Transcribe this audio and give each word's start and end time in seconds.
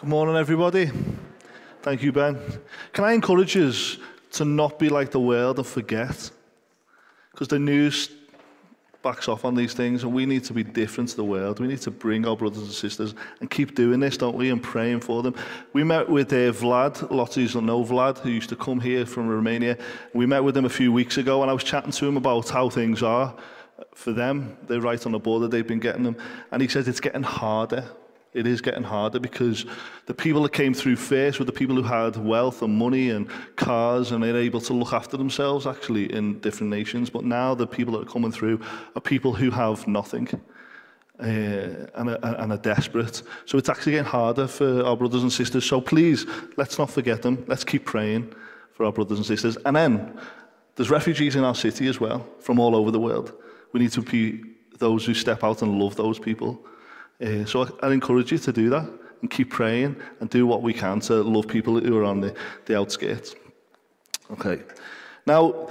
Good 0.00 0.08
morning, 0.08 0.34
everybody. 0.34 0.90
Thank 1.82 2.02
you, 2.02 2.10
Ben. 2.10 2.38
Can 2.94 3.04
I 3.04 3.12
encourage 3.12 3.54
us 3.58 3.98
to 4.30 4.46
not 4.46 4.78
be 4.78 4.88
like 4.88 5.10
the 5.10 5.20
world 5.20 5.58
and 5.58 5.66
forget? 5.66 6.30
Because 7.30 7.48
the 7.48 7.58
news 7.58 8.08
backs 9.02 9.28
off 9.28 9.44
on 9.44 9.54
these 9.54 9.74
things, 9.74 10.02
and 10.02 10.14
we 10.14 10.24
need 10.24 10.42
to 10.44 10.54
be 10.54 10.64
different 10.64 11.10
to 11.10 11.16
the 11.16 11.24
world. 11.24 11.60
We 11.60 11.66
need 11.66 11.82
to 11.82 11.90
bring 11.90 12.26
our 12.26 12.34
brothers 12.34 12.62
and 12.62 12.72
sisters 12.72 13.14
and 13.40 13.50
keep 13.50 13.74
doing 13.74 14.00
this, 14.00 14.16
don't 14.16 14.34
we, 14.36 14.48
and 14.48 14.62
praying 14.62 15.00
for 15.00 15.22
them. 15.22 15.34
We 15.74 15.84
met 15.84 16.08
with 16.08 16.32
uh, 16.32 16.50
Vlad, 16.50 17.10
lots 17.10 17.36
of 17.36 17.54
you 17.54 17.60
know 17.60 17.84
Vlad, 17.84 18.16
who 18.20 18.30
used 18.30 18.48
to 18.48 18.56
come 18.56 18.80
here 18.80 19.04
from 19.04 19.28
Romania. 19.28 19.76
We 20.14 20.24
met 20.24 20.42
with 20.42 20.56
him 20.56 20.64
a 20.64 20.70
few 20.70 20.92
weeks 20.92 21.18
ago, 21.18 21.42
and 21.42 21.50
I 21.50 21.52
was 21.52 21.62
chatting 21.62 21.92
to 21.92 22.08
him 22.08 22.16
about 22.16 22.48
how 22.48 22.70
things 22.70 23.02
are 23.02 23.36
for 23.94 24.12
them. 24.12 24.56
They're 24.66 24.80
right 24.80 25.04
on 25.04 25.12
the 25.12 25.18
border, 25.18 25.46
they've 25.46 25.68
been 25.68 25.78
getting 25.78 26.04
them. 26.04 26.16
And 26.52 26.62
he 26.62 26.68
says 26.68 26.88
it's 26.88 27.00
getting 27.00 27.22
harder 27.22 27.84
it 28.32 28.46
is 28.46 28.60
getting 28.60 28.84
harder 28.84 29.18
because 29.18 29.66
the 30.06 30.14
people 30.14 30.42
that 30.42 30.52
came 30.52 30.72
through 30.72 30.96
first 30.96 31.38
were 31.38 31.44
the 31.44 31.52
people 31.52 31.74
who 31.74 31.82
had 31.82 32.16
wealth 32.16 32.62
and 32.62 32.72
money 32.76 33.10
and 33.10 33.28
cars 33.56 34.12
and 34.12 34.22
they're 34.22 34.36
able 34.36 34.60
to 34.60 34.72
look 34.72 34.92
after 34.92 35.16
themselves 35.16 35.66
actually 35.66 36.12
in 36.12 36.38
different 36.40 36.70
nations. 36.70 37.10
But 37.10 37.24
now 37.24 37.54
the 37.54 37.66
people 37.66 37.94
that 37.94 38.02
are 38.08 38.12
coming 38.12 38.30
through 38.30 38.60
are 38.94 39.00
people 39.00 39.32
who 39.32 39.50
have 39.50 39.86
nothing. 39.86 40.28
Uh, 41.18 41.86
and, 41.96 42.08
are, 42.08 42.18
and 42.22 42.50
are 42.50 42.56
desperate. 42.56 43.22
So 43.44 43.58
it's 43.58 43.68
actually 43.68 43.92
getting 43.92 44.06
harder 44.06 44.46
for 44.46 44.82
our 44.86 44.96
brothers 44.96 45.22
and 45.22 45.30
sisters. 45.30 45.66
So 45.66 45.78
please, 45.78 46.24
let's 46.56 46.78
not 46.78 46.88
forget 46.90 47.20
them. 47.20 47.44
Let's 47.46 47.62
keep 47.62 47.84
praying 47.84 48.32
for 48.72 48.86
our 48.86 48.92
brothers 48.92 49.18
and 49.18 49.26
sisters. 49.26 49.58
And 49.66 49.76
then 49.76 50.18
there's 50.76 50.88
refugees 50.88 51.36
in 51.36 51.44
our 51.44 51.54
city 51.54 51.88
as 51.88 52.00
well, 52.00 52.26
from 52.38 52.58
all 52.58 52.74
over 52.74 52.90
the 52.90 52.98
world. 52.98 53.34
We 53.74 53.80
need 53.80 53.92
to 53.92 54.00
be 54.00 54.42
those 54.78 55.04
who 55.04 55.12
step 55.12 55.44
out 55.44 55.60
and 55.60 55.78
love 55.78 55.94
those 55.94 56.18
people. 56.18 56.64
Uh, 57.20 57.44
so 57.44 57.64
I, 57.64 57.86
I 57.86 57.92
encourage 57.92 58.32
you 58.32 58.38
to 58.38 58.52
do 58.52 58.70
that 58.70 58.88
and 59.20 59.30
keep 59.30 59.50
praying 59.50 59.96
and 60.20 60.30
do 60.30 60.46
what 60.46 60.62
we 60.62 60.72
can 60.72 61.00
to 61.00 61.22
love 61.22 61.46
people 61.46 61.78
who 61.78 61.96
are 61.98 62.04
on 62.04 62.20
the, 62.20 62.34
the 62.66 62.78
outskirts. 62.78 63.34
Okay. 64.32 64.62
Now, 65.26 65.68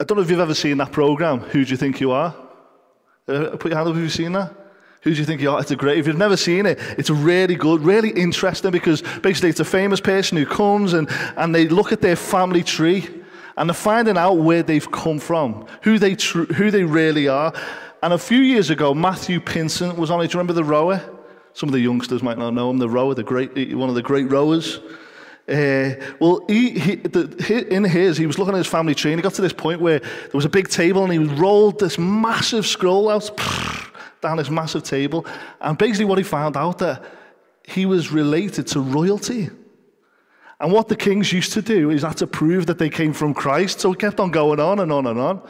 I 0.00 0.04
don't 0.04 0.16
know 0.16 0.22
if 0.22 0.30
you've 0.30 0.40
ever 0.40 0.54
seen 0.54 0.76
that 0.78 0.92
program, 0.92 1.40
Who 1.40 1.64
Do 1.64 1.70
You 1.70 1.76
Think 1.76 2.00
You 2.00 2.12
Are? 2.12 2.34
Uh, 3.26 3.56
put 3.56 3.70
your 3.70 3.76
hand 3.76 3.88
up 3.88 3.96
if 3.96 4.02
you've 4.02 4.12
seen 4.12 4.32
that. 4.32 4.52
Who 5.02 5.12
do 5.12 5.18
you 5.18 5.26
think 5.26 5.42
you 5.42 5.50
are? 5.50 5.60
It's 5.60 5.70
a 5.70 5.76
great. 5.76 5.98
If 5.98 6.06
you've 6.06 6.16
never 6.16 6.36
seen 6.36 6.64
it, 6.64 6.78
it's 6.96 7.10
really 7.10 7.56
good, 7.56 7.82
really 7.82 8.08
interesting 8.10 8.70
because 8.70 9.02
basically 9.22 9.50
it's 9.50 9.60
a 9.60 9.64
famous 9.64 10.00
person 10.00 10.38
who 10.38 10.46
comes 10.46 10.94
and, 10.94 11.10
and 11.36 11.54
they 11.54 11.68
look 11.68 11.92
at 11.92 12.00
their 12.00 12.16
family 12.16 12.62
tree 12.62 13.06
and 13.58 13.68
they're 13.68 13.74
finding 13.74 14.16
out 14.16 14.38
where 14.38 14.62
they've 14.62 14.90
come 14.90 15.18
from, 15.18 15.66
who 15.82 15.98
they, 15.98 16.14
tr- 16.14 16.44
who 16.54 16.70
they 16.70 16.84
really 16.84 17.28
are. 17.28 17.52
And 18.04 18.12
a 18.12 18.18
few 18.18 18.40
years 18.40 18.68
ago, 18.68 18.92
Matthew 18.92 19.40
Pinsent 19.40 19.96
was 19.96 20.10
on 20.10 20.20
it. 20.20 20.26
Do 20.26 20.34
you 20.34 20.38
remember 20.38 20.52
the 20.52 20.62
rower? 20.62 21.02
Some 21.54 21.70
of 21.70 21.72
the 21.72 21.80
youngsters 21.80 22.22
might 22.22 22.36
not 22.36 22.50
know 22.50 22.68
him. 22.68 22.76
The 22.76 22.86
rower, 22.86 23.14
the 23.14 23.22
great, 23.22 23.74
one 23.74 23.88
of 23.88 23.94
the 23.94 24.02
great 24.02 24.30
rowers. 24.30 24.80
Uh, 25.48 25.94
well, 26.20 26.44
he, 26.46 26.78
he, 26.78 26.96
the, 26.96 27.66
in 27.70 27.82
his, 27.82 28.18
he 28.18 28.26
was 28.26 28.38
looking 28.38 28.52
at 28.52 28.58
his 28.58 28.66
family 28.66 28.94
tree, 28.94 29.12
and 29.12 29.18
he 29.18 29.22
got 29.22 29.32
to 29.32 29.40
this 29.40 29.54
point 29.54 29.80
where 29.80 30.00
there 30.00 30.30
was 30.34 30.44
a 30.44 30.50
big 30.50 30.68
table, 30.68 31.02
and 31.02 31.12
he 31.14 31.18
rolled 31.18 31.80
this 31.80 31.96
massive 31.98 32.66
scroll 32.66 33.08
out 33.08 33.30
down 34.20 34.36
this 34.36 34.50
massive 34.50 34.82
table. 34.82 35.24
And 35.62 35.78
basically, 35.78 36.04
what 36.04 36.18
he 36.18 36.24
found 36.24 36.58
out 36.58 36.76
that 36.80 37.02
he 37.66 37.86
was 37.86 38.12
related 38.12 38.66
to 38.66 38.80
royalty. 38.80 39.48
And 40.60 40.70
what 40.70 40.88
the 40.88 40.96
kings 40.96 41.32
used 41.32 41.54
to 41.54 41.62
do 41.62 41.88
is 41.88 42.02
had 42.02 42.18
to 42.18 42.26
prove 42.26 42.66
that 42.66 42.76
they 42.76 42.90
came 42.90 43.14
from 43.14 43.32
Christ. 43.32 43.80
So 43.80 43.94
it 43.94 43.98
kept 43.98 44.20
on 44.20 44.30
going 44.30 44.60
on 44.60 44.80
and 44.80 44.92
on 44.92 45.06
and 45.06 45.18
on. 45.18 45.48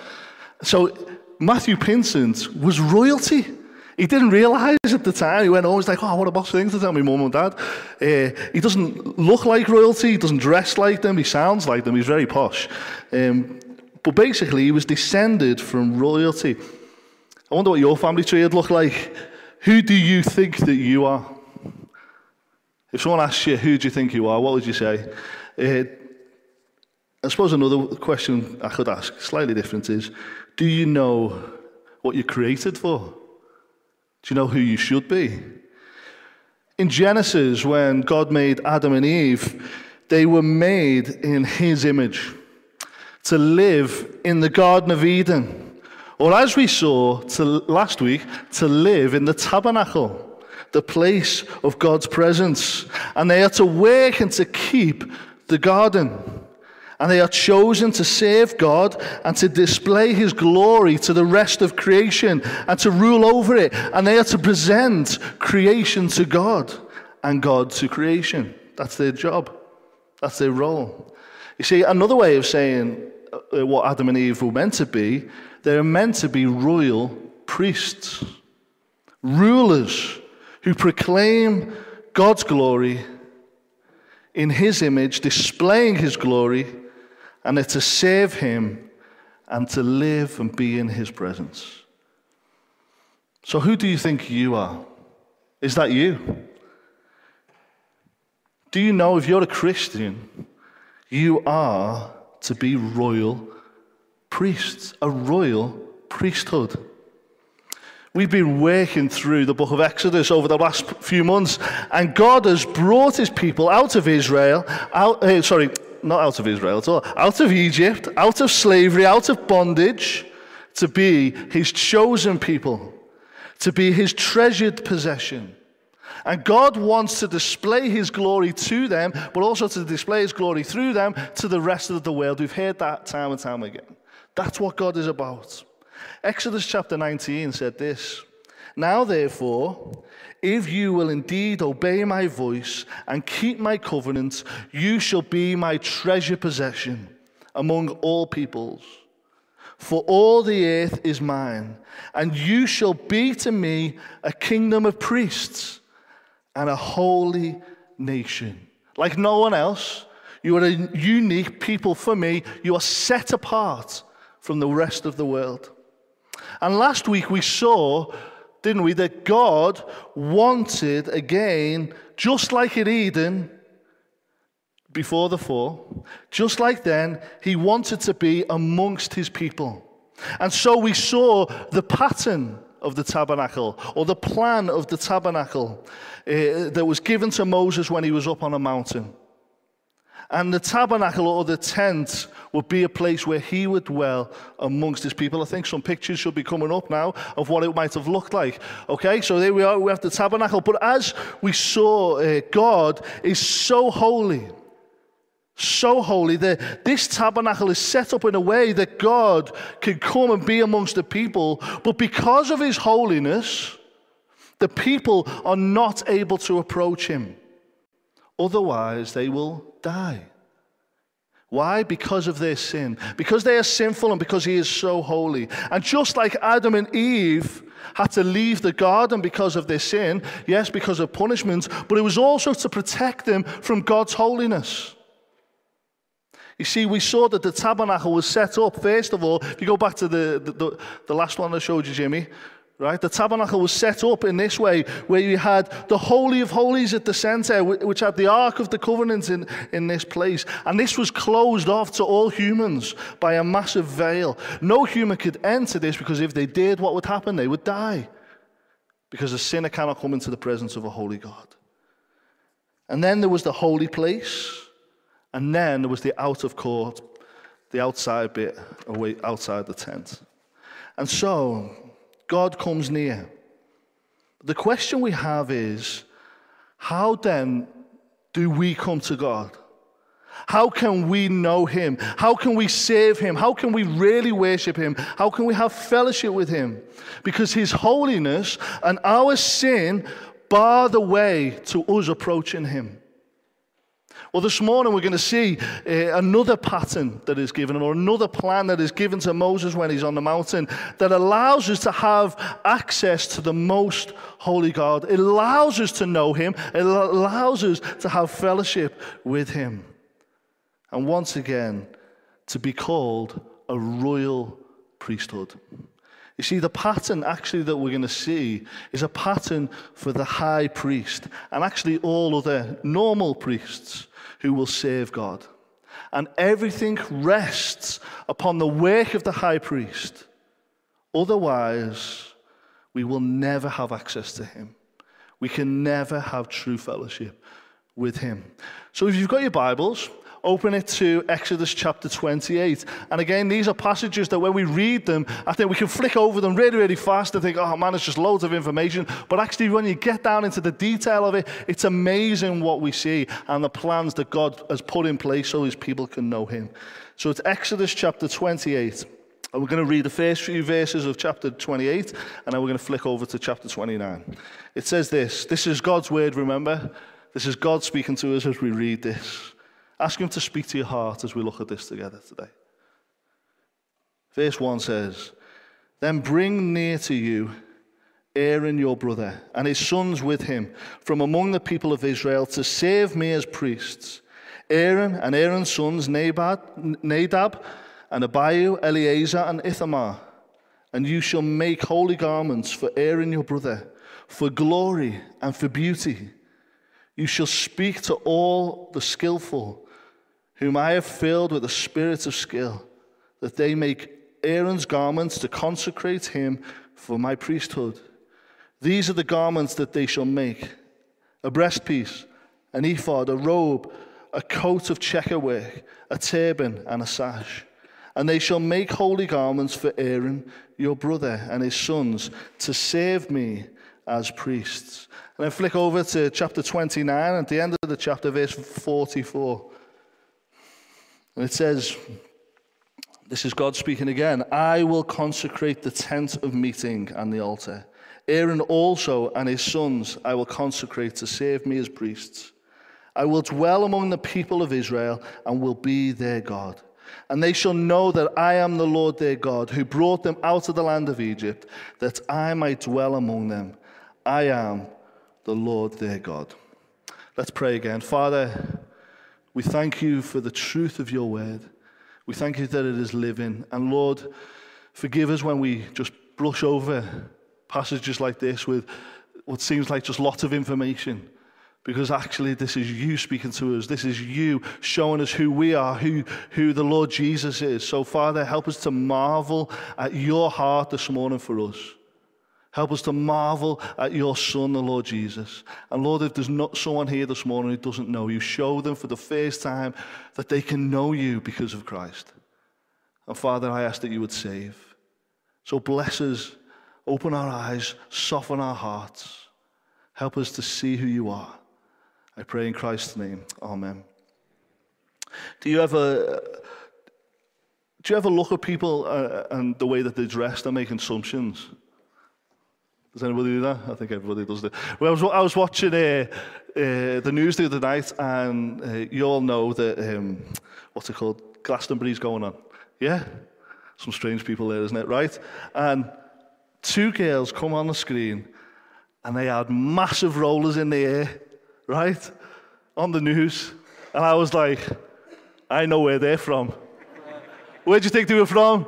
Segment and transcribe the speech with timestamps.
[0.63, 0.97] So
[1.41, 3.47] Matthew Pinsent was royalty.
[3.97, 5.45] He didn't realize at the time.
[5.45, 7.33] He went home, he's like, oh, what a boss thing to tell me mum and
[7.33, 7.55] dad.
[8.01, 10.13] Uh, he doesn't look like royalty.
[10.13, 11.17] He doesn't dress like them.
[11.17, 11.95] He sounds like them.
[11.95, 12.69] He's very posh.
[13.13, 13.61] Um,
[14.03, 16.57] but basically, he was descended from royalty.
[17.51, 19.15] I wonder what your family tree would look like.
[19.61, 21.25] Who do you think that you are?
[22.93, 25.13] If someone asks you, who do you think you are, what would you say?
[25.59, 25.85] Uh,
[27.25, 30.11] I suppose another question I could ask, slightly different, is
[30.57, 31.43] do you know
[32.03, 33.15] what you're created for?
[34.23, 35.41] Do you know who you should be?
[36.79, 39.71] In Genesis, when God made Adam and Eve,
[40.09, 42.33] they were made in his image
[43.25, 45.81] to live in the Garden of Eden.
[46.19, 48.23] Or as we saw to, last week,
[48.53, 50.43] to live in the tabernacle,
[50.73, 52.87] the place of God's presence.
[53.17, 55.05] And they are to work and to keep
[55.49, 56.44] the garden.
[57.05, 61.61] And they are chosen to serve God and to display his glory to the rest
[61.61, 63.75] of creation and to rule over it.
[63.75, 66.73] And they are to present creation to God
[67.23, 68.55] and God to creation.
[68.77, 69.55] That's their job,
[70.23, 71.15] that's their role.
[71.59, 73.11] You see, another way of saying
[73.53, 75.29] uh, what Adam and Eve were meant to be,
[75.63, 77.09] they're meant to be royal
[77.45, 78.25] priests,
[79.23, 80.19] rulers
[80.63, 81.77] who proclaim
[82.15, 83.05] God's glory
[84.33, 86.67] in his image, displaying his glory
[87.45, 88.91] and they're to serve him
[89.49, 91.83] and to live and be in his presence.
[93.45, 94.85] So, who do you think you are?
[95.61, 96.47] Is that you?
[98.71, 100.47] Do you know if you're a Christian,
[101.09, 102.11] you are
[102.41, 103.49] to be royal
[104.31, 105.71] priests, a royal
[106.09, 106.77] priesthood?
[108.15, 111.59] We've been working through the book of Exodus over the last few months,
[111.91, 115.69] and God has brought his people out of Israel, out, uh, sorry,
[116.05, 120.27] not out of Israel at all, out of Egypt, out of slavery, out of bondage,
[120.75, 122.93] to be his chosen people,
[123.61, 125.55] to be his treasured possession.
[126.25, 130.63] And God wants to display his glory to them, but also to display his glory
[130.63, 132.41] through them to the rest of the world.
[132.41, 133.97] We've heard that time and time again.
[134.35, 135.63] That's what God is about.
[136.23, 138.23] Exodus chapter 19 said this
[138.75, 140.03] Now, therefore,
[140.45, 145.79] if you will indeed obey my voice and keep my covenant, you shall be my
[145.79, 147.09] treasure possession
[147.55, 148.83] among all peoples.
[149.79, 151.79] For all the earth is mine,
[152.15, 155.81] and you shall be to me a kingdom of priests
[156.55, 157.61] and a holy
[157.97, 158.69] nation.
[158.99, 160.05] Like no one else,
[160.43, 162.43] you are a unique people for me.
[162.63, 164.03] You are set apart
[164.41, 165.71] from the rest of the world.
[166.61, 168.13] And last week we saw
[168.65, 168.95] didn't we?
[168.95, 169.81] That God
[170.17, 173.51] wanted again, just like in Eden
[174.93, 179.85] before the fall, just like then, He wanted to be amongst His people.
[180.41, 185.85] And so we saw the pattern of the tabernacle, or the plan of the tabernacle
[186.27, 189.15] uh, that was given to Moses when he was up on a mountain.
[190.31, 195.03] And the tabernacle or the tent would be a place where he would dwell amongst
[195.03, 195.43] his people.
[195.43, 198.33] I think some pictures should be coming up now of what it might have looked
[198.33, 198.61] like.
[198.89, 200.61] Okay, so there we are, we have the tabernacle.
[200.61, 204.49] But as we saw, uh, God is so holy,
[205.57, 209.51] so holy that this tabernacle is set up in a way that God
[209.81, 211.63] can come and be amongst the people.
[211.83, 213.77] But because of his holiness,
[214.61, 217.37] the people are not able to approach him.
[218.39, 220.27] Otherwise, they will die.
[221.51, 221.85] Why?
[221.85, 222.99] Because of their sin.
[223.17, 225.49] Because they are sinful and because he is so holy.
[225.71, 227.63] And just like Adam and Eve
[227.95, 232.01] had to leave the garden because of their sin, yes, because of punishment, but it
[232.01, 234.97] was also to protect them from God's holiness.
[236.59, 239.67] You see, we saw that the tabernacle was set up, first of all, if you
[239.67, 242.27] go back to the, the, the last one I showed you, Jimmy,
[242.77, 243.01] Right?
[243.01, 246.93] The tabernacle was set up in this way, where you had the Holy of Holies
[246.93, 250.45] at the center, which had the Ark of the Covenant in, in this place.
[250.67, 254.37] And this was closed off to all humans by a massive veil.
[254.61, 257.37] No human could enter this because if they did, what would happen?
[257.37, 258.09] They would die.
[259.09, 261.55] Because a sinner cannot come into the presence of a holy God.
[262.89, 264.53] And then there was the holy place.
[265.33, 267.01] And then there was the out of court,
[267.71, 270.21] the outside bit, away outside the tent.
[270.97, 271.84] And so,
[272.29, 273.29] God comes near.
[274.43, 276.05] The question we have is
[276.77, 277.67] how then
[278.33, 279.57] do we come to God?
[280.47, 281.97] How can we know Him?
[281.99, 283.37] How can we save Him?
[283.37, 284.97] How can we really worship Him?
[284.97, 286.83] How can we have fellowship with Him?
[287.23, 290.07] Because His holiness and our sin
[290.49, 293.01] bar the way to us approaching Him.
[294.35, 298.27] Well, this morning we're going to see uh, another pattern that is given, or another
[298.27, 300.67] plan that is given to Moses when he's on the mountain
[300.99, 305.09] that allows us to have access to the most holy God.
[305.09, 309.85] It allows us to know him, it allows us to have fellowship with him.
[310.91, 311.87] And once again,
[312.49, 314.59] to be called a royal
[314.99, 315.55] priesthood.
[316.39, 320.25] You see, the pattern actually that we're going to see is a pattern for the
[320.25, 324.09] high priest and actually all other normal priests
[324.45, 325.43] who will save God.
[326.13, 327.99] And everything rests
[328.29, 330.27] upon the work of the high priest.
[331.15, 332.35] Otherwise,
[332.93, 334.77] we will never have access to him.
[335.41, 337.43] We can never have true fellowship
[337.97, 338.45] with him.
[338.93, 340.11] So if you've got your Bibles,
[340.45, 342.85] open it to Exodus chapter 28.
[343.11, 346.17] And again, these are passages that when we read them, I think we can flick
[346.17, 349.07] over them really, really fast and think, oh man, it's just loads of information.
[349.29, 352.93] But actually, when you get down into the detail of it, it's amazing what we
[352.93, 356.47] see and the plans that God has put in place so his people can know
[356.47, 356.71] him.
[357.17, 359.07] So it's Exodus chapter 28.
[359.53, 362.13] And we're going to read the first few verses of chapter 28,
[362.45, 364.37] and then we're going to flick over to chapter 29.
[364.75, 366.91] It says this This is God's word, remember?
[367.35, 369.54] This is God speaking to us as we read this.
[369.99, 372.51] Ask Him to speak to your heart as we look at this together today.
[374.35, 375.33] Verse 1 says,
[376.01, 377.51] Then bring near to you
[378.37, 382.65] Aaron your brother and his sons with him from among the people of Israel to
[382.65, 384.23] save me as priests.
[384.69, 387.63] Aaron and Aaron's sons, Nadab
[388.11, 390.21] and Abihu, Eleazar and Ithamar.
[390.93, 393.93] And you shall make holy garments for Aaron your brother,
[394.27, 396.31] for glory and for beauty.
[397.15, 399.84] You shall speak to all the skillful
[400.57, 402.87] whom I have filled with the spirit of skill,
[403.41, 404.11] that they make
[404.43, 406.63] Aaron's garments to consecrate him
[406.95, 408.01] for my priesthood.
[408.81, 410.69] These are the garments that they shall make
[411.43, 412.25] a breastpiece,
[412.73, 413.93] an ephod, a robe,
[414.33, 417.65] a coat of checker work, a turban, and a sash.
[418.17, 422.31] And they shall make holy garments for Aaron, your brother, and his sons,
[422.61, 423.67] to save me
[424.07, 425.09] as priests.
[425.37, 429.71] And then flick over to chapter 29, at the end of the chapter, verse 44.
[431.37, 431.97] And it says,
[433.29, 437.87] this is God speaking again I will consecrate the tent of meeting and the altar.
[438.29, 442.53] Aaron also and his sons I will consecrate to save me as priests.
[443.17, 446.81] I will dwell among the people of Israel and will be their God.
[447.29, 450.69] And they shall know that I am the Lord their God, who brought them out
[450.69, 451.67] of the land of Egypt,
[452.01, 453.77] that I might dwell among them.
[454.27, 454.87] I am
[455.45, 456.55] the Lord their God.
[457.37, 458.01] Let's pray again.
[458.01, 458.81] Father,
[459.55, 461.61] we thank you for the truth of your word.
[462.27, 463.65] We thank you that it is living.
[463.71, 464.27] And Lord,
[464.93, 467.31] forgive us when we just brush over
[467.69, 468.87] passages like this with
[469.45, 471.31] what seems like just lots of information.
[471.85, 473.87] Because actually, this is you speaking to us.
[473.87, 477.87] This is you showing us who we are, who, who the Lord Jesus is.
[477.87, 481.77] So, Father, help us to marvel at your heart this morning for us.
[482.75, 485.63] Help us to marvel at your Son, the Lord Jesus.
[485.93, 488.97] And Lord, if there's not someone here this morning who doesn't know you, show them
[488.97, 489.95] for the first time
[490.35, 492.33] that they can know you because of Christ.
[493.29, 494.97] And Father, I ask that you would save.
[495.63, 496.57] So bless us,
[497.07, 499.47] open our eyes, soften our hearts,
[500.13, 501.55] help us to see who you are.
[502.37, 503.45] I pray in Christ's name.
[503.63, 504.03] Amen.
[505.61, 506.41] Do you ever
[508.03, 510.91] do you ever look at people uh, and the way that they dress and make
[510.91, 511.69] assumptions?
[513.15, 513.79] Does anybody do that?
[513.89, 514.75] I think everybody does that.
[514.99, 516.27] Well, I was, I was watching uh,
[516.77, 520.43] uh, the news the other night, and uh, you all know that, um,
[520.95, 521.41] what's it called?
[521.63, 522.55] Glastonbury's going on.
[522.99, 523.23] Yeah?
[523.99, 525.07] Some strange people there, isn't it?
[525.07, 525.39] Right?
[525.77, 526.11] And
[526.83, 528.49] two girls come on the screen,
[529.25, 531.41] and they had massive rollers in the air,
[531.87, 532.31] right?
[532.97, 533.73] On the news.
[534.13, 534.81] And I was like,
[535.71, 536.73] I know where they're from.
[537.85, 538.87] Where do you think they were from?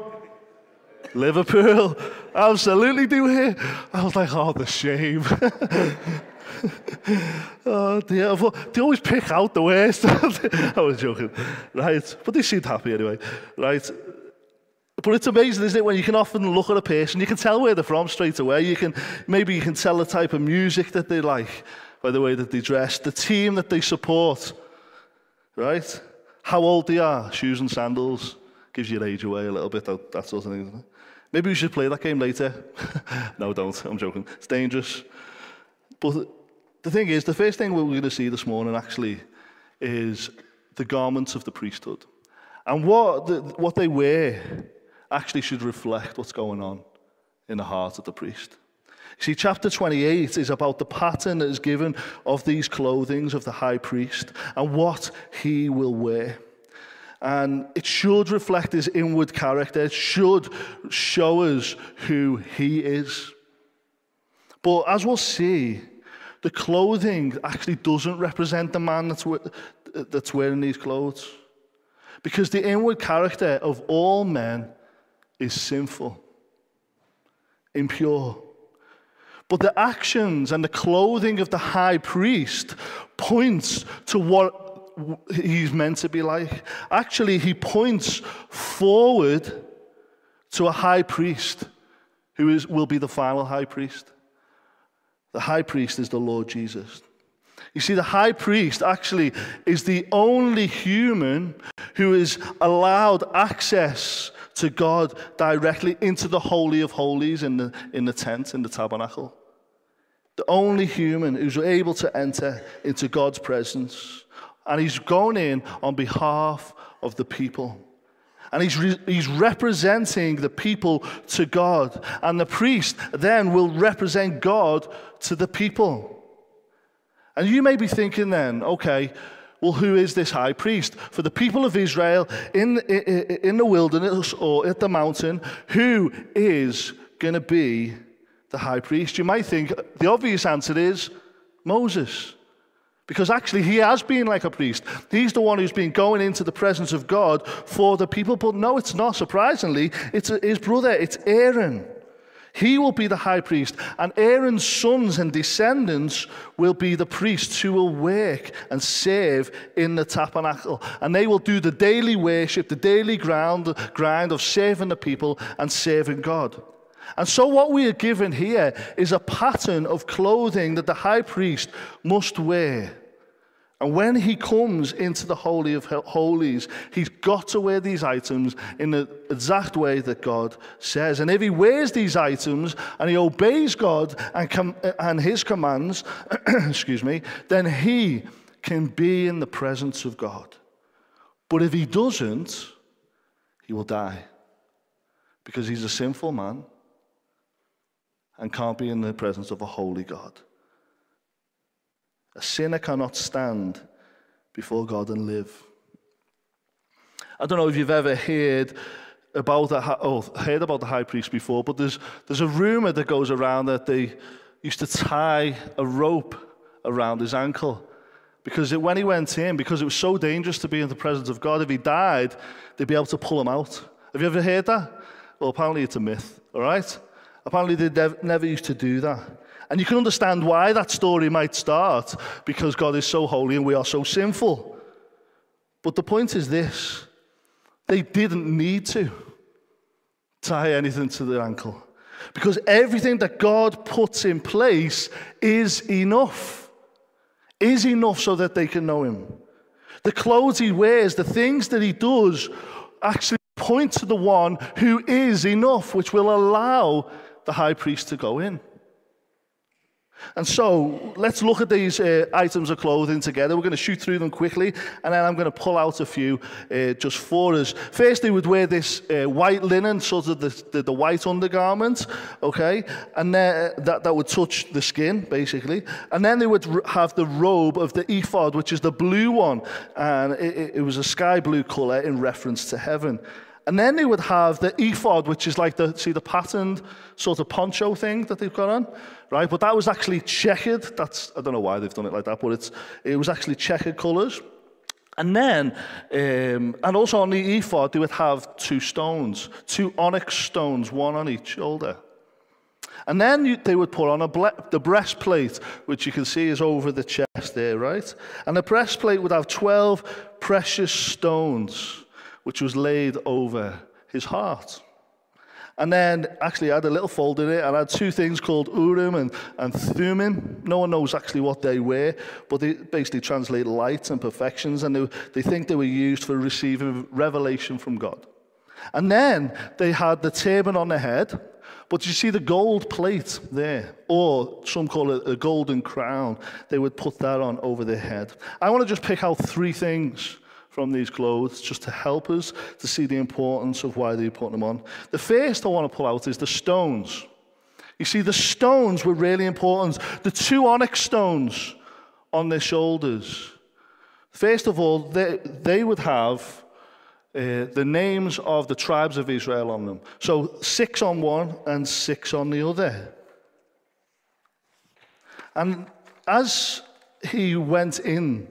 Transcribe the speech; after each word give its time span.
Liverpool. 1.14 1.96
Absolutely 2.34 3.06
do 3.06 3.26
here. 3.26 3.56
I 3.92 4.04
was 4.04 4.16
like, 4.16 4.32
oh, 4.32 4.52
the 4.52 4.66
shame. 4.66 5.24
oh 7.66 8.00
dear. 8.00 8.36
They 8.72 8.80
always 8.80 9.00
pick 9.00 9.30
out 9.30 9.54
the 9.54 9.62
worst. 9.62 10.04
I 10.04 10.80
was 10.80 10.98
joking. 10.98 11.30
Right. 11.74 12.16
But 12.24 12.34
they 12.34 12.42
seemed 12.42 12.66
happy 12.66 12.94
anyway. 12.94 13.18
Right. 13.56 13.88
But 15.02 15.14
it's 15.14 15.26
amazing, 15.26 15.64
isn't 15.64 15.78
it, 15.78 15.84
when 15.84 15.96
you 15.96 16.02
can 16.02 16.14
often 16.14 16.50
look 16.50 16.70
at 16.70 16.76
a 16.76 16.82
person, 16.82 17.20
you 17.20 17.26
can 17.26 17.36
tell 17.36 17.60
where 17.60 17.74
they're 17.74 17.84
from 17.84 18.08
straight 18.08 18.38
away. 18.38 18.62
You 18.62 18.76
can 18.76 18.94
maybe 19.26 19.54
you 19.54 19.60
can 19.60 19.74
tell 19.74 19.98
the 19.98 20.06
type 20.06 20.32
of 20.32 20.40
music 20.40 20.92
that 20.92 21.08
they 21.08 21.20
like 21.20 21.64
by 22.02 22.10
the 22.10 22.20
way 22.20 22.34
that 22.34 22.50
they 22.50 22.60
dress, 22.60 22.98
the 22.98 23.12
team 23.12 23.56
that 23.56 23.68
they 23.68 23.80
support. 23.80 24.52
Right? 25.54 26.00
How 26.42 26.60
old 26.60 26.86
they 26.86 26.98
are, 26.98 27.30
shoes 27.32 27.60
and 27.60 27.70
sandals. 27.70 28.36
Gives 28.76 28.90
you 28.90 28.98
your 28.98 29.08
age 29.08 29.24
away 29.24 29.46
a 29.46 29.52
little 29.52 29.70
bit, 29.70 29.86
that, 29.86 30.12
that 30.12 30.28
sort 30.28 30.44
of 30.44 30.52
thing. 30.52 30.84
Maybe 31.32 31.48
we 31.48 31.54
should 31.54 31.72
play 31.72 31.88
that 31.88 32.02
game 32.02 32.18
later. 32.18 32.62
no, 33.38 33.54
don't. 33.54 33.82
I'm 33.86 33.96
joking. 33.96 34.26
It's 34.34 34.46
dangerous. 34.46 35.02
But 35.98 36.28
the 36.82 36.90
thing 36.90 37.08
is, 37.08 37.24
the 37.24 37.32
first 37.32 37.56
thing 37.56 37.72
we're 37.72 37.84
going 37.84 38.02
to 38.02 38.10
see 38.10 38.28
this 38.28 38.46
morning 38.46 38.76
actually 38.76 39.20
is 39.80 40.28
the 40.74 40.84
garments 40.84 41.34
of 41.34 41.44
the 41.44 41.50
priesthood. 41.50 42.04
And 42.66 42.84
what, 42.84 43.26
the, 43.26 43.40
what 43.40 43.76
they 43.76 43.88
wear 43.88 44.66
actually 45.10 45.40
should 45.40 45.62
reflect 45.62 46.18
what's 46.18 46.32
going 46.32 46.62
on 46.62 46.82
in 47.48 47.56
the 47.56 47.64
heart 47.64 47.98
of 47.98 48.04
the 48.04 48.12
priest. 48.12 48.58
See, 49.20 49.34
chapter 49.34 49.70
28 49.70 50.36
is 50.36 50.50
about 50.50 50.78
the 50.78 50.84
pattern 50.84 51.38
that 51.38 51.48
is 51.48 51.58
given 51.58 51.96
of 52.26 52.44
these 52.44 52.68
clothings 52.68 53.32
of 53.32 53.42
the 53.42 53.52
high 53.52 53.78
priest 53.78 54.34
and 54.54 54.74
what 54.74 55.10
he 55.42 55.70
will 55.70 55.94
wear. 55.94 56.36
And 57.22 57.66
it 57.74 57.86
should 57.86 58.30
reflect 58.30 58.72
his 58.72 58.88
inward 58.88 59.32
character. 59.32 59.80
It 59.80 59.92
should 59.92 60.48
show 60.90 61.42
us 61.42 61.76
who 62.06 62.36
he 62.56 62.80
is. 62.80 63.32
But 64.62 64.82
as 64.82 65.06
we'll 65.06 65.16
see, 65.16 65.80
the 66.42 66.50
clothing 66.50 67.36
actually 67.42 67.76
doesn't 67.76 68.18
represent 68.18 68.72
the 68.72 68.80
man 68.80 69.08
that's, 69.08 69.24
that's 69.94 70.34
wearing 70.34 70.60
these 70.60 70.76
clothes. 70.76 71.28
Because 72.22 72.50
the 72.50 72.66
inward 72.66 72.98
character 72.98 73.58
of 73.62 73.80
all 73.88 74.24
men 74.24 74.68
is 75.38 75.58
sinful, 75.60 76.20
impure. 77.74 78.42
But 79.48 79.60
the 79.60 79.78
actions 79.78 80.50
and 80.50 80.64
the 80.64 80.68
clothing 80.68 81.38
of 81.38 81.50
the 81.50 81.58
high 81.58 81.98
priest 81.98 82.74
points 83.16 83.84
to 84.06 84.18
what 84.18 84.65
he's 85.34 85.72
meant 85.72 85.98
to 85.98 86.08
be 86.08 86.22
like. 86.22 86.64
Actually, 86.90 87.38
he 87.38 87.54
points 87.54 88.22
forward 88.48 89.64
to 90.52 90.66
a 90.66 90.72
high 90.72 91.02
priest 91.02 91.64
who 92.34 92.48
is, 92.48 92.66
will 92.66 92.86
be 92.86 92.98
the 92.98 93.08
final 93.08 93.44
high 93.44 93.64
priest. 93.64 94.12
The 95.32 95.40
high 95.40 95.62
priest 95.62 95.98
is 95.98 96.08
the 96.08 96.20
Lord 96.20 96.48
Jesus. 96.48 97.02
You 97.74 97.80
see, 97.80 97.94
the 97.94 98.02
high 98.02 98.32
priest 98.32 98.82
actually 98.82 99.32
is 99.66 99.84
the 99.84 100.06
only 100.12 100.66
human 100.66 101.54
who 101.94 102.14
is 102.14 102.38
allowed 102.60 103.24
access 103.34 104.30
to 104.54 104.70
God 104.70 105.18
directly 105.36 105.96
into 106.00 106.28
the 106.28 106.38
Holy 106.38 106.80
of 106.80 106.90
Holies 106.92 107.42
in 107.42 107.58
the, 107.58 107.72
in 107.92 108.06
the 108.06 108.12
tent, 108.12 108.54
in 108.54 108.62
the 108.62 108.68
tabernacle. 108.68 109.34
The 110.36 110.44
only 110.48 110.86
human 110.86 111.34
who's 111.34 111.58
able 111.58 111.94
to 111.94 112.14
enter 112.16 112.62
into 112.84 113.08
God's 113.08 113.38
presence. 113.38 114.24
And 114.66 114.80
he's 114.80 114.98
going 114.98 115.36
in 115.36 115.62
on 115.82 115.94
behalf 115.94 116.74
of 117.02 117.14
the 117.14 117.24
people. 117.24 117.80
And 118.52 118.62
he's, 118.62 118.76
re- 118.76 118.98
he's 119.06 119.28
representing 119.28 120.36
the 120.36 120.48
people 120.48 121.00
to 121.28 121.46
God. 121.46 122.04
And 122.22 122.38
the 122.38 122.46
priest 122.46 122.96
then 123.12 123.52
will 123.52 123.70
represent 123.70 124.40
God 124.40 124.86
to 125.20 125.36
the 125.36 125.48
people. 125.48 126.24
And 127.36 127.48
you 127.48 127.62
may 127.62 127.76
be 127.76 127.86
thinking 127.86 128.30
then, 128.30 128.62
okay, 128.62 129.12
well, 129.60 129.72
who 129.72 129.96
is 129.96 130.14
this 130.14 130.30
high 130.30 130.52
priest? 130.52 130.94
For 130.94 131.22
the 131.22 131.30
people 131.30 131.64
of 131.64 131.76
Israel 131.76 132.28
in, 132.54 132.78
in, 132.88 133.38
in 133.42 133.56
the 133.56 133.64
wilderness 133.64 134.32
or 134.34 134.66
at 134.66 134.80
the 134.80 134.88
mountain, 134.88 135.40
who 135.68 136.12
is 136.34 136.92
going 137.18 137.34
to 137.34 137.40
be 137.40 137.94
the 138.50 138.58
high 138.58 138.80
priest? 138.80 139.18
You 139.18 139.24
might 139.24 139.46
think 139.46 139.72
the 139.98 140.10
obvious 140.10 140.46
answer 140.46 140.78
is 140.78 141.10
Moses. 141.64 142.35
Because 143.06 143.30
actually, 143.30 143.62
he 143.62 143.76
has 143.76 144.02
been 144.02 144.26
like 144.26 144.44
a 144.44 144.50
priest. 144.50 144.82
He's 145.10 145.32
the 145.32 145.40
one 145.40 145.58
who's 145.58 145.72
been 145.72 145.92
going 145.92 146.20
into 146.20 146.42
the 146.42 146.52
presence 146.52 146.92
of 146.92 147.06
God 147.06 147.46
for 147.46 147.96
the 147.96 148.06
people. 148.06 148.36
But 148.36 148.56
no, 148.56 148.78
it's 148.78 148.94
not. 148.94 149.14
Surprisingly, 149.14 149.92
it's 150.12 150.28
his 150.28 150.58
brother, 150.58 150.90
it's 150.90 151.16
Aaron. 151.24 151.86
He 152.52 152.78
will 152.78 152.92
be 152.92 153.06
the 153.06 153.16
high 153.16 153.42
priest, 153.42 153.76
and 153.98 154.14
Aaron's 154.16 154.66
sons 154.66 155.18
and 155.18 155.30
descendants 155.30 156.26
will 156.56 156.72
be 156.72 156.94
the 156.94 157.04
priests 157.04 157.60
who 157.60 157.74
will 157.74 157.94
work 157.94 158.50
and 158.70 158.82
serve 158.82 159.50
in 159.76 159.94
the 159.94 160.06
tabernacle. 160.06 160.80
And 161.02 161.14
they 161.14 161.26
will 161.26 161.38
do 161.38 161.60
the 161.60 161.70
daily 161.70 162.16
worship, 162.16 162.70
the 162.70 162.74
daily 162.74 163.18
ground, 163.18 163.74
grind 163.92 164.32
of 164.32 164.40
serving 164.40 164.88
the 164.88 164.96
people 164.96 165.38
and 165.58 165.70
serving 165.70 166.22
God. 166.22 166.56
And 167.16 167.26
so, 167.26 167.46
what 167.46 167.72
we 167.72 167.86
are 167.86 167.92
given 167.92 168.32
here 168.32 168.74
is 168.96 169.12
a 169.12 169.18
pattern 169.18 169.86
of 169.86 170.06
clothing 170.06 170.74
that 170.74 170.86
the 170.86 170.94
high 170.94 171.22
priest 171.22 171.70
must 172.02 172.38
wear. 172.38 172.96
And 173.80 173.94
when 173.94 174.14
he 174.14 174.36
comes 174.36 174.92
into 174.94 175.26
the 175.26 175.34
Holy 175.34 175.74
of 175.74 175.84
Holies, 175.84 176.66
he's 176.92 177.10
got 177.10 177.48
to 177.48 177.60
wear 177.60 177.78
these 177.78 178.02
items 178.02 178.56
in 178.78 178.90
the 178.90 179.06
exact 179.30 179.76
way 179.76 180.00
that 180.00 180.22
God 180.22 180.56
says. 180.78 181.20
And 181.20 181.30
if 181.30 181.42
he 181.42 181.50
wears 181.50 181.92
these 181.92 182.16
items 182.16 182.74
and 182.98 183.10
he 183.10 183.18
obeys 183.18 183.74
God 183.74 184.18
and, 184.34 184.48
com- 184.48 184.76
and 184.98 185.20
his 185.20 185.44
commands, 185.44 186.04
excuse 186.46 187.04
me, 187.04 187.20
then 187.48 187.66
he 187.66 188.22
can 188.62 188.86
be 188.86 189.28
in 189.28 189.40
the 189.40 189.46
presence 189.46 190.06
of 190.06 190.16
God. 190.16 190.56
But 191.50 191.62
if 191.62 191.74
he 191.74 191.84
doesn't, 191.84 192.72
he 193.66 193.74
will 193.74 193.84
die 193.84 194.24
because 195.44 195.68
he's 195.68 195.84
a 195.84 195.88
sinful 195.88 196.32
man 196.32 196.64
and 198.38 198.52
can't 198.52 198.78
be 198.78 198.88
in 198.88 199.00
the 199.00 199.12
presence 199.12 199.50
of 199.50 199.62
a 199.62 199.66
holy 199.66 200.04
God. 200.04 200.32
A 202.34 202.42
sinner 202.42 202.78
cannot 202.78 203.16
stand 203.16 203.80
before 204.52 204.84
God 204.84 205.08
and 205.08 205.26
live. 205.26 205.50
I 207.40 207.46
don't 207.46 207.58
know 207.58 207.68
if 207.68 207.76
you've 207.76 207.90
ever 207.90 208.14
heard 208.14 208.74
about 209.34 209.68
the, 209.68 209.98
oh, 210.00 210.22
heard 210.22 210.62
about 210.62 210.80
the 210.80 210.86
high 210.86 211.02
priest 211.02 211.30
before, 211.30 211.62
but 211.62 211.76
there's, 211.76 211.98
there's 212.26 212.40
a 212.40 212.46
rumor 212.46 212.92
that 212.92 213.06
goes 213.06 213.30
around 213.30 213.66
that 213.66 213.86
they 213.86 214.14
used 214.62 214.78
to 214.78 214.86
tie 214.86 215.56
a 215.76 215.86
rope 215.86 216.34
around 216.84 217.20
his 217.20 217.34
ankle. 217.34 217.86
Because 218.42 218.72
it, 218.72 218.80
when 218.80 218.96
he 218.96 219.04
went 219.04 219.36
in, 219.38 219.56
because 219.56 219.82
it 219.82 219.84
was 219.84 219.94
so 219.94 220.16
dangerous 220.16 220.58
to 220.58 220.68
be 220.68 220.80
in 220.80 220.88
the 220.88 220.94
presence 220.94 221.28
of 221.28 221.40
God, 221.40 221.60
if 221.62 221.68
he 221.68 221.76
died, 221.76 222.34
they'd 222.76 222.86
be 222.86 222.94
able 222.94 223.06
to 223.06 223.18
pull 223.18 223.40
him 223.40 223.48
out. 223.48 223.82
Have 224.12 224.22
you 224.22 224.28
ever 224.28 224.40
heard 224.40 224.66
that? 224.66 224.92
Well, 225.38 225.50
apparently 225.50 225.82
it's 225.82 225.96
a 225.96 226.00
myth, 226.00 226.40
all 226.54 226.62
right? 226.62 226.98
Apparently, 227.46 227.76
they 227.76 228.08
never 228.22 228.44
used 228.44 228.64
to 228.64 228.74
do 228.74 229.00
that. 229.00 229.20
And 229.70 229.80
you 229.80 229.86
can 229.86 229.96
understand 229.96 230.44
why 230.44 230.72
that 230.72 230.90
story 230.90 231.28
might 231.28 231.54
start 231.54 232.14
because 232.44 232.76
God 232.76 232.94
is 232.96 233.06
so 233.06 233.26
holy 233.26 233.56
and 233.56 233.64
we 233.64 233.74
are 233.74 233.84
so 233.84 234.04
sinful. 234.04 234.76
But 235.82 235.94
the 235.94 236.02
point 236.02 236.34
is 236.34 236.48
this 236.48 237.06
they 237.86 238.02
didn't 238.02 238.44
need 238.44 238.86
to 238.86 239.10
tie 240.42 240.72
anything 240.72 241.08
to 241.08 241.24
their 241.24 241.42
ankle 241.42 241.82
Because 242.34 242.58
everything 242.66 243.18
that 243.18 243.38
God 243.38 243.84
puts 243.84 244.24
in 244.24 244.40
place 244.40 245.08
is 245.40 245.80
enough. 245.88 246.68
Is 247.60 247.86
enough 247.86 248.20
so 248.20 248.36
that 248.36 248.54
they 248.54 248.66
can 248.66 248.86
know 248.86 249.04
Him. 249.04 249.26
The 250.02 250.12
clothes 250.12 250.58
He 250.58 250.72
wears, 250.72 251.14
the 251.14 251.24
things 251.24 251.68
that 251.68 251.82
He 251.82 251.92
does, 251.92 252.48
actually 253.02 253.38
point 253.56 253.92
to 253.92 254.06
the 254.06 254.16
one 254.16 254.58
who 254.76 255.02
is 255.06 255.44
enough, 255.44 255.94
which 255.94 256.12
will 256.12 256.34
allow 256.34 257.10
the 257.46 257.52
high 257.52 257.74
priest 257.74 258.08
to 258.08 258.16
go 258.16 258.40
in. 258.40 258.60
And 260.34 260.46
so 260.46 261.12
let's 261.16 261.42
look 261.42 261.60
at 261.60 261.68
these 261.68 262.00
uh, 262.00 262.26
items 262.32 262.70
of 262.70 262.78
clothing 262.78 263.20
together. 263.20 263.54
We're 263.54 263.62
going 263.62 263.70
to 263.72 263.76
shoot 263.76 264.00
through 264.00 264.18
them 264.18 264.30
quickly, 264.30 264.72
and 265.04 265.12
then 265.12 265.24
I'm 265.24 265.34
going 265.34 265.44
to 265.44 265.50
pull 265.50 265.78
out 265.78 266.00
a 266.00 266.06
few 266.06 266.40
uh, 266.70 266.94
just 266.94 267.18
for 267.18 267.54
us. 267.54 267.72
First, 267.92 268.22
they 268.22 268.30
would 268.30 268.46
wear 268.46 268.66
this 268.66 269.02
uh, 269.10 269.28
white 269.28 269.62
linen, 269.62 270.00
sort 270.00 270.28
of 270.28 270.40
the, 270.40 270.64
the, 270.72 270.82
the 270.82 270.92
white 270.92 271.26
undergarment, 271.26 272.06
okay, 272.42 272.84
and 273.16 273.34
then, 273.34 273.72
that, 273.78 274.04
that 274.04 274.14
would 274.14 274.26
touch 274.26 274.72
the 274.72 274.82
skin, 274.82 275.20
basically. 275.20 275.82
And 276.12 276.24
then 276.24 276.38
they 276.38 276.46
would 276.46 276.66
have 276.86 277.14
the 277.14 277.26
robe 277.26 277.78
of 277.78 277.92
the 277.92 278.10
ephod, 278.10 278.54
which 278.54 278.72
is 278.72 278.80
the 278.80 278.92
blue 278.92 279.30
one, 279.30 279.62
and 279.96 280.32
it, 280.34 280.76
it 280.76 280.82
was 280.82 280.96
a 280.96 281.04
sky 281.04 281.40
blue 281.40 281.62
color 281.62 282.00
in 282.00 282.20
reference 282.20 282.70
to 282.70 282.78
heaven. 282.78 283.20
And 283.66 283.76
then 283.76 283.96
they 283.96 284.04
would 284.04 284.20
have 284.20 284.60
the 284.60 284.72
ephod, 284.80 285.26
which 285.26 285.48
is 285.48 285.58
like 285.58 285.74
the, 285.76 285.92
see, 285.96 286.12
the 286.12 286.20
patterned 286.20 286.82
sort 287.16 287.40
of 287.40 287.48
poncho 287.48 287.96
thing 287.96 288.22
that 288.26 288.38
they've 288.38 288.52
got 288.52 288.68
on, 288.68 288.86
right? 289.30 289.50
But 289.50 289.60
that 289.60 289.74
was 289.74 289.88
actually 289.88 290.20
checkered. 290.20 290.96
That's, 290.96 291.32
I 291.36 291.40
don't 291.40 291.52
know 291.52 291.60
why 291.60 291.80
they've 291.80 291.92
done 291.92 292.06
it 292.06 292.12
like 292.12 292.26
that, 292.26 292.38
but 292.40 292.52
it's, 292.52 292.70
it 293.02 293.16
was 293.16 293.28
actually 293.28 293.56
checkered 293.56 293.96
colours. 293.96 294.40
And 295.18 295.34
then, 295.34 295.74
um, 296.12 296.76
and 296.84 296.96
also 296.96 297.20
on 297.20 297.30
the 297.30 297.56
ephod, 297.56 297.92
they 297.92 297.98
would 297.98 298.10
have 298.12 298.56
two 298.56 298.78
stones, 298.78 299.48
two 299.66 299.92
onyx 299.98 300.36
stones, 300.36 300.92
one 300.92 301.16
on 301.16 301.28
each 301.28 301.48
shoulder. 301.48 301.96
And 303.08 303.20
then 303.20 303.44
you, 303.44 303.56
they 303.56 303.74
would 303.74 303.90
put 303.90 304.08
on 304.08 304.22
a 304.22 304.28
ble- 304.28 304.56
the 304.70 304.78
breastplate, 304.78 305.58
which 305.86 306.06
you 306.06 306.12
can 306.12 306.24
see 306.24 306.48
is 306.48 306.60
over 306.60 306.92
the 306.92 307.04
chest 307.04 307.54
there, 307.54 307.78
right? 307.78 308.14
And 308.46 308.56
the 308.56 308.62
breastplate 308.62 309.20
would 309.22 309.32
have 309.32 309.48
12 309.48 310.38
precious 310.40 310.92
stones 310.92 312.04
which 312.46 312.62
was 312.62 312.76
laid 312.76 313.16
over 313.26 313.76
his 314.12 314.24
heart. 314.24 314.80
And 315.78 315.92
then 315.92 316.28
actually 316.40 316.70
I 316.70 316.76
had 316.76 316.84
a 316.84 316.90
little 316.90 317.08
fold 317.08 317.40
in 317.40 317.50
it 317.50 317.64
and 317.64 317.74
I 317.74 317.80
had 317.80 317.88
two 317.88 318.12
things 318.12 318.40
called 318.40 318.68
Urim 318.68 319.16
and, 319.16 319.32
and 319.58 319.74
Thummim. 319.74 320.62
No 320.62 320.78
one 320.78 320.90
knows 320.90 321.12
actually 321.12 321.40
what 321.40 321.60
they 321.60 321.80
were, 321.80 322.14
but 322.48 322.60
they 322.60 322.74
basically 322.74 323.20
translate 323.20 323.66
light 323.66 324.10
and 324.10 324.20
perfections 324.20 324.84
and 324.84 324.94
they, 324.94 325.08
they 325.32 325.42
think 325.42 325.66
they 325.66 325.74
were 325.74 325.82
used 325.82 326.22
for 326.22 326.38
receiving 326.38 327.08
revelation 327.10 327.78
from 327.78 327.98
God. 327.98 328.24
And 328.94 329.10
then 329.10 329.52
they 329.76 329.90
had 329.90 330.22
the 330.22 330.30
turban 330.30 330.76
on 330.76 330.86
the 330.86 330.98
head, 330.98 331.40
but 331.88 332.06
you 332.06 332.12
see 332.12 332.30
the 332.30 332.38
gold 332.38 332.88
plate 332.88 333.40
there, 333.50 333.96
or 334.06 334.62
some 334.64 334.86
call 334.86 335.10
it 335.10 335.26
a 335.26 335.34
golden 335.34 335.82
crown. 335.82 336.38
They 336.68 336.78
would 336.78 336.96
put 336.96 337.18
that 337.18 337.40
on 337.40 337.58
over 337.64 337.84
their 337.84 337.98
head. 337.98 338.34
I 338.62 338.70
want 338.70 338.82
to 338.82 338.88
just 338.88 339.02
pick 339.02 339.24
out 339.24 339.36
three 339.38 339.72
things 339.72 340.38
from 340.76 340.92
these 340.92 341.08
clothes 341.08 341.62
just 341.62 341.80
to 341.80 341.90
help 341.90 342.28
us 342.28 342.52
to 342.78 342.86
see 342.86 343.06
the 343.06 343.16
importance 343.16 343.82
of 343.82 343.96
why 343.96 344.14
they 344.14 344.28
put 344.28 344.52
them 344.52 344.62
on. 344.62 344.82
The 345.10 345.16
first 345.16 345.64
I 345.64 345.70
want 345.70 345.90
to 345.90 345.96
pull 345.96 346.06
out 346.06 346.28
is 346.28 346.36
the 346.36 346.46
stones. 346.46 347.24
You 347.98 348.04
see, 348.04 348.20
the 348.20 348.34
stones 348.34 349.02
were 349.02 349.14
really 349.14 349.46
important. 349.46 349.98
The 350.22 350.30
two 350.30 350.66
onyx 350.66 351.00
stones 351.00 351.74
on 352.30 352.50
their 352.50 352.60
shoulders. 352.60 353.52
First 354.32 354.66
of 354.66 354.78
all, 354.78 354.98
they, 354.98 355.38
they 355.62 355.82
would 355.82 356.00
have 356.00 356.42
uh, 357.34 357.72
the 357.72 357.86
names 357.86 358.38
of 358.40 358.68
the 358.68 358.74
tribes 358.74 359.16
of 359.16 359.30
Israel 359.30 359.70
on 359.70 359.86
them. 359.86 360.00
So 360.18 360.58
six 360.60 361.00
on 361.00 361.22
one 361.22 361.56
and 361.66 361.88
six 361.88 362.34
on 362.34 362.50
the 362.50 362.68
other. 362.68 363.14
And 365.54 365.86
as 366.28 366.82
he 367.22 367.56
went 367.56 368.00
in 368.00 368.48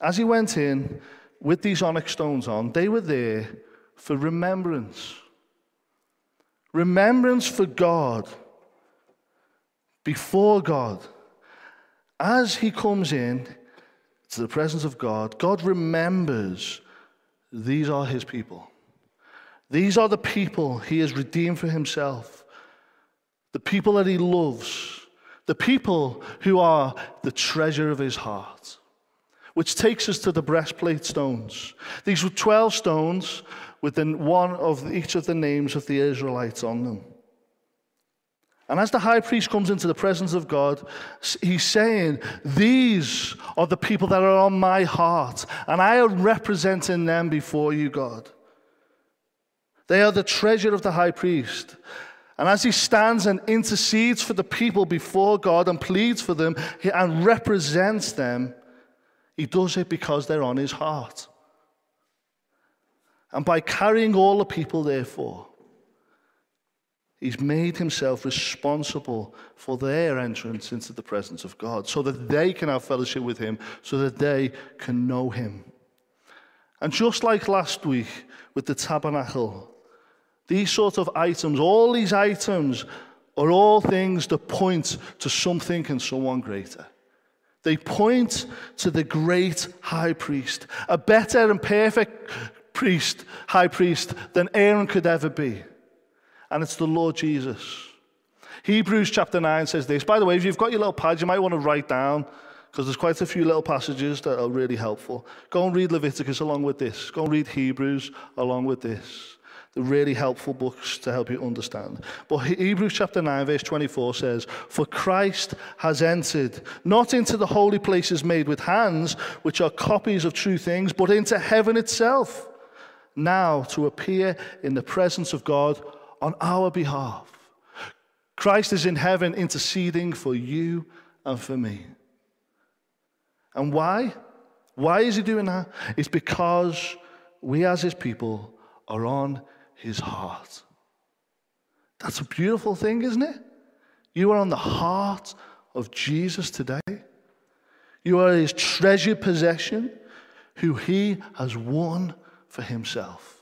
as 0.00 0.16
he 0.16 0.24
went 0.24 0.56
in 0.56 1.00
with 1.40 1.62
these 1.62 1.82
onyx 1.82 2.12
stones 2.12 2.48
on, 2.48 2.72
they 2.72 2.88
were 2.88 3.00
there 3.00 3.48
for 3.96 4.16
remembrance. 4.16 5.14
Remembrance 6.72 7.46
for 7.46 7.66
God, 7.66 8.28
before 10.04 10.62
God. 10.62 11.04
As 12.20 12.56
he 12.56 12.70
comes 12.70 13.12
in 13.12 13.46
to 14.30 14.40
the 14.40 14.48
presence 14.48 14.84
of 14.84 14.98
God, 14.98 15.38
God 15.38 15.62
remembers 15.62 16.80
these 17.52 17.88
are 17.88 18.04
his 18.04 18.24
people. 18.24 18.70
These 19.70 19.98
are 19.98 20.08
the 20.08 20.18
people 20.18 20.78
he 20.78 20.98
has 21.00 21.12
redeemed 21.12 21.58
for 21.58 21.68
himself, 21.68 22.44
the 23.52 23.60
people 23.60 23.94
that 23.94 24.06
he 24.06 24.18
loves, 24.18 25.06
the 25.46 25.54
people 25.54 26.22
who 26.40 26.58
are 26.58 26.94
the 27.22 27.32
treasure 27.32 27.90
of 27.90 27.98
his 27.98 28.16
heart 28.16 28.78
which 29.58 29.74
takes 29.74 30.08
us 30.08 30.20
to 30.20 30.30
the 30.30 30.40
breastplate 30.40 31.04
stones. 31.04 31.74
These 32.04 32.22
were 32.22 32.30
12 32.30 32.72
stones 32.72 33.42
within 33.82 34.24
one 34.24 34.52
of 34.54 34.88
each 34.94 35.16
of 35.16 35.26
the 35.26 35.34
names 35.34 35.74
of 35.74 35.84
the 35.86 35.98
Israelites 35.98 36.62
on 36.62 36.84
them. 36.84 37.04
And 38.68 38.78
as 38.78 38.92
the 38.92 39.00
high 39.00 39.18
priest 39.18 39.50
comes 39.50 39.70
into 39.70 39.88
the 39.88 39.96
presence 39.96 40.32
of 40.32 40.46
God, 40.46 40.86
he's 41.42 41.64
saying, 41.64 42.20
These 42.44 43.34
are 43.56 43.66
the 43.66 43.76
people 43.76 44.06
that 44.06 44.22
are 44.22 44.38
on 44.38 44.60
my 44.60 44.84
heart, 44.84 45.44
and 45.66 45.82
I 45.82 45.96
am 45.96 46.22
representing 46.22 47.04
them 47.04 47.28
before 47.28 47.72
you, 47.72 47.90
God. 47.90 48.30
They 49.88 50.02
are 50.02 50.12
the 50.12 50.22
treasure 50.22 50.72
of 50.72 50.82
the 50.82 50.92
high 50.92 51.10
priest. 51.10 51.74
And 52.38 52.48
as 52.48 52.62
he 52.62 52.70
stands 52.70 53.26
and 53.26 53.40
intercedes 53.48 54.22
for 54.22 54.34
the 54.34 54.44
people 54.44 54.86
before 54.86 55.36
God 55.36 55.68
and 55.68 55.80
pleads 55.80 56.22
for 56.22 56.34
them 56.34 56.54
and 56.94 57.24
represents 57.26 58.12
them, 58.12 58.54
he 59.38 59.46
does 59.46 59.76
it 59.76 59.88
because 59.88 60.26
they're 60.26 60.42
on 60.42 60.56
his 60.56 60.72
heart. 60.72 61.28
And 63.30 63.44
by 63.44 63.60
carrying 63.60 64.16
all 64.16 64.38
the 64.38 64.44
people, 64.44 64.82
therefore, 64.82 65.46
he's 67.20 67.38
made 67.38 67.76
himself 67.76 68.24
responsible 68.24 69.36
for 69.54 69.78
their 69.78 70.18
entrance 70.18 70.72
into 70.72 70.92
the 70.92 71.04
presence 71.04 71.44
of 71.44 71.56
God 71.56 71.86
so 71.86 72.02
that 72.02 72.28
they 72.28 72.52
can 72.52 72.68
have 72.68 72.82
fellowship 72.82 73.22
with 73.22 73.38
him, 73.38 73.60
so 73.80 73.98
that 73.98 74.18
they 74.18 74.50
can 74.76 75.06
know 75.06 75.30
him. 75.30 75.64
And 76.80 76.92
just 76.92 77.22
like 77.22 77.46
last 77.46 77.86
week 77.86 78.08
with 78.54 78.66
the 78.66 78.74
tabernacle, 78.74 79.72
these 80.48 80.72
sort 80.72 80.98
of 80.98 81.08
items, 81.14 81.60
all 81.60 81.92
these 81.92 82.12
items, 82.12 82.84
are 83.36 83.52
all 83.52 83.80
things 83.80 84.26
that 84.26 84.48
point 84.48 84.98
to 85.20 85.30
something 85.30 85.86
and 85.88 86.02
someone 86.02 86.40
greater. 86.40 86.84
They 87.68 87.76
point 87.76 88.46
to 88.78 88.90
the 88.90 89.04
great 89.04 89.68
high 89.82 90.14
priest, 90.14 90.66
a 90.88 90.96
better 90.96 91.50
and 91.50 91.60
perfect 91.60 92.30
priest, 92.72 93.26
high 93.46 93.68
priest 93.68 94.14
than 94.32 94.48
Aaron 94.54 94.86
could 94.86 95.06
ever 95.06 95.28
be. 95.28 95.62
And 96.50 96.62
it's 96.62 96.76
the 96.76 96.86
Lord 96.86 97.16
Jesus. 97.16 97.60
Hebrews 98.62 99.10
chapter 99.10 99.38
9 99.38 99.66
says 99.66 99.86
this. 99.86 100.02
By 100.02 100.18
the 100.18 100.24
way, 100.24 100.34
if 100.34 100.46
you've 100.46 100.56
got 100.56 100.70
your 100.70 100.78
little 100.78 100.94
pad, 100.94 101.20
you 101.20 101.26
might 101.26 101.40
want 101.40 101.52
to 101.52 101.58
write 101.58 101.88
down, 101.88 102.24
because 102.72 102.86
there's 102.86 102.96
quite 102.96 103.20
a 103.20 103.26
few 103.26 103.44
little 103.44 103.60
passages 103.60 104.22
that 104.22 104.42
are 104.42 104.48
really 104.48 104.76
helpful. 104.76 105.26
Go 105.50 105.66
and 105.66 105.76
read 105.76 105.92
Leviticus 105.92 106.40
along 106.40 106.62
with 106.62 106.78
this. 106.78 107.10
Go 107.10 107.24
and 107.24 107.32
read 107.32 107.48
Hebrews 107.48 108.12
along 108.38 108.64
with 108.64 108.80
this 108.80 109.36
really 109.82 110.14
helpful 110.14 110.54
books 110.54 110.98
to 110.98 111.12
help 111.12 111.30
you 111.30 111.42
understand. 111.44 112.04
But 112.28 112.38
Hebrews 112.38 112.92
chapter 112.92 113.22
9, 113.22 113.46
verse 113.46 113.62
24 113.62 114.14
says, 114.14 114.46
For 114.68 114.84
Christ 114.86 115.54
has 115.78 116.02
entered, 116.02 116.60
not 116.84 117.14
into 117.14 117.36
the 117.36 117.46
holy 117.46 117.78
places 117.78 118.24
made 118.24 118.48
with 118.48 118.60
hands, 118.60 119.14
which 119.42 119.60
are 119.60 119.70
copies 119.70 120.24
of 120.24 120.32
true 120.32 120.58
things, 120.58 120.92
but 120.92 121.10
into 121.10 121.38
heaven 121.38 121.76
itself, 121.76 122.48
now 123.14 123.62
to 123.64 123.86
appear 123.86 124.36
in 124.62 124.74
the 124.74 124.82
presence 124.82 125.32
of 125.32 125.44
God 125.44 125.80
on 126.20 126.34
our 126.40 126.70
behalf. 126.70 127.32
Christ 128.36 128.72
is 128.72 128.86
in 128.86 128.96
heaven 128.96 129.34
interceding 129.34 130.12
for 130.12 130.34
you 130.34 130.86
and 131.24 131.40
for 131.40 131.56
me. 131.56 131.84
And 133.54 133.72
why? 133.72 134.14
Why 134.76 135.00
is 135.00 135.16
he 135.16 135.22
doing 135.22 135.46
that? 135.46 135.68
It's 135.96 136.08
because 136.08 136.96
we 137.40 137.64
as 137.64 137.82
his 137.82 137.94
people 137.94 138.54
are 138.86 139.04
on 139.04 139.42
his 139.78 139.98
heart. 139.98 140.62
That's 142.00 142.20
a 142.20 142.24
beautiful 142.24 142.74
thing, 142.74 143.02
isn't 143.02 143.22
it? 143.22 143.40
You 144.14 144.32
are 144.32 144.36
on 144.36 144.48
the 144.48 144.56
heart 144.56 145.34
of 145.74 145.90
Jesus 145.90 146.50
today. 146.50 146.80
You 148.04 148.18
are 148.18 148.32
his 148.32 148.52
treasured 148.52 149.20
possession, 149.20 149.90
who 150.56 150.74
he 150.74 151.18
has 151.34 151.56
won 151.56 152.14
for 152.48 152.62
himself. 152.62 153.36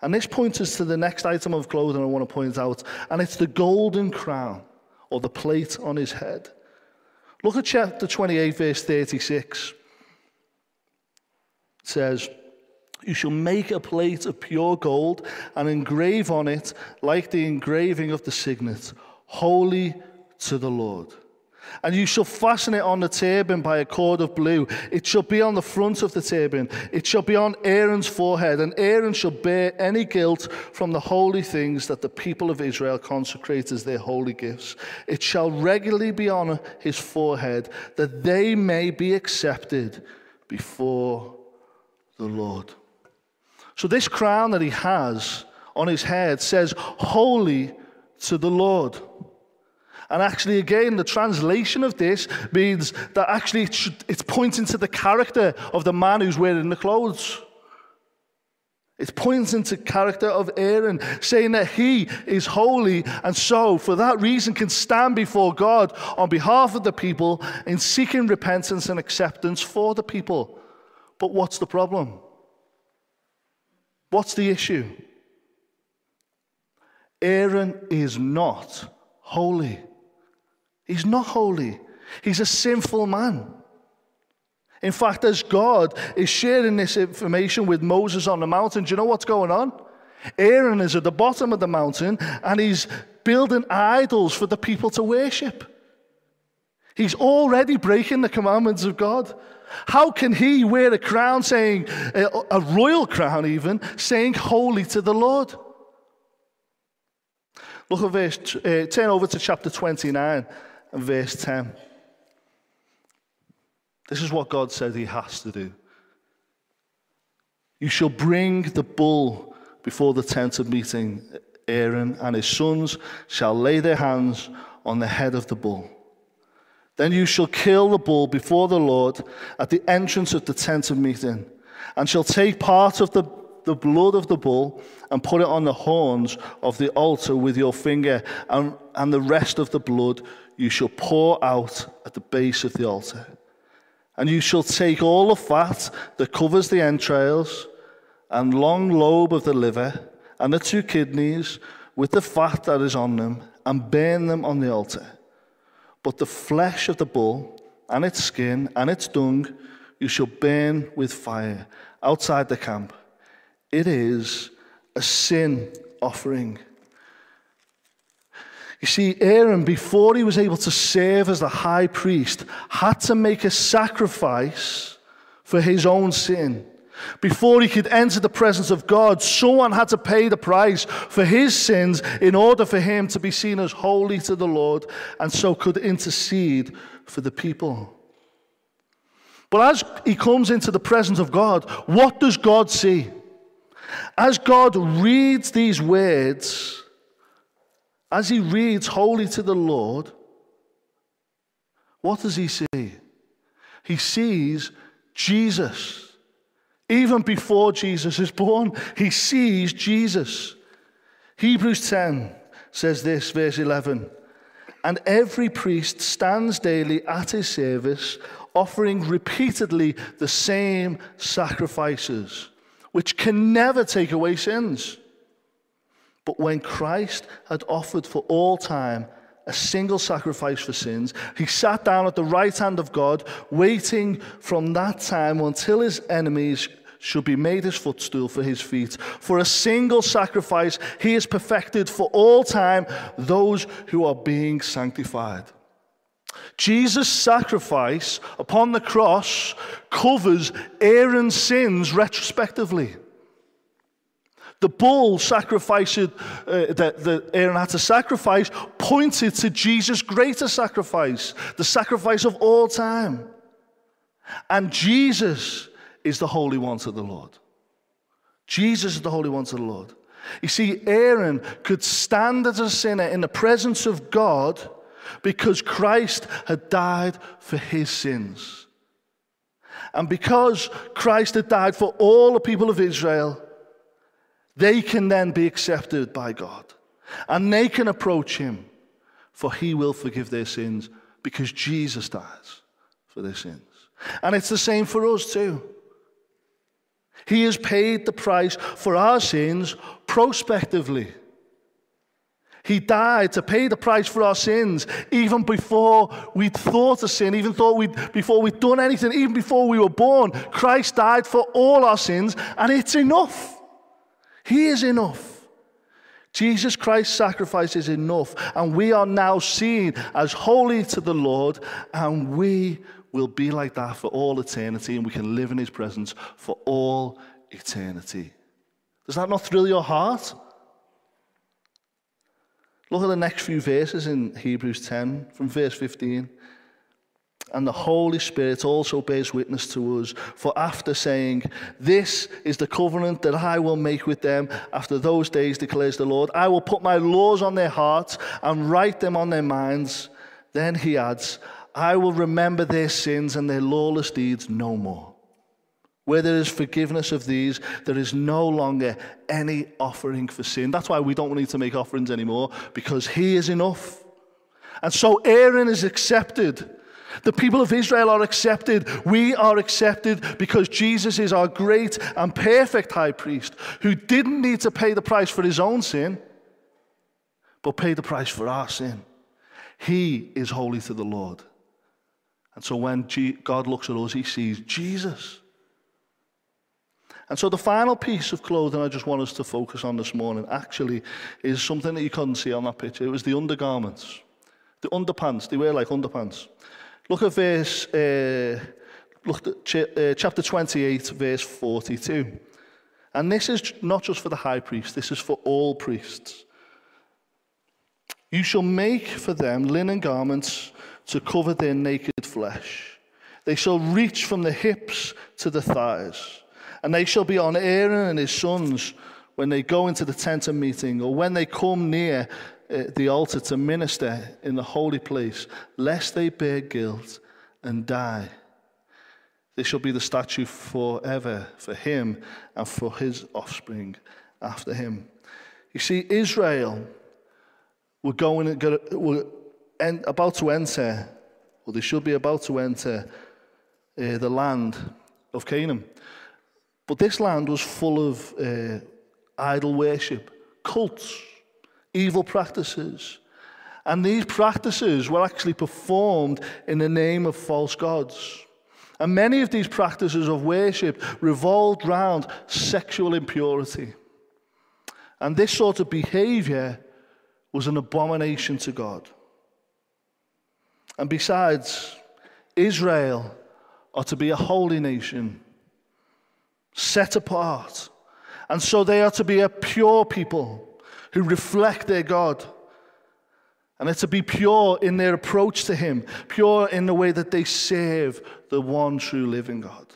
And 0.00 0.12
this 0.12 0.26
points 0.26 0.60
us 0.60 0.76
to 0.78 0.84
the 0.84 0.96
next 0.96 1.26
item 1.26 1.54
of 1.54 1.68
clothing 1.68 2.02
I 2.02 2.06
want 2.06 2.28
to 2.28 2.32
point 2.32 2.58
out, 2.58 2.82
and 3.10 3.22
it's 3.22 3.36
the 3.36 3.46
golden 3.46 4.10
crown 4.10 4.62
or 5.10 5.20
the 5.20 5.28
plate 5.28 5.78
on 5.80 5.96
his 5.96 6.12
head. 6.12 6.48
Look 7.44 7.56
at 7.56 7.64
chapter 7.64 8.06
28, 8.06 8.56
verse 8.56 8.82
36. 8.82 9.70
It 9.70 9.76
says, 11.84 12.28
You 13.04 13.14
shall 13.14 13.30
make 13.30 13.70
a 13.70 13.80
plate 13.80 14.26
of 14.26 14.40
pure 14.40 14.76
gold 14.76 15.26
and 15.56 15.68
engrave 15.68 16.30
on 16.30 16.48
it, 16.48 16.74
like 17.02 17.30
the 17.30 17.46
engraving 17.46 18.10
of 18.10 18.22
the 18.22 18.30
signet, 18.30 18.92
holy 19.26 19.94
to 20.40 20.58
the 20.58 20.70
Lord. 20.70 21.08
And 21.82 21.94
you 21.94 22.06
shall 22.06 22.24
fasten 22.24 22.74
it 22.74 22.82
on 22.82 23.00
the 23.00 23.08
turban 23.08 23.62
by 23.62 23.78
a 23.78 23.84
cord 23.84 24.20
of 24.20 24.34
blue. 24.34 24.66
It 24.90 25.06
shall 25.06 25.22
be 25.22 25.40
on 25.40 25.54
the 25.54 25.62
front 25.62 26.02
of 26.02 26.12
the 26.12 26.20
turban. 26.20 26.68
It 26.90 27.06
shall 27.06 27.22
be 27.22 27.36
on 27.36 27.54
Aaron's 27.64 28.06
forehead. 28.06 28.60
And 28.60 28.74
Aaron 28.76 29.12
shall 29.12 29.30
bear 29.30 29.72
any 29.80 30.04
guilt 30.04 30.48
from 30.72 30.92
the 30.92 31.00
holy 31.00 31.42
things 31.42 31.86
that 31.86 32.02
the 32.02 32.08
people 32.08 32.50
of 32.50 32.60
Israel 32.60 32.98
consecrate 32.98 33.72
as 33.72 33.84
their 33.84 33.98
holy 33.98 34.32
gifts. 34.32 34.76
It 35.06 35.22
shall 35.22 35.50
regularly 35.50 36.10
be 36.10 36.28
on 36.28 36.58
his 36.80 36.98
forehead, 36.98 37.68
that 37.96 38.22
they 38.22 38.54
may 38.54 38.90
be 38.90 39.14
accepted 39.14 40.02
before 40.48 41.36
the 42.18 42.26
Lord. 42.26 42.74
So, 43.82 43.88
this 43.88 44.06
crown 44.06 44.52
that 44.52 44.60
he 44.60 44.70
has 44.70 45.44
on 45.74 45.88
his 45.88 46.04
head 46.04 46.40
says, 46.40 46.72
Holy 46.78 47.74
to 48.20 48.38
the 48.38 48.48
Lord. 48.48 48.96
And 50.08 50.22
actually, 50.22 50.60
again, 50.60 50.94
the 50.94 51.02
translation 51.02 51.82
of 51.82 51.96
this 51.96 52.28
means 52.52 52.92
that 53.14 53.28
actually 53.28 53.62
it's 54.06 54.22
pointing 54.22 54.66
to 54.66 54.78
the 54.78 54.86
character 54.86 55.52
of 55.72 55.82
the 55.82 55.92
man 55.92 56.20
who's 56.20 56.38
wearing 56.38 56.68
the 56.68 56.76
clothes. 56.76 57.42
It's 59.00 59.10
pointing 59.10 59.64
to 59.64 59.76
character 59.76 60.28
of 60.28 60.48
Aaron, 60.56 61.00
saying 61.20 61.50
that 61.50 61.66
he 61.66 62.08
is 62.24 62.46
holy 62.46 63.02
and 63.24 63.34
so, 63.34 63.78
for 63.78 63.96
that 63.96 64.20
reason, 64.20 64.54
can 64.54 64.68
stand 64.68 65.16
before 65.16 65.52
God 65.52 65.92
on 66.16 66.28
behalf 66.28 66.76
of 66.76 66.84
the 66.84 66.92
people 66.92 67.42
in 67.66 67.78
seeking 67.78 68.28
repentance 68.28 68.90
and 68.90 69.00
acceptance 69.00 69.60
for 69.60 69.96
the 69.96 70.04
people. 70.04 70.60
But 71.18 71.32
what's 71.34 71.58
the 71.58 71.66
problem? 71.66 72.20
What's 74.12 74.34
the 74.34 74.50
issue? 74.50 74.84
Aaron 77.22 77.80
is 77.90 78.18
not 78.18 78.94
holy. 79.20 79.80
He's 80.84 81.06
not 81.06 81.26
holy. 81.26 81.80
He's 82.20 82.38
a 82.38 82.44
sinful 82.44 83.06
man. 83.06 83.54
In 84.82 84.92
fact, 84.92 85.24
as 85.24 85.42
God 85.42 85.98
is 86.14 86.28
sharing 86.28 86.76
this 86.76 86.98
information 86.98 87.64
with 87.64 87.80
Moses 87.80 88.26
on 88.26 88.40
the 88.40 88.46
mountain, 88.46 88.84
do 88.84 88.90
you 88.90 88.96
know 88.98 89.04
what's 89.04 89.24
going 89.24 89.50
on? 89.50 89.72
Aaron 90.36 90.82
is 90.82 90.94
at 90.94 91.04
the 91.04 91.10
bottom 91.10 91.54
of 91.54 91.60
the 91.60 91.66
mountain 91.66 92.18
and 92.20 92.60
he's 92.60 92.86
building 93.24 93.64
idols 93.70 94.34
for 94.34 94.46
the 94.46 94.58
people 94.58 94.90
to 94.90 95.02
worship. 95.02 95.64
He's 96.94 97.14
already 97.14 97.78
breaking 97.78 98.20
the 98.20 98.28
commandments 98.28 98.84
of 98.84 98.98
God. 98.98 99.32
How 99.86 100.10
can 100.10 100.32
he 100.32 100.64
wear 100.64 100.92
a 100.92 100.98
crown 100.98 101.42
saying, 101.42 101.88
a 102.14 102.60
royal 102.60 103.06
crown 103.06 103.46
even, 103.46 103.80
saying 103.96 104.34
holy 104.34 104.84
to 104.86 105.00
the 105.00 105.14
Lord? 105.14 105.54
Look 107.90 108.02
at 108.02 108.10
verse, 108.10 108.56
uh, 108.56 108.86
turn 108.90 109.10
over 109.10 109.26
to 109.26 109.38
chapter 109.38 109.68
29 109.68 110.46
and 110.92 111.02
verse 111.02 111.36
10. 111.36 111.72
This 114.08 114.22
is 114.22 114.32
what 114.32 114.48
God 114.48 114.72
said 114.72 114.94
he 114.94 115.04
has 115.04 115.42
to 115.42 115.52
do. 115.52 115.72
You 117.80 117.88
shall 117.88 118.08
bring 118.08 118.62
the 118.62 118.82
bull 118.82 119.54
before 119.82 120.14
the 120.14 120.22
tent 120.22 120.58
of 120.58 120.70
meeting. 120.70 121.22
Aaron 121.68 122.16
and 122.20 122.36
his 122.36 122.46
sons 122.46 122.96
shall 123.28 123.58
lay 123.58 123.80
their 123.80 123.96
hands 123.96 124.48
on 124.84 124.98
the 124.98 125.06
head 125.06 125.34
of 125.34 125.46
the 125.46 125.56
bull. 125.56 125.88
Then 127.02 127.10
you 127.10 127.26
shall 127.26 127.48
kill 127.48 127.88
the 127.88 127.98
bull 127.98 128.28
before 128.28 128.68
the 128.68 128.78
Lord 128.78 129.20
at 129.58 129.70
the 129.70 129.82
entrance 129.90 130.34
of 130.34 130.44
the 130.44 130.54
tent 130.54 130.88
of 130.88 130.98
meeting, 130.98 131.44
and 131.96 132.08
shall 132.08 132.22
take 132.22 132.60
part 132.60 133.00
of 133.00 133.10
the, 133.10 133.24
the 133.64 133.74
blood 133.74 134.14
of 134.14 134.28
the 134.28 134.36
bull 134.36 134.80
and 135.10 135.20
put 135.20 135.40
it 135.40 135.48
on 135.48 135.64
the 135.64 135.72
horns 135.72 136.38
of 136.62 136.78
the 136.78 136.90
altar 136.90 137.34
with 137.34 137.56
your 137.56 137.72
finger, 137.72 138.22
and, 138.50 138.74
and 138.94 139.12
the 139.12 139.20
rest 139.20 139.58
of 139.58 139.68
the 139.70 139.80
blood 139.80 140.22
you 140.56 140.70
shall 140.70 140.90
pour 140.90 141.44
out 141.44 141.92
at 142.06 142.14
the 142.14 142.20
base 142.20 142.62
of 142.62 142.72
the 142.74 142.86
altar. 142.86 143.26
And 144.16 144.30
you 144.30 144.40
shall 144.40 144.62
take 144.62 145.02
all 145.02 145.30
the 145.30 145.34
fat 145.34 145.90
that 146.18 146.30
covers 146.32 146.68
the 146.68 146.82
entrails, 146.82 147.66
and 148.30 148.54
long 148.54 148.90
lobe 148.90 149.34
of 149.34 149.42
the 149.42 149.54
liver, 149.54 150.08
and 150.38 150.52
the 150.52 150.60
two 150.60 150.84
kidneys, 150.84 151.58
with 151.96 152.12
the 152.12 152.22
fat 152.22 152.62
that 152.62 152.80
is 152.80 152.94
on 152.94 153.16
them, 153.16 153.42
and 153.66 153.90
burn 153.90 154.28
them 154.28 154.44
on 154.44 154.60
the 154.60 154.72
altar. 154.72 155.04
But 156.02 156.18
the 156.18 156.26
flesh 156.26 156.88
of 156.88 156.96
the 156.96 157.06
bull, 157.06 157.60
and 157.88 158.04
its 158.04 158.22
skin, 158.22 158.68
and 158.74 158.90
its 158.90 159.06
dung, 159.08 159.46
you 160.00 160.08
shall 160.08 160.26
burn 160.26 160.90
with 160.96 161.12
fire 161.12 161.66
outside 162.02 162.48
the 162.48 162.56
camp. 162.56 162.92
It 163.70 163.86
is 163.86 164.50
a 164.96 165.02
sin 165.02 165.72
offering. 166.00 166.58
You 168.80 168.88
see, 168.88 169.16
Aaron, 169.20 169.64
before 169.64 170.16
he 170.16 170.24
was 170.24 170.38
able 170.38 170.56
to 170.56 170.70
serve 170.70 171.28
as 171.28 171.38
the 171.38 171.48
high 171.48 171.86
priest, 171.86 172.44
had 172.68 172.98
to 173.02 173.14
make 173.14 173.44
a 173.44 173.50
sacrifice 173.50 174.98
for 175.44 175.60
his 175.60 175.86
own 175.86 176.10
sin. 176.10 176.66
Before 177.20 177.60
he 177.60 177.68
could 177.68 177.86
enter 177.86 178.20
the 178.20 178.28
presence 178.28 178.70
of 178.70 178.86
God, 178.86 179.22
someone 179.22 179.72
had 179.72 179.88
to 179.88 179.98
pay 179.98 180.28
the 180.28 180.36
price 180.36 180.84
for 180.84 181.24
his 181.24 181.56
sins 181.56 182.02
in 182.20 182.34
order 182.34 182.64
for 182.64 182.80
him 182.80 183.08
to 183.08 183.20
be 183.20 183.30
seen 183.30 183.58
as 183.58 183.72
holy 183.72 184.18
to 184.20 184.36
the 184.36 184.46
Lord 184.46 184.86
and 185.18 185.32
so 185.32 185.54
could 185.54 185.76
intercede 185.76 186.76
for 187.06 187.20
the 187.20 187.30
people. 187.30 187.98
But 189.50 189.70
as 189.70 189.84
he 190.04 190.14
comes 190.14 190.50
into 190.50 190.70
the 190.70 190.80
presence 190.80 191.18
of 191.18 191.30
God, 191.30 191.68
what 191.86 192.20
does 192.20 192.36
God 192.36 192.70
see? 192.70 193.10
As 194.16 194.38
God 194.38 194.76
reads 194.76 195.50
these 195.50 195.80
words, 195.80 196.82
as 198.10 198.28
he 198.28 198.40
reads 198.40 198.86
Holy 198.86 199.26
to 199.28 199.42
the 199.42 199.54
Lord, 199.54 200.10
what 202.00 202.20
does 202.20 202.36
he 202.36 202.48
see? 202.48 202.92
He 203.84 203.96
sees 203.96 204.70
Jesus. 205.14 206.11
Even 206.92 207.22
before 207.22 207.72
Jesus 207.72 208.18
is 208.18 208.30
born, 208.30 208.72
he 208.98 209.08
sees 209.08 209.72
Jesus. 209.72 210.54
Hebrews 211.38 211.88
10 211.88 212.30
says 212.70 213.02
this, 213.02 213.30
verse 213.30 213.58
11 213.58 214.10
And 214.84 214.98
every 215.06 215.48
priest 215.48 216.02
stands 216.02 216.58
daily 216.58 217.02
at 217.06 217.30
his 217.30 217.48
service, 217.48 218.18
offering 218.54 219.08
repeatedly 219.08 219.96
the 220.18 220.28
same 220.28 220.98
sacrifices, 221.16 222.50
which 222.90 223.16
can 223.16 223.54
never 223.54 223.84
take 223.84 224.12
away 224.12 224.36
sins. 224.36 224.98
But 226.26 226.38
when 226.38 226.60
Christ 226.60 227.26
had 227.48 227.64
offered 227.68 228.06
for 228.06 228.22
all 228.28 228.58
time 228.58 229.06
a 229.46 229.52
single 229.54 229.98
sacrifice 229.98 230.60
for 230.60 230.74
sins, 230.74 231.14
he 231.38 231.46
sat 231.46 231.86
down 231.86 232.06
at 232.06 232.16
the 232.16 232.22
right 232.22 232.56
hand 232.56 232.78
of 232.78 232.92
God, 232.92 233.24
waiting 233.50 234.20
from 234.40 234.74
that 234.74 235.00
time 235.00 235.40
until 235.40 235.80
his 235.80 236.02
enemies 236.10 236.68
should 237.02 237.24
be 237.24 237.34
made 237.34 237.64
his 237.64 237.74
footstool 237.74 238.28
for 238.28 238.44
his 238.44 238.60
feet. 238.60 238.96
For 239.18 239.38
a 239.38 239.44
single 239.44 240.02
sacrifice, 240.02 240.78
he 241.00 241.14
has 241.14 241.26
perfected 241.26 241.90
for 241.90 242.08
all 242.12 242.44
time 242.44 242.86
those 243.18 243.66
who 243.88 244.04
are 244.04 244.14
being 244.14 244.60
sanctified. 244.60 245.44
Jesus' 246.56 247.08
sacrifice 247.08 248.20
upon 248.38 248.70
the 248.70 248.80
cross 248.80 249.56
covers 249.90 250.52
Aaron's 250.80 251.34
sins 251.34 251.92
retrospectively. 251.92 252.94
The 254.60 254.68
bull 254.68 255.18
sacrifice 255.18 255.98
uh, 255.98 256.06
that, 256.46 257.02
that 257.02 257.30
Aaron 257.34 257.56
had 257.56 257.70
to 257.70 257.80
sacrifice 257.80 258.48
pointed 258.78 259.34
to 259.34 259.50
Jesus' 259.50 260.02
greater 260.02 260.46
sacrifice, 260.46 261.34
the 261.56 261.64
sacrifice 261.64 262.24
of 262.24 262.36
all 262.36 262.68
time. 262.68 263.28
And 264.48 264.70
Jesus 264.70 265.68
is 266.04 266.18
the 266.18 266.26
Holy 266.26 266.58
ones 266.58 266.86
of 266.86 266.94
the 266.94 267.02
Lord. 267.02 267.30
Jesus 268.46 268.96
is 268.96 269.02
the 269.02 269.10
Holy 269.10 269.30
ones 269.30 269.52
of 269.52 269.60
the 269.60 269.64
Lord. 269.64 269.92
You 270.40 270.48
see, 270.48 270.80
Aaron 270.86 271.40
could 271.62 271.82
stand 271.82 272.46
as 272.46 272.60
a 272.60 272.70
sinner 272.70 273.04
in 273.04 273.20
the 273.20 273.28
presence 273.28 273.86
of 273.86 274.10
God 274.10 274.60
because 275.22 275.62
Christ 275.62 276.26
had 276.46 276.68
died 276.68 277.18
for 277.40 277.56
his 277.56 277.90
sins. 277.90 278.66
And 279.94 280.08
because 280.08 280.70
Christ 280.94 281.34
had 281.34 281.48
died 281.48 281.76
for 281.76 281.94
all 281.98 282.32
the 282.32 282.40
people 282.40 282.70
of 282.70 282.80
Israel, 282.80 283.40
they 284.56 284.80
can 284.82 285.08
then 285.08 285.32
be 285.32 285.46
accepted 285.46 286.12
by 286.12 286.32
God. 286.32 286.64
And 287.28 287.52
they 287.52 287.68
can 287.68 287.88
approach 287.88 288.38
him, 288.38 288.64
for 289.32 289.52
he 289.52 289.74
will 289.74 289.92
forgive 289.92 290.30
their 290.30 290.46
sins 290.46 290.88
because 291.22 291.52
Jesus 291.52 292.08
dies 292.08 292.62
for 293.06 293.22
their 293.22 293.34
sins. 293.34 293.60
And 294.22 294.34
it's 294.34 294.48
the 294.48 294.58
same 294.58 294.84
for 294.84 295.06
us 295.06 295.32
too. 295.32 295.62
He 297.26 297.44
has 297.44 297.56
paid 297.56 298.06
the 298.06 298.12
price 298.12 298.56
for 298.56 298.96
our 298.96 299.20
sins 299.20 299.76
prospectively. 300.06 301.12
He 302.64 302.78
died 302.78 303.32
to 303.32 303.42
pay 303.42 303.66
the 303.66 303.76
price 303.76 304.06
for 304.06 304.22
our 304.22 304.36
sins, 304.36 304.86
even 305.10 305.42
before 305.42 306.10
we'd 306.34 306.56
thought 306.56 307.02
of 307.02 307.10
sin, 307.10 307.34
even 307.34 307.52
thought 307.52 307.76
we'd, 307.76 308.12
before 308.12 308.40
we'd 308.40 308.60
done 308.60 308.78
anything, 308.78 309.12
even 309.12 309.32
before 309.32 309.68
we 309.68 309.80
were 309.80 309.88
born. 309.88 310.30
Christ 310.30 310.94
died 310.94 311.26
for 311.26 311.42
all 311.54 311.84
our 311.84 311.98
sins, 311.98 312.36
and 312.56 312.70
it's 312.70 312.94
enough. 312.94 313.60
He 314.44 314.66
is 314.66 314.84
enough. 314.84 315.40
Jesus 316.32 316.76
Christ's 316.76 317.14
sacrifice 317.14 317.74
is 317.74 317.88
enough, 317.88 318.34
and 318.54 318.74
we 318.74 318.92
are 318.92 319.06
now 319.06 319.40
seen 319.40 319.94
as 320.14 320.32
holy 320.32 320.84
to 320.84 321.00
the 321.00 321.14
Lord, 321.14 321.58
and 321.92 322.30
we 322.30 322.78
will 323.12 323.28
be 323.28 323.50
like 323.50 323.74
that 323.74 323.96
for 323.96 324.08
all 324.08 324.40
eternity, 324.40 324.96
and 324.96 325.04
we 325.04 325.12
can 325.12 325.36
live 325.36 325.52
in 325.52 325.58
His 325.58 325.70
presence 325.70 326.14
for 326.36 326.58
all 326.64 327.18
eternity. 327.50 328.32
Does 329.06 329.16
that 329.16 329.28
not 329.28 329.42
thrill 329.42 329.68
your 329.68 329.82
heart? 329.82 330.34
Look 332.90 333.02
at 333.02 333.08
the 333.08 333.16
next 333.16 333.44
few 333.44 333.60
verses 333.60 334.06
in 334.06 334.34
Hebrews 334.36 334.86
10, 334.86 335.28
from 335.32 335.48
verse 335.48 335.74
15. 335.74 336.28
And 337.54 337.66
the 337.66 337.72
Holy 337.72 338.18
Spirit 338.18 338.64
also 338.64 339.02
bears 339.02 339.34
witness 339.34 339.66
to 339.74 340.00
us. 340.00 340.14
For 340.36 340.52
after 340.56 340.94
saying, 340.94 341.44
This 341.78 342.28
is 342.44 342.56
the 342.56 342.66
covenant 342.66 343.22
that 343.22 343.34
I 343.34 343.58
will 343.58 343.76
make 343.76 344.06
with 344.06 344.22
them 344.22 344.48
after 344.72 344.98
those 344.98 345.28
days, 345.28 345.58
declares 345.58 345.96
the 345.96 346.06
Lord, 346.06 346.30
I 346.34 346.48
will 346.48 346.60
put 346.60 346.82
my 346.82 346.96
laws 346.96 347.42
on 347.42 347.54
their 347.54 347.68
hearts 347.68 348.16
and 348.42 348.70
write 348.70 349.00
them 349.00 349.16
on 349.16 349.30
their 349.30 349.42
minds. 349.42 350.08
Then 350.52 350.74
he 350.74 350.96
adds, 350.96 351.38
I 351.74 351.96
will 351.96 352.12
remember 352.12 352.64
their 352.64 352.88
sins 352.88 353.36
and 353.36 353.48
their 353.48 353.60
lawless 353.60 354.10
deeds 354.10 354.48
no 354.50 354.76
more. 354.76 355.14
Where 356.04 356.22
there 356.22 356.36
is 356.36 356.48
forgiveness 356.48 357.12
of 357.12 357.26
these, 357.26 357.60
there 357.84 357.96
is 357.96 358.12
no 358.12 358.48
longer 358.48 358.96
any 359.28 359.66
offering 359.78 360.28
for 360.28 360.42
sin. 360.42 360.70
That's 360.70 360.88
why 360.88 361.00
we 361.00 361.14
don't 361.14 361.34
need 361.34 361.48
to 361.50 361.58
make 361.58 361.76
offerings 361.76 362.10
anymore, 362.10 362.50
because 362.74 363.06
He 363.06 363.36
is 363.36 363.48
enough. 363.48 364.02
And 364.82 364.92
so 364.92 365.16
Aaron 365.18 365.68
is 365.68 365.84
accepted. 365.84 366.68
The 367.22 367.32
people 367.32 367.60
of 367.60 367.72
Israel 367.72 368.10
are 368.10 368.22
accepted. 368.22 368.88
We 369.04 369.34
are 369.36 369.58
accepted 369.58 370.38
because 370.38 370.68
Jesus 370.68 371.18
is 371.18 371.32
our 371.32 371.46
great 371.46 371.98
and 372.16 372.34
perfect 372.34 372.90
high 372.90 373.12
priest 373.12 373.54
who 373.80 373.94
didn't 373.94 374.40
need 374.40 374.60
to 374.62 374.70
pay 374.70 374.94
the 374.94 375.02
price 375.02 375.30
for 375.30 375.42
his 375.42 375.60
own 375.60 375.82
sin, 375.82 376.18
but 377.62 377.76
paid 377.76 377.94
the 377.94 378.02
price 378.02 378.28
for 378.28 378.48
our 378.48 378.68
sin. 378.68 379.04
He 379.78 380.32
is 380.34 380.50
holy 380.50 380.80
to 380.80 380.94
the 380.94 381.04
Lord. 381.04 381.42
And 382.54 382.64
so 382.64 382.76
when 382.76 383.06
God 383.44 383.66
looks 383.66 383.88
at 383.88 383.96
us, 383.96 384.12
he 384.12 384.22
sees 384.22 384.60
Jesus. 384.60 385.40
And 387.28 387.38
so 387.38 387.48
the 387.48 387.58
final 387.58 387.96
piece 387.96 388.32
of 388.32 388.42
clothing 388.42 388.80
I 388.80 388.88
just 388.88 389.06
want 389.06 389.22
us 389.22 389.32
to 389.34 389.44
focus 389.44 389.84
on 389.84 389.96
this 389.96 390.14
morning 390.14 390.46
actually 390.50 391.02
is 391.42 391.62
something 391.62 391.94
that 391.94 392.02
you 392.02 392.10
couldn't 392.10 392.34
see 392.34 392.52
on 392.52 392.64
that 392.64 392.76
picture. 392.76 393.04
It 393.04 393.10
was 393.10 393.22
the 393.22 393.34
undergarments, 393.34 394.20
the 394.82 394.90
underpants. 394.90 395.48
They 395.48 395.56
wear 395.56 395.72
like 395.72 395.88
underpants. 395.88 396.48
Look 397.08 397.22
at 397.22 397.32
verse, 397.32 397.86
uh, 397.86 398.60
look 399.24 399.46
at 399.46 399.64
ch 399.64 399.76
uh, 399.76 400.14
chapter 400.14 400.42
28, 400.42 401.08
verse 401.08 401.40
42. 401.40 402.38
And 403.14 403.30
this 403.30 403.48
is 403.48 403.72
not 403.82 404.02
just 404.02 404.20
for 404.20 404.28
the 404.28 404.36
high 404.36 404.60
priest, 404.60 404.94
this 404.94 405.10
is 405.10 405.18
for 405.18 405.38
all 405.44 405.74
priests. 405.74 406.44
You 408.30 408.42
shall 408.42 408.62
make 408.62 409.06
for 409.06 409.34
them 409.34 409.64
linen 409.64 410.00
garments 410.00 410.72
to 411.12 411.20
cover 411.20 411.54
their 411.54 411.74
naked 411.74 412.24
flesh. 412.24 412.98
They 413.44 413.54
shall 413.54 413.78
reach 413.78 414.24
from 414.24 414.42
the 414.42 414.52
hips 414.52 415.14
to 415.38 415.50
the 415.50 415.62
thighs 415.62 416.42
and 416.82 416.92
they 416.94 417.04
shall 417.04 417.24
be 417.24 417.38
on 417.38 417.54
Aaron 417.54 418.08
and 418.08 418.18
his 418.18 418.30
sons 418.30 418.94
when 419.34 419.48
they 419.48 419.62
go 419.62 419.88
into 419.88 420.04
the 420.04 420.14
tent 420.14 420.48
of 420.48 420.54
meeting 420.54 421.02
or 421.02 421.14
when 421.14 421.34
they 421.34 421.46
come 421.46 421.90
near 421.90 422.28
uh, 422.70 422.84
the 422.96 423.08
altar 423.08 423.40
to 423.40 423.56
minister 423.56 424.38
in 424.42 424.54
the 424.54 424.62
holy 424.62 424.98
place, 424.98 425.46
lest 425.76 426.14
they 426.14 426.30
bear 426.30 426.60
guilt 426.60 427.20
and 427.62 427.86
die. 427.86 428.28
They 429.56 429.62
shall 429.62 429.80
be 429.80 429.92
the 429.92 430.00
statute 430.00 430.48
forever 430.48 431.46
for 431.58 431.74
him 431.74 432.22
and 432.56 432.66
for 432.66 432.96
his 432.96 433.26
offspring 433.34 433.96
after 434.40 434.72
him. 434.72 435.08
You 435.74 435.80
see, 435.80 436.06
Israel 436.08 436.86
were 438.02 438.14
going, 438.14 438.58
were 438.92 439.26
about 440.06 440.34
to 440.36 440.50
enter, 440.50 441.08
or 441.66 441.72
they 441.72 441.80
should 441.80 442.04
be 442.04 442.12
about 442.12 442.42
to 442.42 442.58
enter 442.58 443.08
uh, 443.98 444.18
the 444.18 444.30
land 444.30 444.76
of 445.34 445.44
Canaan. 445.44 445.84
But 446.86 446.98
this 446.98 447.20
land 447.20 447.48
was 447.48 447.60
full 447.60 448.08
of 448.08 448.34
uh, 448.38 448.80
idol 449.38 449.74
worship, 449.74 450.30
cults, 450.62 451.20
evil 451.94 452.24
practices. 452.24 453.18
And 453.84 454.04
these 454.04 454.24
practices 454.24 455.10
were 455.10 455.24
actually 455.24 455.54
performed 455.54 456.40
in 456.68 456.78
the 456.78 456.88
name 456.88 457.26
of 457.26 457.36
false 457.36 457.74
gods. 457.74 458.46
And 459.00 459.14
many 459.14 459.40
of 459.42 459.50
these 459.50 459.66
practices 459.66 460.28
of 460.28 460.44
worship 460.44 461.02
revolved 461.20 461.84
around 461.84 462.26
sexual 462.46 463.14
impurity. 463.14 463.94
And 465.20 465.36
this 465.36 465.50
sort 465.50 465.80
of 465.80 465.90
behavior 465.90 466.78
was 467.52 467.66
an 467.66 467.76
abomination 467.76 468.58
to 468.58 468.72
God. 468.72 469.08
And 471.02 471.10
besides, 471.10 471.96
Israel 472.54 473.34
are 473.92 474.04
to 474.04 474.14
be 474.14 474.30
a 474.30 474.36
holy 474.36 474.78
nation 474.78 475.40
set 476.74 477.16
apart. 477.16 477.88
And 478.48 478.62
so 478.62 478.84
they 478.84 479.02
are 479.02 479.10
to 479.10 479.24
be 479.24 479.40
a 479.40 479.48
pure 479.48 480.04
people 480.04 480.78
who 481.12 481.24
reflect 481.24 481.88
their 481.88 482.04
God. 482.04 482.44
And 483.80 483.88
they're 483.88 483.96
to 483.96 484.06
be 484.06 484.22
pure 484.22 484.78
in 484.80 484.96
their 484.96 485.14
approach 485.14 485.64
to 485.64 485.74
Him, 485.74 486.06
pure 486.28 486.68
in 486.68 486.86
the 486.86 486.94
way 486.94 487.10
that 487.10 487.32
they 487.32 487.42
serve 487.42 488.20
the 488.50 488.60
one 488.60 488.98
true 488.98 489.26
living 489.26 489.60
God. 489.60 489.88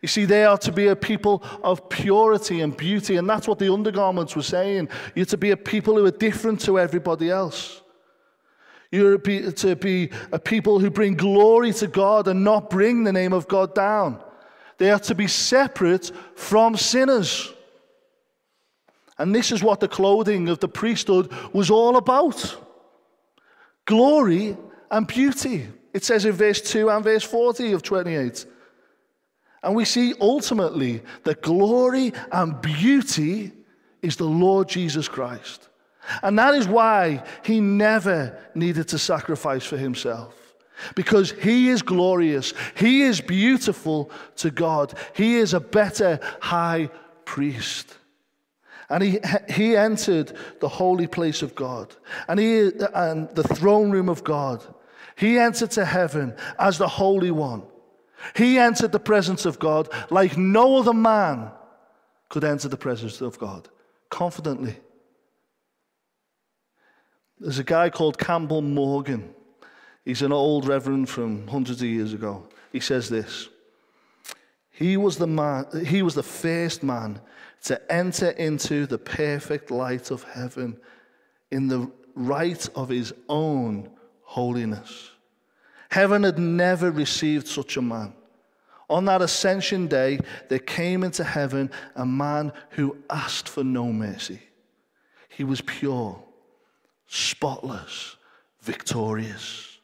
You 0.00 0.06
see, 0.06 0.26
they 0.26 0.44
are 0.44 0.58
to 0.58 0.70
be 0.70 0.86
a 0.86 0.94
people 0.94 1.42
of 1.64 1.88
purity 1.88 2.60
and 2.60 2.76
beauty, 2.76 3.16
and 3.16 3.28
that's 3.28 3.48
what 3.48 3.58
the 3.58 3.72
undergarments 3.72 4.36
were 4.36 4.42
saying. 4.42 4.90
You're 5.16 5.26
to 5.26 5.36
be 5.36 5.50
a 5.50 5.56
people 5.56 5.96
who 5.96 6.06
are 6.06 6.12
different 6.12 6.60
to 6.60 6.78
everybody 6.78 7.30
else. 7.30 7.80
You're 8.94 9.18
to 9.18 9.74
be 9.74 10.10
a 10.30 10.38
people 10.38 10.78
who 10.78 10.88
bring 10.88 11.14
glory 11.14 11.72
to 11.72 11.88
God 11.88 12.28
and 12.28 12.44
not 12.44 12.70
bring 12.70 13.02
the 13.02 13.12
name 13.12 13.32
of 13.32 13.48
God 13.48 13.74
down. 13.74 14.22
They 14.78 14.88
are 14.92 15.00
to 15.00 15.16
be 15.16 15.26
separate 15.26 16.12
from 16.36 16.76
sinners. 16.76 17.52
And 19.18 19.34
this 19.34 19.50
is 19.50 19.64
what 19.64 19.80
the 19.80 19.88
clothing 19.88 20.48
of 20.48 20.60
the 20.60 20.68
priesthood 20.68 21.32
was 21.52 21.72
all 21.72 21.96
about 21.96 22.56
glory 23.84 24.56
and 24.92 25.08
beauty. 25.08 25.66
It 25.92 26.04
says 26.04 26.24
in 26.24 26.32
verse 26.32 26.60
2 26.60 26.88
and 26.88 27.02
verse 27.02 27.24
40 27.24 27.72
of 27.72 27.82
28. 27.82 28.46
And 29.64 29.74
we 29.74 29.84
see 29.84 30.14
ultimately 30.20 31.02
that 31.24 31.42
glory 31.42 32.12
and 32.30 32.62
beauty 32.62 33.50
is 34.02 34.14
the 34.14 34.24
Lord 34.24 34.68
Jesus 34.68 35.08
Christ. 35.08 35.68
And 36.22 36.38
that 36.38 36.54
is 36.54 36.68
why 36.68 37.22
he 37.44 37.60
never 37.60 38.38
needed 38.54 38.88
to 38.88 38.98
sacrifice 38.98 39.64
for 39.64 39.76
himself. 39.76 40.34
Because 40.94 41.32
he 41.32 41.68
is 41.68 41.82
glorious, 41.82 42.52
he 42.76 43.02
is 43.02 43.20
beautiful 43.20 44.10
to 44.36 44.50
God, 44.50 44.94
he 45.14 45.36
is 45.36 45.54
a 45.54 45.60
better 45.60 46.18
high 46.40 46.90
priest. 47.24 47.96
And 48.90 49.02
he, 49.02 49.18
he 49.48 49.76
entered 49.76 50.36
the 50.60 50.68
holy 50.68 51.06
place 51.06 51.42
of 51.42 51.54
God 51.54 51.94
and, 52.28 52.38
he, 52.38 52.70
and 52.94 53.34
the 53.34 53.42
throne 53.42 53.90
room 53.90 54.08
of 54.08 54.24
God. 54.24 54.62
He 55.16 55.38
entered 55.38 55.70
to 55.72 55.84
heaven 55.84 56.34
as 56.58 56.76
the 56.76 56.88
Holy 56.88 57.30
One. 57.30 57.62
He 58.36 58.58
entered 58.58 58.92
the 58.92 59.00
presence 59.00 59.46
of 59.46 59.58
God 59.58 59.88
like 60.10 60.36
no 60.36 60.76
other 60.76 60.92
man 60.92 61.50
could 62.28 62.44
enter 62.44 62.68
the 62.68 62.76
presence 62.76 63.20
of 63.20 63.38
God 63.38 63.68
confidently. 64.10 64.76
There's 67.38 67.58
a 67.58 67.64
guy 67.64 67.90
called 67.90 68.18
Campbell 68.18 68.62
Morgan. 68.62 69.34
He's 70.04 70.22
an 70.22 70.32
old 70.32 70.66
reverend 70.68 71.08
from 71.08 71.46
hundreds 71.48 71.80
of 71.80 71.88
years 71.88 72.12
ago. 72.12 72.46
He 72.72 72.80
says 72.80 73.08
this 73.08 73.48
He 74.70 74.96
was 74.96 75.16
the, 75.16 75.26
man, 75.26 75.66
he 75.86 76.02
was 76.02 76.14
the 76.14 76.22
first 76.22 76.82
man 76.82 77.20
to 77.64 77.92
enter 77.92 78.30
into 78.30 78.86
the 78.86 78.98
perfect 78.98 79.70
light 79.70 80.10
of 80.10 80.22
heaven 80.24 80.76
in 81.50 81.68
the 81.68 81.90
right 82.14 82.68
of 82.74 82.88
his 82.88 83.12
own 83.28 83.90
holiness. 84.22 85.10
Heaven 85.90 86.24
had 86.24 86.38
never 86.38 86.90
received 86.90 87.46
such 87.46 87.76
a 87.76 87.82
man. 87.82 88.14
On 88.90 89.04
that 89.06 89.22
ascension 89.22 89.86
day, 89.86 90.18
there 90.48 90.58
came 90.58 91.04
into 91.04 91.24
heaven 91.24 91.70
a 91.94 92.04
man 92.04 92.52
who 92.70 92.96
asked 93.08 93.48
for 93.48 93.64
no 93.64 93.92
mercy. 93.92 94.42
He 95.28 95.44
was 95.44 95.60
pure, 95.60 96.22
spotless, 97.06 98.16
victorious. 98.60 99.78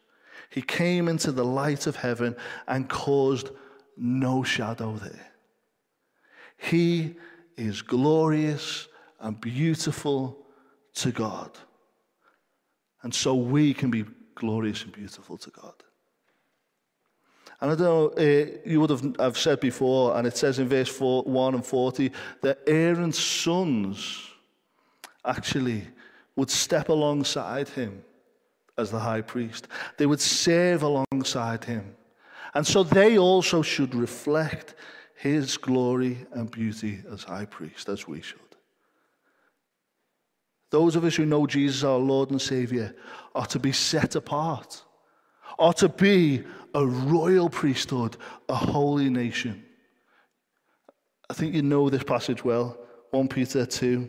He 0.51 0.63
came 0.63 1.09
into 1.09 1.33
the 1.33 1.45
light 1.45 1.87
of 1.87 1.97
heaven 1.97 2.35
and 2.67 2.89
caused 2.89 3.51
no 3.97 4.43
shadow 4.43 4.97
there. 4.97 5.27
He 6.57 7.15
is 7.57 7.83
glorious 7.83 8.89
and 9.21 9.41
beautiful 9.41 10.39
to 10.95 11.13
God. 11.13 11.51
And 13.03 13.15
so 13.15 13.35
we 13.35 13.73
can 13.73 13.91
be 13.91 14.05
glorious 14.35 14.83
and 14.83 14.93
beautiful 14.93 15.39
to 15.39 15.51
God. 15.51 15.75
And 17.61 17.71
I 17.71 17.75
don't 17.75 17.85
know, 17.85 18.09
uh, 18.09 18.59
you 18.65 18.81
would 18.81 18.91
have 18.91 19.15
I've 19.19 19.39
said 19.39 19.61
before, 19.61 20.17
and 20.17 20.27
it 20.27 20.37
says 20.37 20.59
in 20.59 20.69
verse 20.69 20.89
4, 20.89 21.25
1 21.25 21.55
and 21.55 21.65
40, 21.65 22.11
that 22.41 22.61
Aaron's 22.67 23.19
sons 23.19 24.19
actually 25.25 25.87
would 26.41 26.49
step 26.49 26.89
alongside 26.89 27.69
him 27.69 28.03
as 28.79 28.91
the 28.91 28.99
high 28.99 29.21
priest. 29.21 29.69
They 29.99 30.07
would 30.07 30.23
serve 30.23 30.83
alongside 30.83 31.65
him. 31.65 31.95
And 32.55 32.67
so 32.67 32.83
they 32.83 33.19
also 33.19 33.61
should 33.61 33.95
reflect 33.95 34.75
his 35.17 35.59
glory 35.59 36.27
and 36.33 36.51
beauty 36.51 37.03
as 37.13 37.25
high 37.25 37.45
priest, 37.45 37.91
as 37.91 38.09
we 38.09 38.23
should. 38.23 38.41
Those 40.71 40.97
of 40.97 41.05
us 41.05 41.15
who 41.15 41.27
know 41.27 41.47
Jesus, 41.47 41.85
our 41.85 41.99
Lord 41.99 42.31
and 42.31 42.41
Savior, 42.41 42.97
are 43.35 43.47
to 43.49 43.59
be 43.59 43.73
set 43.73 44.15
apart, 44.15 44.83
are 45.59 45.75
to 45.75 45.91
be 45.91 46.43
a 46.75 46.87
royal 46.87 47.51
priesthood, 47.51 48.17
a 48.49 48.55
holy 48.55 49.11
nation. 49.11 49.63
I 51.29 51.35
think 51.35 51.55
you 51.55 51.61
know 51.61 51.91
this 51.91 52.03
passage 52.03 52.43
well. 52.43 52.79
1 53.11 53.29
Peter 53.29 53.67
2. 53.67 54.09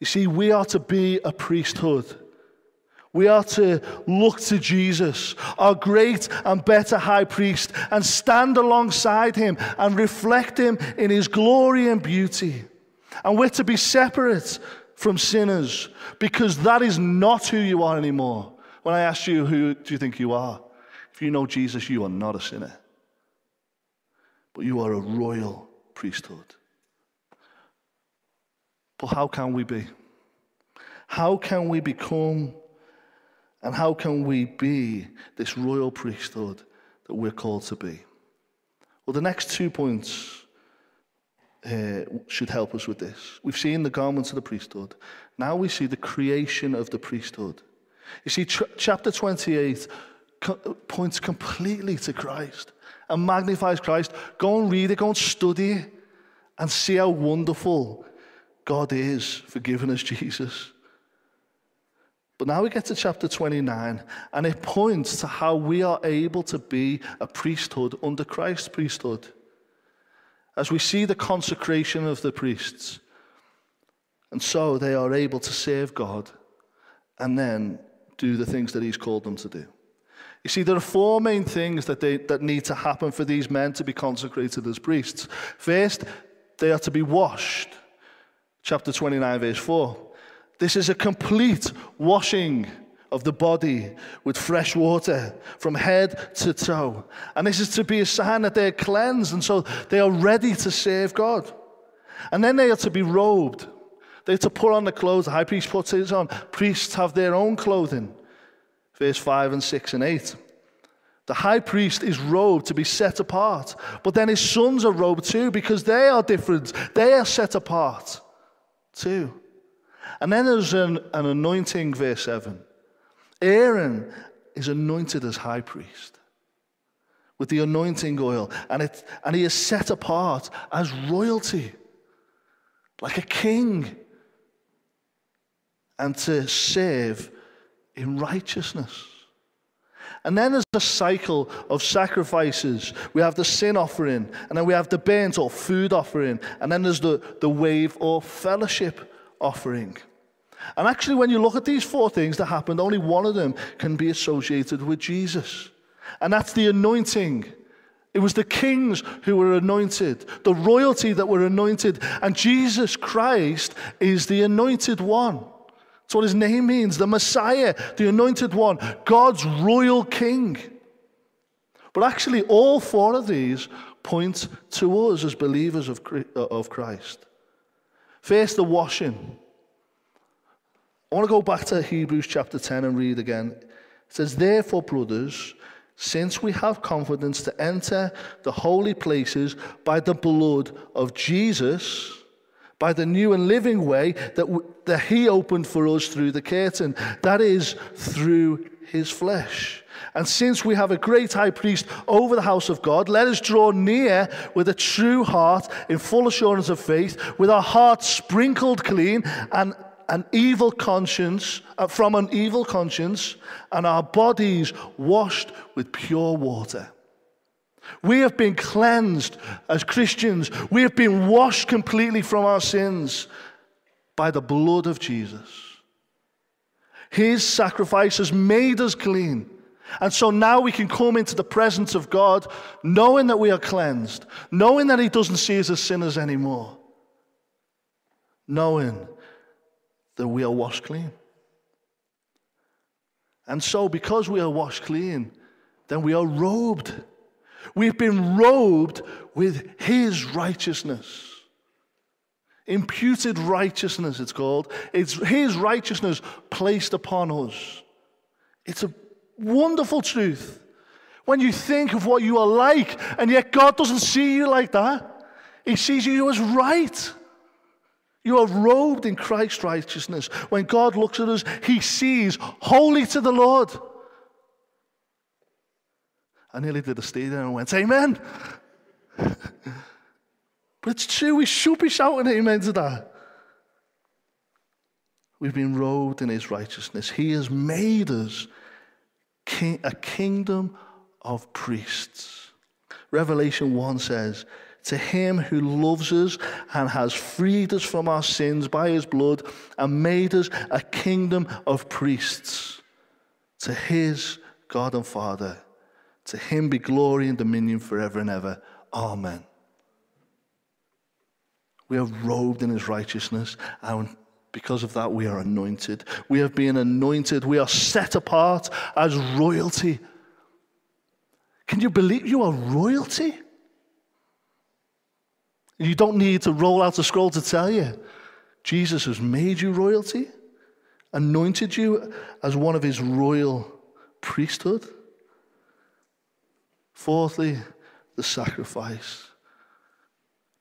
You 0.00 0.06
see, 0.06 0.26
we 0.26 0.52
are 0.52 0.64
to 0.66 0.78
be 0.78 1.20
a 1.24 1.32
priesthood. 1.32 2.04
We 3.12 3.28
are 3.28 3.44
to 3.44 3.80
look 4.06 4.40
to 4.40 4.58
Jesus, 4.58 5.34
our 5.56 5.74
great 5.74 6.28
and 6.44 6.62
better 6.62 6.98
high 6.98 7.24
priest, 7.24 7.72
and 7.90 8.04
stand 8.04 8.58
alongside 8.58 9.36
him 9.36 9.56
and 9.78 9.96
reflect 9.96 10.58
him 10.58 10.76
in 10.98 11.08
his 11.08 11.28
glory 11.28 11.88
and 11.88 12.02
beauty. 12.02 12.64
And 13.24 13.38
we're 13.38 13.48
to 13.50 13.64
be 13.64 13.78
separate 13.78 14.58
from 14.96 15.16
sinners 15.16 15.88
because 16.18 16.58
that 16.58 16.82
is 16.82 16.98
not 16.98 17.46
who 17.46 17.58
you 17.58 17.82
are 17.82 17.96
anymore. 17.96 18.52
When 18.82 18.94
I 18.94 19.00
ask 19.00 19.26
you, 19.26 19.46
who 19.46 19.74
do 19.74 19.94
you 19.94 19.98
think 19.98 20.20
you 20.20 20.32
are? 20.32 20.60
If 21.14 21.22
you 21.22 21.30
know 21.30 21.46
Jesus, 21.46 21.88
you 21.88 22.04
are 22.04 22.10
not 22.10 22.36
a 22.36 22.40
sinner, 22.40 22.78
but 24.52 24.66
you 24.66 24.80
are 24.80 24.92
a 24.92 25.00
royal 25.00 25.70
priesthood. 25.94 26.55
But 28.98 29.08
how 29.08 29.28
can 29.28 29.52
we 29.52 29.64
be? 29.64 29.86
How 31.06 31.36
can 31.36 31.68
we 31.68 31.80
become 31.80 32.54
and 33.62 33.74
how 33.74 33.94
can 33.94 34.24
we 34.24 34.44
be 34.44 35.08
this 35.36 35.56
royal 35.58 35.90
priesthood 35.90 36.62
that 37.06 37.14
we're 37.14 37.30
called 37.30 37.62
to 37.64 37.76
be? 37.76 38.00
Well, 39.04 39.14
the 39.14 39.20
next 39.20 39.50
two 39.50 39.70
points 39.70 40.42
uh, 41.64 42.02
should 42.28 42.50
help 42.50 42.74
us 42.74 42.86
with 42.86 42.98
this. 42.98 43.40
We've 43.42 43.56
seen 43.56 43.82
the 43.82 43.90
garments 43.90 44.30
of 44.30 44.36
the 44.36 44.42
priesthood. 44.42 44.94
Now 45.38 45.56
we 45.56 45.68
see 45.68 45.86
the 45.86 45.96
creation 45.96 46.74
of 46.74 46.90
the 46.90 46.98
priesthood. 46.98 47.62
You 48.24 48.30
see, 48.30 48.44
ch- 48.44 48.62
chapter 48.76 49.10
28 49.10 49.88
co- 50.40 50.54
points 50.86 51.18
completely 51.18 51.96
to 51.96 52.12
Christ 52.12 52.72
and 53.08 53.26
magnifies 53.26 53.80
Christ. 53.80 54.12
Go 54.38 54.60
and 54.60 54.70
read 54.70 54.90
it, 54.90 54.98
go 54.98 55.08
and 55.08 55.16
study 55.16 55.72
it, 55.72 55.92
and 56.58 56.70
see 56.70 56.96
how 56.96 57.08
wonderful 57.08 58.04
God 58.66 58.92
is 58.92 59.32
for 59.32 59.60
giving 59.60 59.90
us 59.90 60.02
Jesus. 60.02 60.72
But 62.36 62.48
now 62.48 62.62
we 62.62 62.68
get 62.68 62.84
to 62.86 62.94
chapter 62.94 63.28
29, 63.28 64.02
and 64.32 64.46
it 64.46 64.60
points 64.60 65.20
to 65.20 65.26
how 65.26 65.54
we 65.54 65.82
are 65.82 66.00
able 66.04 66.42
to 66.42 66.58
be 66.58 67.00
a 67.18 67.26
priesthood 67.26 67.94
under 68.02 68.24
Christ's 68.24 68.68
priesthood. 68.68 69.26
As 70.56 70.70
we 70.70 70.78
see 70.78 71.06
the 71.06 71.14
consecration 71.14 72.06
of 72.06 72.20
the 72.20 72.32
priests, 72.32 72.98
and 74.32 74.42
so 74.42 74.76
they 74.76 74.94
are 74.94 75.14
able 75.14 75.40
to 75.40 75.52
serve 75.52 75.94
God 75.94 76.28
and 77.18 77.38
then 77.38 77.78
do 78.18 78.36
the 78.36 78.44
things 78.44 78.72
that 78.72 78.82
He's 78.82 78.96
called 78.96 79.24
them 79.24 79.36
to 79.36 79.48
do. 79.48 79.64
You 80.42 80.50
see, 80.50 80.62
there 80.62 80.76
are 80.76 80.80
four 80.80 81.20
main 81.20 81.44
things 81.44 81.86
that, 81.86 82.00
they, 82.00 82.16
that 82.18 82.42
need 82.42 82.64
to 82.64 82.74
happen 82.74 83.12
for 83.12 83.24
these 83.24 83.50
men 83.50 83.72
to 83.74 83.84
be 83.84 83.92
consecrated 83.92 84.66
as 84.66 84.78
priests. 84.78 85.28
First, 85.56 86.04
they 86.58 86.72
are 86.72 86.78
to 86.80 86.90
be 86.90 87.02
washed 87.02 87.70
chapter 88.66 88.90
29, 88.90 89.38
verse 89.38 89.58
4. 89.58 89.96
This 90.58 90.74
is 90.74 90.88
a 90.88 90.94
complete 90.94 91.70
washing 91.98 92.66
of 93.12 93.22
the 93.22 93.32
body 93.32 93.92
with 94.24 94.36
fresh 94.36 94.74
water 94.74 95.32
from 95.60 95.72
head 95.72 96.34
to 96.34 96.52
toe. 96.52 97.04
And 97.36 97.46
this 97.46 97.60
is 97.60 97.68
to 97.76 97.84
be 97.84 98.00
a 98.00 98.06
sign 98.06 98.42
that 98.42 98.56
they're 98.56 98.72
cleansed 98.72 99.32
and 99.32 99.44
so 99.44 99.60
they 99.88 100.00
are 100.00 100.10
ready 100.10 100.52
to 100.56 100.70
serve 100.72 101.14
God. 101.14 101.52
And 102.32 102.42
then 102.42 102.56
they 102.56 102.68
are 102.72 102.76
to 102.78 102.90
be 102.90 103.02
robed. 103.02 103.68
They're 104.24 104.36
to 104.38 104.50
put 104.50 104.72
on 104.72 104.82
the 104.82 104.90
clothes. 104.90 105.26
The 105.26 105.30
high 105.30 105.44
priest 105.44 105.70
puts 105.70 105.92
his 105.92 106.10
on. 106.10 106.26
Priests 106.26 106.96
have 106.96 107.14
their 107.14 107.36
own 107.36 107.54
clothing. 107.54 108.12
Verse 108.94 109.16
5 109.16 109.52
and 109.52 109.62
6 109.62 109.94
and 109.94 110.02
8. 110.02 110.34
The 111.26 111.34
high 111.34 111.60
priest 111.60 112.02
is 112.02 112.18
robed 112.18 112.66
to 112.66 112.74
be 112.74 112.82
set 112.82 113.20
apart. 113.20 113.76
But 114.02 114.14
then 114.14 114.26
his 114.26 114.40
sons 114.40 114.84
are 114.84 114.92
robed 114.92 115.22
too 115.22 115.52
because 115.52 115.84
they 115.84 116.08
are 116.08 116.24
different. 116.24 116.72
They 116.94 117.12
are 117.12 117.24
set 117.24 117.54
apart 117.54 118.22
too. 118.96 119.32
And 120.20 120.32
then 120.32 120.46
there's 120.46 120.74
an, 120.74 120.98
an 121.12 121.26
anointing, 121.26 121.94
verse 121.94 122.24
7. 122.24 122.58
Aaron 123.42 124.12
is 124.54 124.68
anointed 124.68 125.24
as 125.24 125.36
high 125.36 125.60
priest 125.60 126.18
with 127.38 127.50
the 127.50 127.58
anointing 127.58 128.18
oil, 128.18 128.50
and, 128.70 128.82
it, 128.82 129.04
and 129.24 129.36
he 129.36 129.44
is 129.44 129.52
set 129.52 129.90
apart 129.90 130.48
as 130.72 130.90
royalty, 131.10 131.72
like 133.02 133.18
a 133.18 133.22
king, 133.22 133.94
and 135.98 136.16
to 136.16 136.48
serve 136.48 137.30
in 137.94 138.18
righteousness. 138.18 139.04
And 140.26 140.36
then 140.36 140.50
there's 140.50 140.64
a 140.74 140.80
cycle 140.80 141.48
of 141.70 141.84
sacrifices. 141.84 142.92
We 143.14 143.22
have 143.22 143.36
the 143.36 143.44
sin 143.44 143.76
offering, 143.76 144.28
and 144.48 144.58
then 144.58 144.66
we 144.66 144.74
have 144.74 144.88
the 144.88 144.98
burnt 144.98 145.38
or 145.38 145.48
food 145.48 145.92
offering, 145.92 146.40
and 146.60 146.70
then 146.70 146.82
there's 146.82 146.98
the, 146.98 147.22
the 147.40 147.48
wave 147.48 147.96
or 148.00 148.20
fellowship 148.20 149.14
offering. 149.40 149.96
And 150.76 150.88
actually, 150.88 151.14
when 151.14 151.30
you 151.30 151.38
look 151.38 151.54
at 151.54 151.64
these 151.64 151.84
four 151.84 152.10
things 152.10 152.38
that 152.38 152.46
happened, 152.46 152.80
only 152.80 152.98
one 152.98 153.24
of 153.24 153.36
them 153.36 153.54
can 153.78 153.94
be 153.94 154.10
associated 154.10 154.82
with 154.82 154.98
Jesus. 154.98 155.70
And 156.20 156.32
that's 156.32 156.52
the 156.52 156.66
anointing. 156.66 157.44
It 158.12 158.18
was 158.18 158.34
the 158.34 158.42
kings 158.42 159.04
who 159.22 159.36
were 159.36 159.54
anointed, 159.54 160.26
the 160.42 160.54
royalty 160.56 161.12
that 161.12 161.28
were 161.28 161.46
anointed. 161.46 162.02
And 162.20 162.34
Jesus 162.34 162.96
Christ 162.96 163.76
is 164.00 164.26
the 164.26 164.42
anointed 164.42 165.00
one. 165.00 165.44
That's 166.06 166.14
what 166.14 166.22
his 166.22 166.36
name 166.36 166.68
means 166.68 166.98
the 166.98 167.06
Messiah, 167.08 167.74
the 167.96 168.08
anointed 168.08 168.54
one, 168.54 168.78
God's 169.04 169.44
royal 169.44 170.04
king. 170.04 170.56
But 171.92 172.04
actually, 172.04 172.42
all 172.42 172.78
four 172.78 173.14
of 173.14 173.26
these 173.26 173.68
point 174.04 174.46
to 174.70 175.08
us 175.08 175.24
as 175.24 175.34
believers 175.34 175.88
of, 175.88 176.00
uh, 176.36 176.44
of 176.44 176.70
Christ. 176.70 177.26
First, 178.20 178.54
the 178.54 178.62
washing. 178.62 179.36
I 181.10 181.14
want 181.16 181.26
to 181.26 181.30
go 181.30 181.42
back 181.42 181.64
to 181.66 181.82
Hebrews 181.82 182.28
chapter 182.28 182.60
10 182.60 182.84
and 182.84 182.96
read 182.96 183.18
again. 183.18 183.50
It 183.50 183.68
says, 184.08 184.36
Therefore, 184.36 184.82
brothers, 184.82 185.54
since 185.96 186.40
we 186.40 186.52
have 186.52 186.82
confidence 186.82 187.42
to 187.42 187.60
enter 187.60 188.12
the 188.44 188.52
holy 188.52 188.94
places 188.94 189.56
by 189.84 189.98
the 189.98 190.14
blood 190.14 190.70
of 190.94 191.14
Jesus, 191.14 192.12
by 192.78 192.92
the 192.92 193.06
new 193.06 193.32
and 193.32 193.48
living 193.48 193.86
way 193.86 194.12
that, 194.34 194.75
that 194.86 195.02
he 195.02 195.28
opened 195.28 195.66
for 195.66 195.86
us 195.88 196.08
through 196.08 196.32
the 196.32 196.42
curtain. 196.42 196.94
That 197.22 197.40
is, 197.40 197.76
through 197.94 198.70
his 198.86 199.10
flesh. 199.10 199.82
And 200.14 200.26
since 200.26 200.64
we 200.64 200.74
have 200.74 200.90
a 200.90 200.96
great 200.96 201.32
high 201.32 201.50
priest 201.50 201.86
over 202.08 202.36
the 202.36 202.42
house 202.42 202.68
of 202.68 202.80
God, 202.82 203.08
let 203.08 203.26
us 203.26 203.40
draw 203.40 203.70
near 203.70 204.28
with 204.54 204.68
a 204.68 204.74
true 204.74 205.24
heart 205.24 205.68
in 205.88 205.98
full 205.98 206.26
assurance 206.26 206.68
of 206.68 206.80
faith, 206.80 207.20
with 207.38 207.50
our 207.50 207.62
hearts 207.62 208.08
sprinkled 208.08 208.82
clean 208.82 209.22
and 209.52 209.74
an 210.08 210.24
evil 210.32 210.70
conscience, 210.70 211.60
uh, 211.78 211.86
from 211.86 212.14
an 212.14 212.28
evil 212.32 212.64
conscience, 212.64 213.36
and 213.72 213.86
our 213.86 214.02
bodies 214.02 214.72
washed 214.96 215.52
with 215.74 215.92
pure 215.92 216.36
water. 216.36 216.88
We 218.02 218.20
have 218.20 218.36
been 218.36 218.54
cleansed 218.54 219.36
as 219.68 219.84
Christians. 219.84 220.50
We 220.70 220.82
have 220.82 220.96
been 220.96 221.26
washed 221.28 221.68
completely 221.68 222.22
from 222.22 222.44
our 222.44 222.60
sins 222.60 223.28
by 224.16 224.30
the 224.30 224.40
blood 224.40 224.86
of 224.86 224.98
Jesus. 224.98 225.76
His 227.10 227.46
sacrifice 227.46 228.18
has 228.18 228.32
made 228.32 228.80
us 228.80 228.94
clean. 228.94 229.48
And 230.00 230.12
so 230.12 230.30
now 230.30 230.60
we 230.60 230.72
can 230.72 230.88
come 230.88 231.16
into 231.16 231.36
the 231.36 231.44
presence 231.44 231.94
of 231.94 232.10
God 232.10 232.46
knowing 232.82 233.28
that 233.28 233.38
we 233.38 233.50
are 233.50 233.58
cleansed, 233.58 234.26
knowing 234.50 234.88
that 234.88 234.98
He 234.98 235.08
doesn't 235.08 235.36
see 235.36 235.58
us 235.60 235.70
as 235.70 235.80
sinners 235.80 236.18
anymore, 236.18 236.76
knowing 238.48 239.06
that 240.16 240.26
we 240.26 240.42
are 240.42 240.50
washed 240.50 240.84
clean. 240.84 241.12
And 243.46 243.62
so, 243.62 243.88
because 243.88 244.28
we 244.28 244.40
are 244.40 244.50
washed 244.50 244.82
clean, 244.82 245.30
then 245.86 246.02
we 246.02 246.14
are 246.14 246.26
robed. 246.26 246.92
We've 247.76 247.96
been 247.96 248.36
robed 248.36 249.02
with 249.36 249.80
His 249.80 250.24
righteousness. 250.24 251.35
Imputed 252.66 253.38
righteousness, 253.38 254.18
it's 254.18 254.32
called. 254.32 254.72
It's 254.92 255.12
His 255.12 255.56
righteousness 255.56 256.20
placed 256.50 256.94
upon 256.94 257.30
us. 257.30 257.82
It's 258.64 258.82
a 258.82 258.92
wonderful 259.38 260.02
truth. 260.02 260.60
When 261.24 261.40
you 261.40 261.52
think 261.52 261.92
of 261.92 262.06
what 262.06 262.22
you 262.22 262.38
are 262.38 262.46
like, 262.46 263.00
and 263.18 263.30
yet 263.30 263.52
God 263.52 263.76
doesn't 263.76 264.00
see 264.00 264.36
you 264.36 264.48
like 264.48 264.72
that, 264.72 265.28
He 265.64 265.76
sees 265.76 266.06
you 266.06 266.28
as 266.30 266.38
right. 266.38 267.12
You 268.24 268.38
are 268.38 268.46
robed 268.46 269.06
in 269.06 269.14
Christ's 269.14 269.62
righteousness. 269.62 270.26
When 270.50 270.64
God 270.64 270.96
looks 270.96 271.20
at 271.20 271.28
us, 271.28 271.44
He 271.62 271.80
sees 271.80 272.38
holy 272.40 273.06
to 273.06 273.20
the 273.20 273.32
Lord. 273.32 273.70
I 276.52 276.58
nearly 276.58 276.80
did 276.80 276.98
a 276.98 277.02
stay 277.02 277.26
there 277.26 277.42
and 277.42 277.54
went, 277.54 277.72
Amen. 277.72 278.18
but 280.86 280.92
it's 280.92 281.18
true, 281.18 281.34
we 281.34 281.46
should 281.46 281.80
be 281.80 281.88
shouting 281.88 282.32
amen 282.32 282.60
to 282.60 282.72
that. 282.74 283.12
We've 285.40 285.52
been 285.52 285.76
robed 285.76 286.22
in 286.22 286.28
his 286.28 286.48
righteousness. 286.48 287.10
He 287.10 287.32
has 287.32 287.50
made 287.50 288.08
us 288.08 288.46
king, 289.46 289.80
a 289.82 289.92
kingdom 289.92 290.76
of 291.22 291.52
priests. 291.52 292.52
Revelation 293.10 293.74
1 293.74 293.98
says, 293.98 294.46
To 294.84 294.96
him 294.96 295.38
who 295.38 295.60
loves 295.60 296.12
us 296.12 296.38
and 296.72 296.88
has 296.88 297.12
freed 297.12 297.74
us 297.74 297.82
from 297.82 298.06
our 298.06 298.22
sins 298.22 298.68
by 298.68 298.90
his 298.90 299.06
blood 299.06 299.42
and 299.78 300.04
made 300.04 300.36
us 300.36 300.50
a 300.70 300.80
kingdom 300.80 301.48
of 301.66 301.88
priests. 301.88 302.80
To 303.62 303.74
his 303.74 304.38
God 304.68 304.94
and 304.94 305.04
Father. 305.04 305.58
To 306.26 306.36
him 306.36 306.68
be 306.68 306.78
glory 306.78 307.26
and 307.26 307.36
dominion 307.36 307.80
forever 307.80 308.20
and 308.20 308.30
ever. 308.30 308.62
Amen. 308.94 309.45
We 311.88 311.98
are 311.98 312.04
robed 312.24 312.62
in 312.62 312.70
his 312.70 312.88
righteousness, 312.88 313.56
and 313.82 314.08
because 314.52 314.82
of 314.82 314.92
that, 314.94 315.12
we 315.12 315.26
are 315.26 315.38
anointed. 315.40 316.04
We 316.28 316.38
have 316.40 316.54
been 316.54 316.78
anointed. 316.78 317.44
We 317.44 317.58
are 317.58 317.68
set 317.68 318.14
apart 318.14 318.70
as 318.96 319.14
royalty. 319.16 319.98
Can 321.66 321.80
you 321.80 321.90
believe 321.90 322.26
you 322.26 322.42
are 322.42 322.52
royalty? 322.52 323.34
You 325.78 325.94
don't 325.94 326.16
need 326.16 326.42
to 326.42 326.52
roll 326.52 326.82
out 326.82 326.98
a 326.98 327.04
scroll 327.04 327.30
to 327.30 327.42
tell 327.42 327.70
you. 327.70 328.00
Jesus 328.64 329.04
has 329.04 329.20
made 329.20 329.60
you 329.60 329.72
royalty, 329.72 330.28
anointed 331.12 331.76
you 331.76 332.12
as 332.42 332.56
one 332.56 332.74
of 332.74 332.82
his 332.82 333.00
royal 333.00 333.70
priesthood. 334.20 334.88
Fourthly, 336.94 337.58
the 338.16 338.22
sacrifice. 338.22 339.25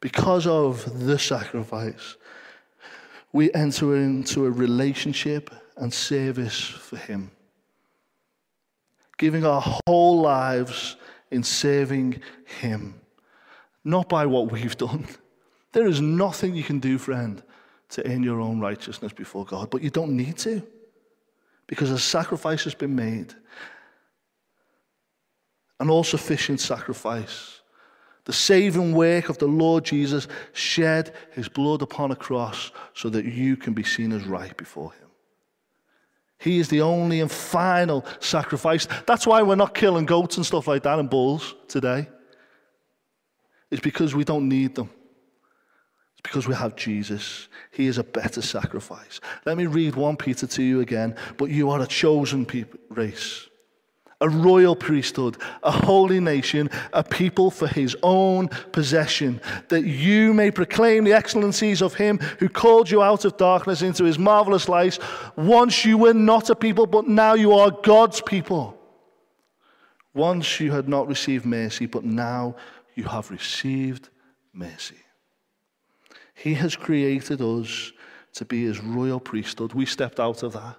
Because 0.05 0.45
of 0.45 1.07
the 1.07 1.17
sacrifice, 1.17 2.17
we 3.33 3.51
enter 3.55 3.95
into 3.95 4.45
a 4.45 4.51
relationship 4.51 5.49
and 5.77 5.91
service 5.91 6.61
for 6.61 6.95
Him. 6.95 7.31
Giving 9.17 9.43
our 9.43 9.63
whole 9.87 10.21
lives 10.21 10.97
in 11.31 11.41
serving 11.41 12.21
Him, 12.59 13.01
not 13.83 14.07
by 14.07 14.27
what 14.27 14.51
we've 14.51 14.77
done. 14.87 15.07
There 15.71 15.87
is 15.87 16.01
nothing 16.01 16.53
you 16.53 16.63
can 16.63 16.77
do, 16.77 16.99
friend, 16.99 17.41
to 17.89 18.07
earn 18.07 18.21
your 18.21 18.41
own 18.41 18.59
righteousness 18.59 19.11
before 19.11 19.43
God, 19.43 19.71
but 19.71 19.81
you 19.81 19.89
don't 19.89 20.15
need 20.15 20.37
to 20.37 20.61
because 21.65 21.89
a 21.89 21.97
sacrifice 21.97 22.63
has 22.65 22.75
been 22.75 22.95
made 22.95 23.33
an 25.79 25.89
all 25.89 26.03
sufficient 26.03 26.59
sacrifice. 26.59 27.61
The 28.25 28.33
saving 28.33 28.93
work 28.93 29.29
of 29.29 29.37
the 29.37 29.47
Lord 29.47 29.85
Jesus 29.85 30.27
shed 30.51 31.13
his 31.31 31.47
blood 31.47 31.81
upon 31.81 32.11
a 32.11 32.15
cross 32.15 32.71
so 32.93 33.09
that 33.09 33.25
you 33.25 33.55
can 33.55 33.73
be 33.73 33.83
seen 33.83 34.11
as 34.11 34.25
right 34.25 34.55
before 34.57 34.91
him. 34.91 35.09
He 36.39 36.59
is 36.59 36.67
the 36.67 36.81
only 36.81 37.21
and 37.21 37.31
final 37.31 38.05
sacrifice. 38.19 38.87
That's 39.05 39.25
why 39.25 39.41
we're 39.43 39.55
not 39.55 39.73
killing 39.73 40.05
goats 40.05 40.37
and 40.37 40.45
stuff 40.45 40.67
like 40.67 40.83
that 40.83 40.99
and 40.99 41.09
bulls 41.09 41.55
today. 41.67 42.09
It's 43.71 43.81
because 43.81 44.15
we 44.15 44.23
don't 44.23 44.49
need 44.49 44.75
them. 44.75 44.89
It's 46.13 46.21
because 46.23 46.47
we 46.47 46.55
have 46.55 46.75
Jesus. 46.75 47.47
He 47.71 47.85
is 47.85 47.99
a 47.99 48.03
better 48.03 48.41
sacrifice. 48.41 49.21
Let 49.45 49.57
me 49.57 49.67
read 49.67 49.95
1 49.95 50.17
Peter 50.17 50.47
to 50.47 50.63
you 50.63 50.81
again. 50.81 51.15
But 51.37 51.51
you 51.51 51.69
are 51.69 51.81
a 51.81 51.87
chosen 51.87 52.47
race 52.89 53.49
a 54.21 54.29
royal 54.29 54.75
priesthood, 54.75 55.37
a 55.63 55.71
holy 55.71 56.19
nation, 56.19 56.69
a 56.93 57.03
people 57.03 57.51
for 57.51 57.67
his 57.67 57.95
own 58.01 58.47
possession, 58.71 59.41
that 59.69 59.83
you 59.83 60.33
may 60.33 60.51
proclaim 60.51 61.03
the 61.03 61.13
excellencies 61.13 61.81
of 61.81 61.93
him 61.93 62.17
who 62.39 62.47
called 62.47 62.89
you 62.89 63.03
out 63.03 63.25
of 63.25 63.37
darkness 63.37 63.81
into 63.81 64.05
his 64.05 64.17
marvelous 64.17 64.69
light. 64.69 64.97
Once 65.35 65.83
you 65.83 65.97
were 65.97 66.13
not 66.13 66.49
a 66.49 66.55
people, 66.55 66.87
but 66.87 67.07
now 67.07 67.33
you 67.33 67.53
are 67.53 67.71
God's 67.71 68.21
people. 68.21 68.77
Once 70.13 70.61
you 70.61 70.71
had 70.71 70.87
not 70.87 71.07
received 71.07 71.45
mercy, 71.45 71.85
but 71.85 72.05
now 72.05 72.55
you 72.95 73.03
have 73.03 73.29
received 73.29 74.09
mercy. 74.53 74.95
He 76.33 76.53
has 76.53 76.75
created 76.75 77.41
us 77.41 77.91
to 78.33 78.45
be 78.45 78.63
his 78.63 78.81
royal 78.81 79.19
priesthood. 79.19 79.73
We 79.73 79.85
stepped 79.85 80.19
out 80.19 80.43
of 80.43 80.53
that. 80.53 80.77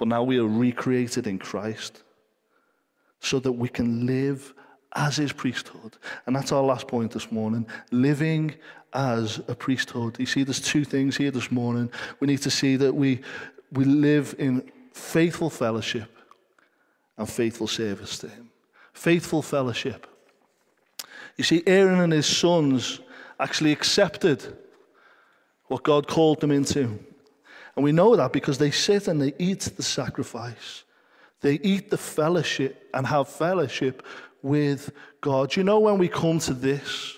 But 0.00 0.08
now 0.08 0.22
we 0.22 0.38
are 0.38 0.48
recreated 0.48 1.26
in 1.26 1.38
Christ 1.38 2.04
so 3.20 3.38
that 3.40 3.52
we 3.52 3.68
can 3.68 4.06
live 4.06 4.54
as 4.94 5.16
his 5.16 5.30
priesthood. 5.30 5.98
And 6.24 6.34
that's 6.34 6.52
our 6.52 6.62
last 6.62 6.88
point 6.88 7.12
this 7.12 7.30
morning 7.30 7.66
living 7.90 8.54
as 8.94 9.42
a 9.46 9.54
priesthood. 9.54 10.18
You 10.18 10.24
see, 10.24 10.42
there's 10.42 10.58
two 10.58 10.86
things 10.86 11.18
here 11.18 11.30
this 11.30 11.50
morning. 11.50 11.90
We 12.18 12.28
need 12.28 12.40
to 12.40 12.50
see 12.50 12.76
that 12.76 12.94
we, 12.94 13.20
we 13.72 13.84
live 13.84 14.34
in 14.38 14.72
faithful 14.94 15.50
fellowship 15.50 16.10
and 17.18 17.28
faithful 17.28 17.66
service 17.66 18.16
to 18.20 18.28
him. 18.30 18.48
Faithful 18.94 19.42
fellowship. 19.42 20.06
You 21.36 21.44
see, 21.44 21.62
Aaron 21.66 22.00
and 22.00 22.14
his 22.14 22.24
sons 22.24 23.00
actually 23.38 23.72
accepted 23.72 24.56
what 25.66 25.82
God 25.82 26.08
called 26.08 26.40
them 26.40 26.52
into. 26.52 26.98
And 27.76 27.84
we 27.84 27.92
know 27.92 28.16
that 28.16 28.32
because 28.32 28.58
they 28.58 28.70
sit 28.70 29.08
and 29.08 29.20
they 29.20 29.32
eat 29.38 29.60
the 29.76 29.82
sacrifice. 29.82 30.84
They 31.40 31.54
eat 31.62 31.90
the 31.90 31.98
fellowship 31.98 32.90
and 32.92 33.06
have 33.06 33.28
fellowship 33.28 34.04
with 34.42 34.90
God. 35.20 35.56
You 35.56 35.64
know, 35.64 35.78
when 35.78 35.98
we 35.98 36.08
come 36.08 36.38
to 36.40 36.54
this 36.54 37.16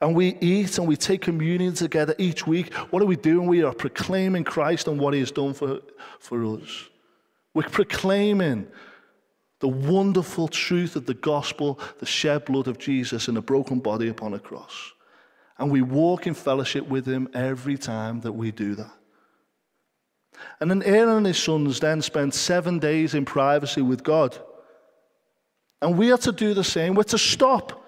and 0.00 0.14
we 0.14 0.36
eat 0.40 0.78
and 0.78 0.86
we 0.86 0.96
take 0.96 1.22
communion 1.22 1.74
together 1.74 2.14
each 2.18 2.46
week, 2.46 2.74
what 2.74 3.02
are 3.02 3.06
we 3.06 3.16
doing? 3.16 3.46
We 3.46 3.62
are 3.62 3.72
proclaiming 3.72 4.44
Christ 4.44 4.88
and 4.88 5.00
what 5.00 5.14
He 5.14 5.20
has 5.20 5.30
done 5.30 5.54
for, 5.54 5.80
for 6.18 6.44
us. 6.44 6.88
We're 7.54 7.62
proclaiming 7.62 8.68
the 9.60 9.68
wonderful 9.68 10.48
truth 10.48 10.94
of 10.94 11.06
the 11.06 11.14
gospel, 11.14 11.80
the 11.98 12.06
shed 12.06 12.44
blood 12.44 12.68
of 12.68 12.78
Jesus 12.78 13.28
and 13.28 13.36
the 13.36 13.42
broken 13.42 13.80
body 13.80 14.08
upon 14.08 14.34
a 14.34 14.38
cross. 14.38 14.92
And 15.58 15.70
we 15.70 15.82
walk 15.82 16.26
in 16.26 16.34
fellowship 16.34 16.86
with 16.86 17.06
Him 17.06 17.28
every 17.34 17.76
time 17.76 18.20
that 18.20 18.32
we 18.32 18.52
do 18.52 18.76
that. 18.76 18.92
And 20.60 20.70
then 20.70 20.82
Aaron 20.82 21.18
and 21.18 21.26
his 21.26 21.38
sons 21.38 21.80
then 21.80 22.02
spent 22.02 22.34
seven 22.34 22.78
days 22.78 23.14
in 23.14 23.24
privacy 23.24 23.82
with 23.82 24.02
God. 24.02 24.36
And 25.80 25.96
we 25.96 26.10
are 26.12 26.18
to 26.18 26.32
do 26.32 26.54
the 26.54 26.64
same. 26.64 26.94
We're 26.94 27.04
to 27.04 27.18
stop. 27.18 27.84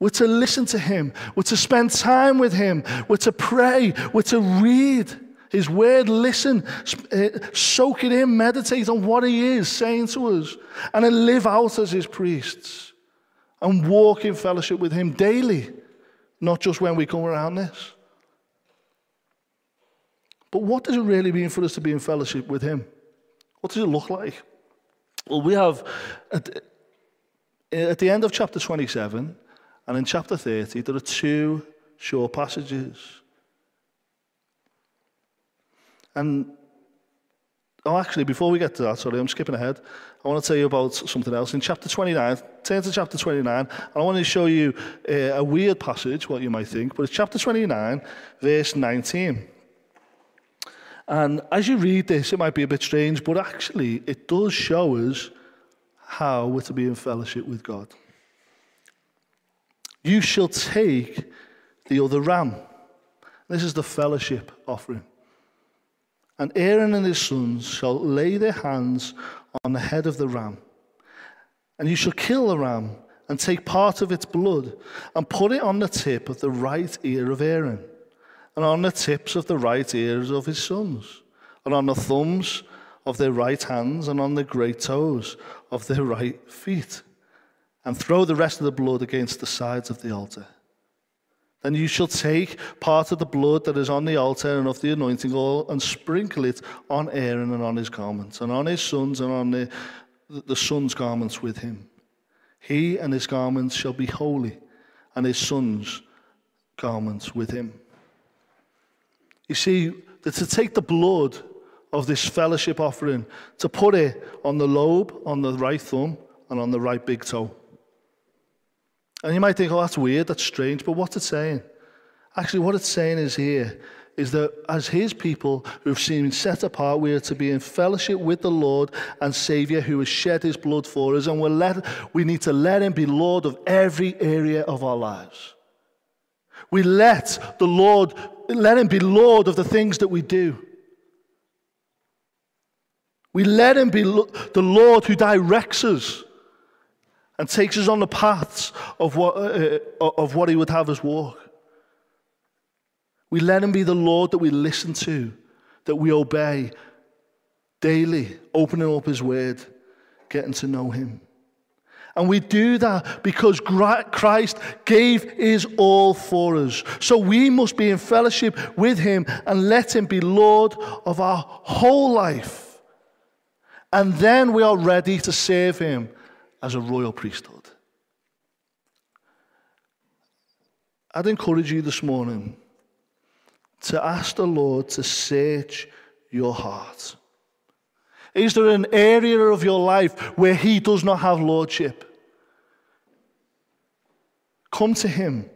We're 0.00 0.10
to 0.10 0.26
listen 0.26 0.66
to 0.66 0.78
him. 0.78 1.12
We're 1.34 1.42
to 1.44 1.56
spend 1.56 1.90
time 1.90 2.38
with 2.38 2.52
him. 2.52 2.84
We're 3.08 3.16
to 3.18 3.32
pray. 3.32 3.92
We're 4.12 4.22
to 4.22 4.40
read 4.40 5.14
his 5.50 5.70
word, 5.70 6.08
listen, 6.08 6.64
eh, 7.12 7.30
soak 7.52 8.04
it 8.04 8.12
in, 8.12 8.36
meditate 8.36 8.88
on 8.88 9.04
what 9.04 9.24
he 9.24 9.46
is 9.46 9.68
saying 9.68 10.08
to 10.08 10.26
us, 10.26 10.56
and 10.92 11.04
then 11.04 11.26
live 11.26 11.46
out 11.46 11.78
as 11.78 11.90
his 11.90 12.06
priests 12.06 12.92
and 13.62 13.88
walk 13.88 14.24
in 14.24 14.34
fellowship 14.34 14.78
with 14.78 14.92
him 14.92 15.12
daily, 15.12 15.72
not 16.40 16.60
just 16.60 16.80
when 16.80 16.96
we 16.96 17.06
come 17.06 17.24
around 17.24 17.54
this. 17.54 17.92
But 20.56 20.62
what 20.62 20.84
does 20.84 20.96
it 20.96 21.02
really 21.02 21.32
mean 21.32 21.50
for 21.50 21.62
us 21.64 21.74
to 21.74 21.82
be 21.82 21.92
in 21.92 21.98
fellowship 21.98 22.48
with 22.48 22.62
Him? 22.62 22.86
What 23.60 23.74
does 23.74 23.82
it 23.82 23.88
look 23.88 24.08
like? 24.08 24.42
Well, 25.28 25.42
we 25.42 25.52
have, 25.52 25.84
at, 26.32 26.48
at 27.70 27.98
the 27.98 28.08
end 28.08 28.24
of 28.24 28.32
chapter 28.32 28.58
27 28.58 29.36
and 29.86 29.98
in 29.98 30.06
chapter 30.06 30.34
30, 30.34 30.80
there 30.80 30.96
are 30.96 31.00
two 31.00 31.62
short 31.98 32.32
passages. 32.32 32.96
And 36.14 36.52
Oh, 37.84 37.98
actually, 37.98 38.24
before 38.24 38.50
we 38.50 38.58
get 38.58 38.74
to 38.76 38.82
that, 38.84 38.98
sorry, 38.98 39.20
I'm 39.20 39.28
skipping 39.28 39.54
ahead. 39.54 39.80
I 40.24 40.28
want 40.28 40.42
to 40.42 40.48
tell 40.48 40.56
you 40.56 40.66
about 40.66 40.94
something 40.94 41.34
else. 41.34 41.52
In 41.52 41.60
chapter 41.60 41.88
29, 41.88 42.38
turn 42.64 42.82
to 42.82 42.90
chapter 42.90 43.18
29, 43.18 43.68
I 43.94 44.00
want 44.00 44.16
to 44.16 44.24
show 44.24 44.46
you 44.46 44.74
uh, 45.08 45.12
a 45.12 45.44
weird 45.44 45.78
passage, 45.78 46.30
what 46.30 46.40
you 46.40 46.50
might 46.50 46.66
think, 46.66 46.96
but 46.96 47.02
it's 47.02 47.12
chapter 47.12 47.38
29, 47.38 48.00
verse 48.40 48.74
19. 48.74 49.48
And 51.08 51.40
as 51.52 51.68
you 51.68 51.76
read 51.76 52.08
this, 52.08 52.32
it 52.32 52.38
might 52.38 52.54
be 52.54 52.62
a 52.62 52.68
bit 52.68 52.82
strange, 52.82 53.22
but 53.22 53.38
actually, 53.38 54.02
it 54.06 54.26
does 54.26 54.52
show 54.52 54.96
us 54.96 55.30
how 56.04 56.46
we're 56.46 56.62
to 56.62 56.72
be 56.72 56.86
in 56.86 56.94
fellowship 56.94 57.46
with 57.46 57.62
God. 57.62 57.88
You 60.02 60.20
shall 60.20 60.48
take 60.48 61.30
the 61.88 62.00
other 62.00 62.20
ram. 62.20 62.56
This 63.48 63.62
is 63.62 63.74
the 63.74 63.82
fellowship 63.82 64.50
offering. 64.66 65.04
And 66.38 66.52
Aaron 66.56 66.94
and 66.94 67.06
his 67.06 67.20
sons 67.20 67.66
shall 67.66 67.98
lay 67.98 68.36
their 68.36 68.52
hands 68.52 69.14
on 69.64 69.72
the 69.72 69.80
head 69.80 70.06
of 70.06 70.16
the 70.16 70.28
ram. 70.28 70.58
And 71.78 71.88
you 71.88 71.96
shall 71.96 72.12
kill 72.12 72.48
the 72.48 72.58
ram 72.58 72.96
and 73.28 73.38
take 73.38 73.64
part 73.64 74.02
of 74.02 74.12
its 74.12 74.24
blood 74.24 74.76
and 75.14 75.28
put 75.28 75.52
it 75.52 75.62
on 75.62 75.78
the 75.78 75.88
tip 75.88 76.28
of 76.28 76.40
the 76.40 76.50
right 76.50 76.96
ear 77.04 77.30
of 77.30 77.40
Aaron 77.40 77.84
and 78.56 78.64
on 78.64 78.82
the 78.82 78.90
tips 78.90 79.36
of 79.36 79.46
the 79.46 79.58
right 79.58 79.94
ears 79.94 80.30
of 80.30 80.46
his 80.46 80.62
sons 80.62 81.22
and 81.64 81.74
on 81.74 81.86
the 81.86 81.94
thumbs 81.94 82.62
of 83.04 83.18
their 83.18 83.32
right 83.32 83.62
hands 83.62 84.08
and 84.08 84.20
on 84.20 84.34
the 84.34 84.44
great 84.44 84.80
toes 84.80 85.36
of 85.70 85.86
their 85.86 86.02
right 86.02 86.50
feet 86.50 87.02
and 87.84 87.96
throw 87.96 88.24
the 88.24 88.34
rest 88.34 88.58
of 88.60 88.64
the 88.64 88.72
blood 88.72 89.02
against 89.02 89.40
the 89.40 89.46
sides 89.46 89.90
of 89.90 90.02
the 90.02 90.10
altar. 90.10 90.46
Then 91.62 91.74
you 91.74 91.86
shall 91.86 92.08
take 92.08 92.58
part 92.80 93.12
of 93.12 93.18
the 93.18 93.26
blood 93.26 93.64
that 93.64 93.76
is 93.76 93.90
on 93.90 94.04
the 94.04 94.16
altar 94.16 94.58
and 94.58 94.68
of 94.68 94.80
the 94.80 94.92
anointing 94.92 95.32
oil 95.34 95.68
and 95.70 95.80
sprinkle 95.80 96.44
it 96.44 96.60
on 96.90 97.10
Aaron 97.10 97.52
and 97.52 97.62
on 97.62 97.76
his 97.76 97.88
garments, 97.88 98.40
and 98.40 98.52
on 98.52 98.66
his 98.66 98.80
sons 98.80 99.20
and 99.20 99.32
on 99.32 99.50
the, 99.50 99.68
the 100.28 100.56
sons' 100.56 100.94
garments 100.94 101.42
with 101.42 101.58
him. 101.58 101.88
He 102.60 102.98
and 102.98 103.12
his 103.12 103.26
garments 103.26 103.74
shall 103.74 103.92
be 103.92 104.06
holy, 104.06 104.58
and 105.14 105.26
his 105.26 105.38
sons' 105.38 106.02
garments 106.76 107.34
with 107.34 107.50
him. 107.50 107.72
You 109.48 109.54
see, 109.54 109.92
that 110.22 110.34
to 110.34 110.46
take 110.46 110.74
the 110.74 110.82
blood 110.82 111.36
of 111.92 112.06
this 112.06 112.28
fellowship 112.28 112.80
offering, 112.80 113.24
to 113.58 113.68
put 113.68 113.94
it 113.94 114.22
on 114.44 114.58
the 114.58 114.66
lobe, 114.66 115.14
on 115.24 115.40
the 115.40 115.52
right 115.54 115.80
thumb, 115.80 116.18
and 116.50 116.60
on 116.60 116.70
the 116.70 116.80
right 116.80 117.04
big 117.04 117.24
toe. 117.24 117.54
And 119.22 119.34
you 119.34 119.40
might 119.40 119.56
think, 119.56 119.72
oh, 119.72 119.80
that's 119.80 119.98
weird, 119.98 120.26
that's 120.26 120.42
strange, 120.42 120.84
but 120.84 120.92
what's 120.92 121.16
it 121.16 121.20
saying? 121.20 121.62
Actually, 122.36 122.60
what 122.60 122.74
it's 122.74 122.88
saying 122.88 123.18
is 123.18 123.34
here 123.34 123.80
is 124.16 124.30
that 124.32 124.52
as 124.68 124.88
his 124.88 125.12
people 125.12 125.64
who've 125.82 125.98
seen 125.98 126.30
set 126.32 126.62
apart, 126.62 127.00
we 127.00 127.12
are 127.12 127.20
to 127.20 127.34
be 127.34 127.50
in 127.50 127.60
fellowship 127.60 128.18
with 128.18 128.40
the 128.40 128.50
Lord 128.50 128.90
and 129.20 129.34
Savior 129.34 129.80
who 129.80 129.98
has 129.98 130.08
shed 130.08 130.42
his 130.42 130.56
blood 130.56 130.86
for 130.86 131.16
us, 131.16 131.26
and 131.26 131.40
we're 131.40 131.48
let, 131.48 131.84
we 132.14 132.24
need 132.24 132.42
to 132.42 132.52
let 132.52 132.82
him 132.82 132.92
be 132.92 133.06
Lord 133.06 133.46
of 133.46 133.58
every 133.66 134.18
area 134.20 134.62
of 134.62 134.82
our 134.84 134.96
lives. 134.96 135.54
We 136.70 136.82
let 136.82 137.56
the 137.58 137.66
Lord, 137.66 138.14
let 138.48 138.78
him 138.78 138.86
be 138.86 139.00
Lord 139.00 139.48
of 139.48 139.56
the 139.56 139.64
things 139.64 139.98
that 139.98 140.08
we 140.08 140.22
do. 140.22 140.64
We 143.32 143.44
let 143.44 143.76
him 143.76 143.90
be 143.90 144.02
the 144.02 144.62
Lord 144.62 145.04
who 145.04 145.14
directs 145.14 145.84
us 145.84 146.24
and 147.38 147.48
takes 147.48 147.76
us 147.76 147.88
on 147.88 148.00
the 148.00 148.06
paths 148.06 148.72
of 148.98 149.16
what, 149.16 149.36
uh, 149.36 149.78
uh, 150.00 150.10
of 150.16 150.34
what 150.34 150.48
He 150.48 150.56
would 150.56 150.70
have 150.70 150.88
us 150.88 151.02
walk. 151.02 151.38
We 153.30 153.40
let 153.40 153.62
Him 153.62 153.72
be 153.72 153.82
the 153.82 153.94
Lord 153.94 154.30
that 154.30 154.38
we 154.38 154.50
listen 154.50 154.92
to, 154.94 155.32
that 155.84 155.96
we 155.96 156.12
obey 156.12 156.70
daily, 157.80 158.38
opening 158.54 158.94
up 158.94 159.06
His 159.06 159.22
Word, 159.22 159.60
getting 160.28 160.52
to 160.54 160.66
know 160.66 160.90
Him. 160.90 161.20
And 162.16 162.28
we 162.28 162.40
do 162.40 162.78
that 162.78 163.22
because 163.22 163.60
Christ 163.60 164.58
gave 164.86 165.30
His 165.32 165.66
all 165.76 166.14
for 166.14 166.56
us. 166.56 166.82
So 166.98 167.18
we 167.18 167.50
must 167.50 167.76
be 167.76 167.90
in 167.90 167.98
fellowship 167.98 168.58
with 168.78 168.98
Him 168.98 169.26
and 169.46 169.68
let 169.68 169.94
Him 169.94 170.06
be 170.06 170.20
Lord 170.20 170.74
of 171.04 171.20
our 171.20 171.44
whole 171.46 172.12
life. 172.12 172.78
And 173.92 174.14
then 174.14 174.52
we 174.52 174.62
are 174.62 174.76
ready 174.76 175.18
to 175.18 175.32
serve 175.32 175.78
Him 175.78 176.08
as 176.62 176.74
a 176.74 176.80
royal 176.80 177.12
priesthood. 177.12 177.68
I'd 181.14 181.26
encourage 181.26 181.70
you 181.70 181.82
this 181.82 182.02
morning 182.02 182.56
to 183.82 184.04
ask 184.04 184.36
the 184.36 184.46
Lord 184.46 184.88
to 184.90 185.02
search 185.02 185.88
your 186.30 186.52
heart. 186.52 187.16
Is 188.36 188.52
there 188.52 188.68
an 188.68 188.86
area 188.92 189.38
of 189.38 189.64
your 189.64 189.80
life 189.80 190.12
where 190.36 190.54
He 190.54 190.78
does 190.78 191.02
not 191.02 191.20
have 191.20 191.40
lordship? 191.40 192.04
Come 194.70 194.92
to 194.94 195.08
Him. 195.08 195.48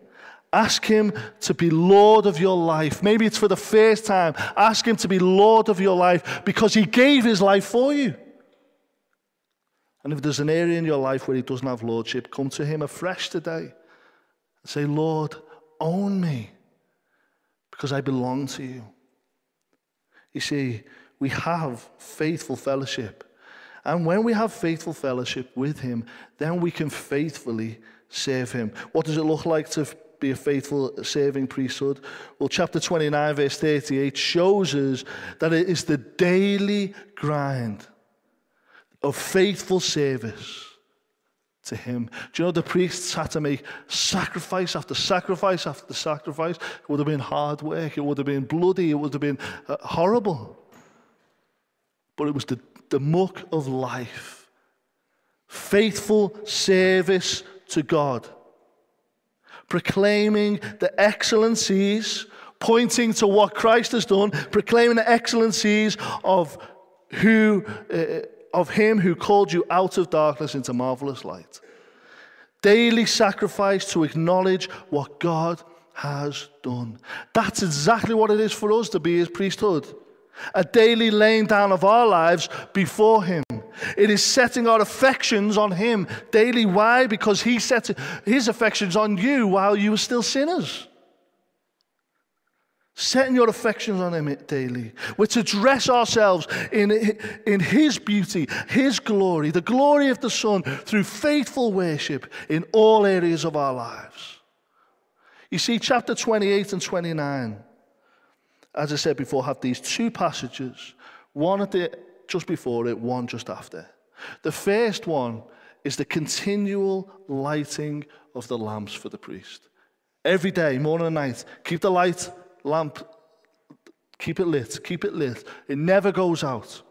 Ask 0.51 0.87
Him 0.87 1.12
to 1.41 1.53
be 1.53 1.68
Lord 1.68 2.24
of 2.24 2.41
your 2.41 2.57
life. 2.57 3.03
Maybe 3.03 3.26
it's 3.26 3.37
for 3.37 3.49
the 3.49 3.57
first 3.57 4.07
time. 4.07 4.35
Ask 4.57 4.89
Him 4.89 4.97
to 4.97 5.09
be 5.09 5.18
Lord 5.18 5.68
of 5.68 5.78
your 5.78 5.95
life 5.95 6.43
because 6.47 6.72
He 6.72 6.87
gave 6.87 7.22
His 7.22 7.43
life 7.43 7.66
for 7.66 7.93
you. 7.93 8.14
And 10.03 10.14
if 10.14 10.22
there's 10.22 10.41
an 10.41 10.49
area 10.49 10.78
in 10.78 10.87
your 10.87 10.97
life 10.97 11.28
where 11.28 11.37
He 11.37 11.43
doesn't 11.43 11.68
have 11.68 11.83
Lordship, 11.83 12.31
come 12.31 12.49
to 12.49 12.64
Him 12.64 12.81
afresh 12.81 13.28
today 13.28 13.74
and 14.62 14.64
say, 14.64 14.87
Lord, 14.87 15.37
own 15.78 16.18
me 16.18 16.51
because 17.70 17.93
I 17.93 18.01
belong 18.01 18.47
to 18.47 18.62
you. 18.62 18.85
You 20.33 20.41
see, 20.41 20.83
we 21.21 21.29
have 21.29 21.89
faithful 21.99 22.57
fellowship. 22.57 23.25
And 23.85 24.05
when 24.05 24.25
we 24.25 24.33
have 24.33 24.53
faithful 24.53 24.93
fellowship 24.93 25.51
with 25.55 25.79
Him, 25.79 26.05
then 26.39 26.61
we 26.61 26.71
can 26.71 26.91
faithfully 26.91 27.79
serve 28.09 28.51
Him. 28.51 28.73
What 28.93 29.07
does 29.07 29.16
it 29.16 29.23
look 29.23 29.47
like 29.47 29.71
to 29.71 29.87
be 30.18 30.33
a 30.33 30.37
faithful 30.37 31.03
serving 31.05 31.47
priesthood? 31.47 32.01
Well, 32.39 32.49
chapter 32.49 32.81
29, 32.81 33.35
verse 33.35 33.59
38 33.59 34.16
shows 34.16 34.75
us 34.75 35.05
that 35.39 35.53
it 35.53 35.68
is 35.68 35.85
the 35.85 35.97
daily 35.97 36.95
grind 37.14 37.87
of 39.03 39.16
faithful 39.16 39.81
service 39.81 40.66
to 41.64 41.77
him. 41.77 42.11
Do 42.33 42.43
you 42.43 42.47
know 42.47 42.53
the 42.53 42.62
priests 42.62 43.14
had 43.14 43.31
to 43.33 43.41
make 43.41 43.62
sacrifice 43.87 44.77
after 44.77 44.95
sacrifice 44.95 45.66
after 45.66 45.95
sacrifice? 45.95 46.57
It 46.57 46.89
would 46.89 47.01
have 47.01 47.07
been 47.07 47.21
hard 47.21 47.62
work, 47.62 47.97
it 47.97 48.03
would 48.03 48.18
have 48.18 48.27
been 48.27 48.45
bloody, 48.45 48.91
it 48.91 48.95
would 48.95 49.12
have 49.12 49.21
been 49.21 49.39
uh, 49.68 49.77
horrible. 49.81 50.60
But 52.21 52.29
it 52.29 52.35
was 52.35 52.45
the, 52.45 52.61
the 52.91 53.01
muck 53.01 53.45
of 53.51 53.66
life. 53.66 54.47
Faithful 55.49 56.39
service 56.45 57.45
to 57.68 57.83
God. 57.83 58.29
Proclaiming 59.71 60.61
the 60.81 60.93
excellencies, 61.01 62.27
pointing 62.59 63.14
to 63.14 63.27
what 63.27 63.55
Christ 63.55 63.93
has 63.93 64.05
done, 64.05 64.33
proclaiming 64.33 64.97
the 64.97 65.11
excellencies 65.11 65.97
of 66.23 66.59
who. 67.09 67.64
Uh, 67.91 68.21
of 68.53 68.68
him 68.68 68.99
who 68.99 69.14
called 69.14 69.53
you 69.53 69.64
out 69.71 69.97
of 69.97 70.11
darkness 70.11 70.57
into 70.57 70.73
marvelous 70.73 71.25
light. 71.25 71.61
Daily 72.62 73.07
sacrifice 73.07 73.91
to 73.93 74.03
acknowledge 74.03 74.68
what 74.91 75.21
God 75.21 75.62
has 75.95 76.49
done. 76.62 76.99
That's 77.33 77.62
exactly 77.62 78.12
what 78.12 78.31
it 78.31 78.41
is 78.41 78.53
for 78.53 78.73
us 78.73 78.89
to 78.91 78.99
be 78.99 79.16
his 79.18 79.29
priesthood. 79.29 79.87
A 80.55 80.64
daily 80.64 81.11
laying 81.11 81.47
down 81.47 81.72
of 81.72 81.85
our 81.85 82.07
lives 82.07 82.49
before 82.72 83.24
him. 83.24 83.43
It 83.97 84.11
is 84.11 84.22
setting 84.22 84.66
our 84.66 84.81
affections 84.81 85.57
on 85.57 85.72
him 85.72 86.07
daily. 86.31 86.66
Why? 86.66 87.07
Because 87.07 87.43
he 87.43 87.59
set 87.59 87.91
his 88.24 88.49
affections 88.49 88.97
on 88.97 89.16
you 89.16 89.47
while 89.47 89.76
you 89.76 89.93
were 89.93 89.97
still 89.97 90.22
sinners 90.22 90.89
setting 93.01 93.35
your 93.35 93.49
affections 93.49 94.01
on 94.01 94.12
Him 94.12 94.35
daily. 94.47 94.93
We're 95.16 95.26
to 95.26 95.43
dress 95.43 95.89
ourselves 95.89 96.47
in, 96.70 97.18
in 97.47 97.61
His 97.61 97.99
beauty, 97.99 98.49
His 98.68 99.01
glory, 99.01 99.51
the 99.51 99.61
glory 99.61 100.09
of 100.09 100.20
the 100.20 100.31
Son, 100.31 100.62
through 100.62 101.05
faithful 101.05 101.72
worship 101.72 102.31
in 102.49 102.64
all 102.72 103.07
areas 103.07 103.45
of 103.45 103.57
our 103.57 103.72
lives. 103.72 104.39
You 105.51 105.59
see, 105.59 105.78
chapter 105.78 106.14
28 106.14 106.74
and 106.74 106.83
29, 106.83 107.59
as 108.75 108.93
I 108.93 108.97
said 108.97 109.16
before, 109.16 109.45
have 109.45 109.61
these 109.61 109.81
two 109.81 110.11
passages, 110.11 110.95
one 111.33 111.61
at 111.61 111.73
the, 111.73 111.97
just 112.29 112.47
before 112.47 112.87
it, 112.87 112.99
one 112.99 113.27
just 113.27 113.51
after. 113.51 113.89
The 114.43 114.53
first 114.53 115.07
one 115.07 115.43
is 115.85 115.97
the 115.97 116.05
continual 116.05 117.11
lighting 117.29 118.05
of 118.35 118.47
the 118.49 118.59
lamps 118.59 118.93
for 118.93 119.09
the 119.09 119.18
priest. 119.18 119.68
Every 120.25 120.51
day, 120.51 120.79
morning 120.79 121.07
and 121.07 121.14
night, 121.14 121.45
keep 121.64 121.81
the 121.81 121.91
light 121.91 122.31
lamp, 122.62 122.99
keep 124.18 124.39
it 124.39 124.47
lit, 124.47 124.85
keep 124.85 125.05
it 125.05 125.14
lit. 125.14 125.47
It 125.66 125.79
never 125.79 126.12
goes 126.12 126.45
out. 126.45 126.83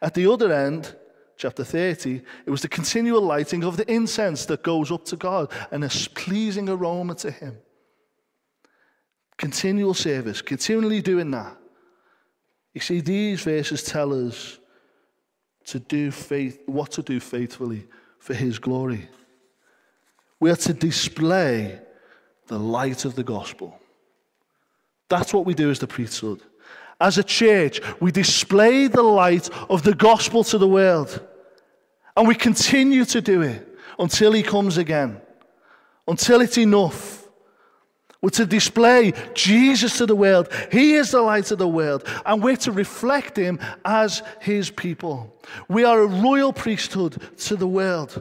At 0.00 0.14
the 0.14 0.30
other 0.30 0.52
end, 0.52 0.96
chapter 1.36 1.64
30, 1.64 2.22
it 2.46 2.50
was 2.50 2.62
the 2.62 2.68
continual 2.68 3.20
lighting 3.20 3.62
of 3.62 3.76
the 3.76 3.90
incense 3.92 4.46
that 4.46 4.62
goes 4.62 4.90
up 4.90 5.04
to 5.06 5.16
God 5.16 5.52
and 5.70 5.84
a 5.84 5.88
pleasing 6.14 6.68
aroma 6.68 7.14
to 7.16 7.30
Him. 7.30 7.58
Continual 9.38 9.94
service, 9.94 10.40
continually 10.40 11.02
doing 11.02 11.30
that. 11.30 11.56
You 12.74 12.80
see, 12.80 13.00
these 13.00 13.42
verses 13.42 13.82
tell 13.82 14.12
us 14.26 14.58
to 15.66 15.78
do 15.78 16.10
faith, 16.10 16.62
what 16.66 16.90
to 16.92 17.02
do 17.02 17.20
faithfully 17.20 17.86
for 18.18 18.34
His 18.34 18.58
glory. 18.58 19.08
We 20.40 20.50
are 20.50 20.56
to 20.56 20.72
display 20.72 21.80
the 22.46 22.58
light 22.58 23.04
of 23.04 23.14
the 23.14 23.24
gospel. 23.24 23.78
That's 25.08 25.32
what 25.32 25.46
we 25.46 25.54
do 25.54 25.70
as 25.70 25.78
the 25.78 25.86
priesthood. 25.86 26.42
As 27.00 27.18
a 27.18 27.24
church, 27.24 27.80
we 28.00 28.10
display 28.10 28.86
the 28.86 29.02
light 29.02 29.50
of 29.68 29.82
the 29.82 29.94
gospel 29.94 30.44
to 30.44 30.58
the 30.58 30.68
world. 30.68 31.26
And 32.16 32.26
we 32.26 32.34
continue 32.34 33.04
to 33.06 33.20
do 33.20 33.42
it 33.42 33.68
until 33.98 34.32
he 34.32 34.42
comes 34.42 34.78
again, 34.78 35.20
until 36.08 36.40
it's 36.40 36.58
enough. 36.58 37.25
We're 38.26 38.30
to 38.30 38.46
display 38.46 39.12
Jesus 39.34 39.98
to 39.98 40.06
the 40.06 40.16
world. 40.16 40.52
He 40.72 40.94
is 40.94 41.12
the 41.12 41.22
light 41.22 41.52
of 41.52 41.58
the 41.58 41.68
world, 41.68 42.02
and 42.26 42.42
we're 42.42 42.56
to 42.56 42.72
reflect 42.72 43.36
him 43.36 43.60
as 43.84 44.20
his 44.40 44.68
people. 44.68 45.32
We 45.68 45.84
are 45.84 46.00
a 46.00 46.08
royal 46.08 46.52
priesthood 46.52 47.22
to 47.42 47.54
the 47.54 47.68
world. 47.68 48.20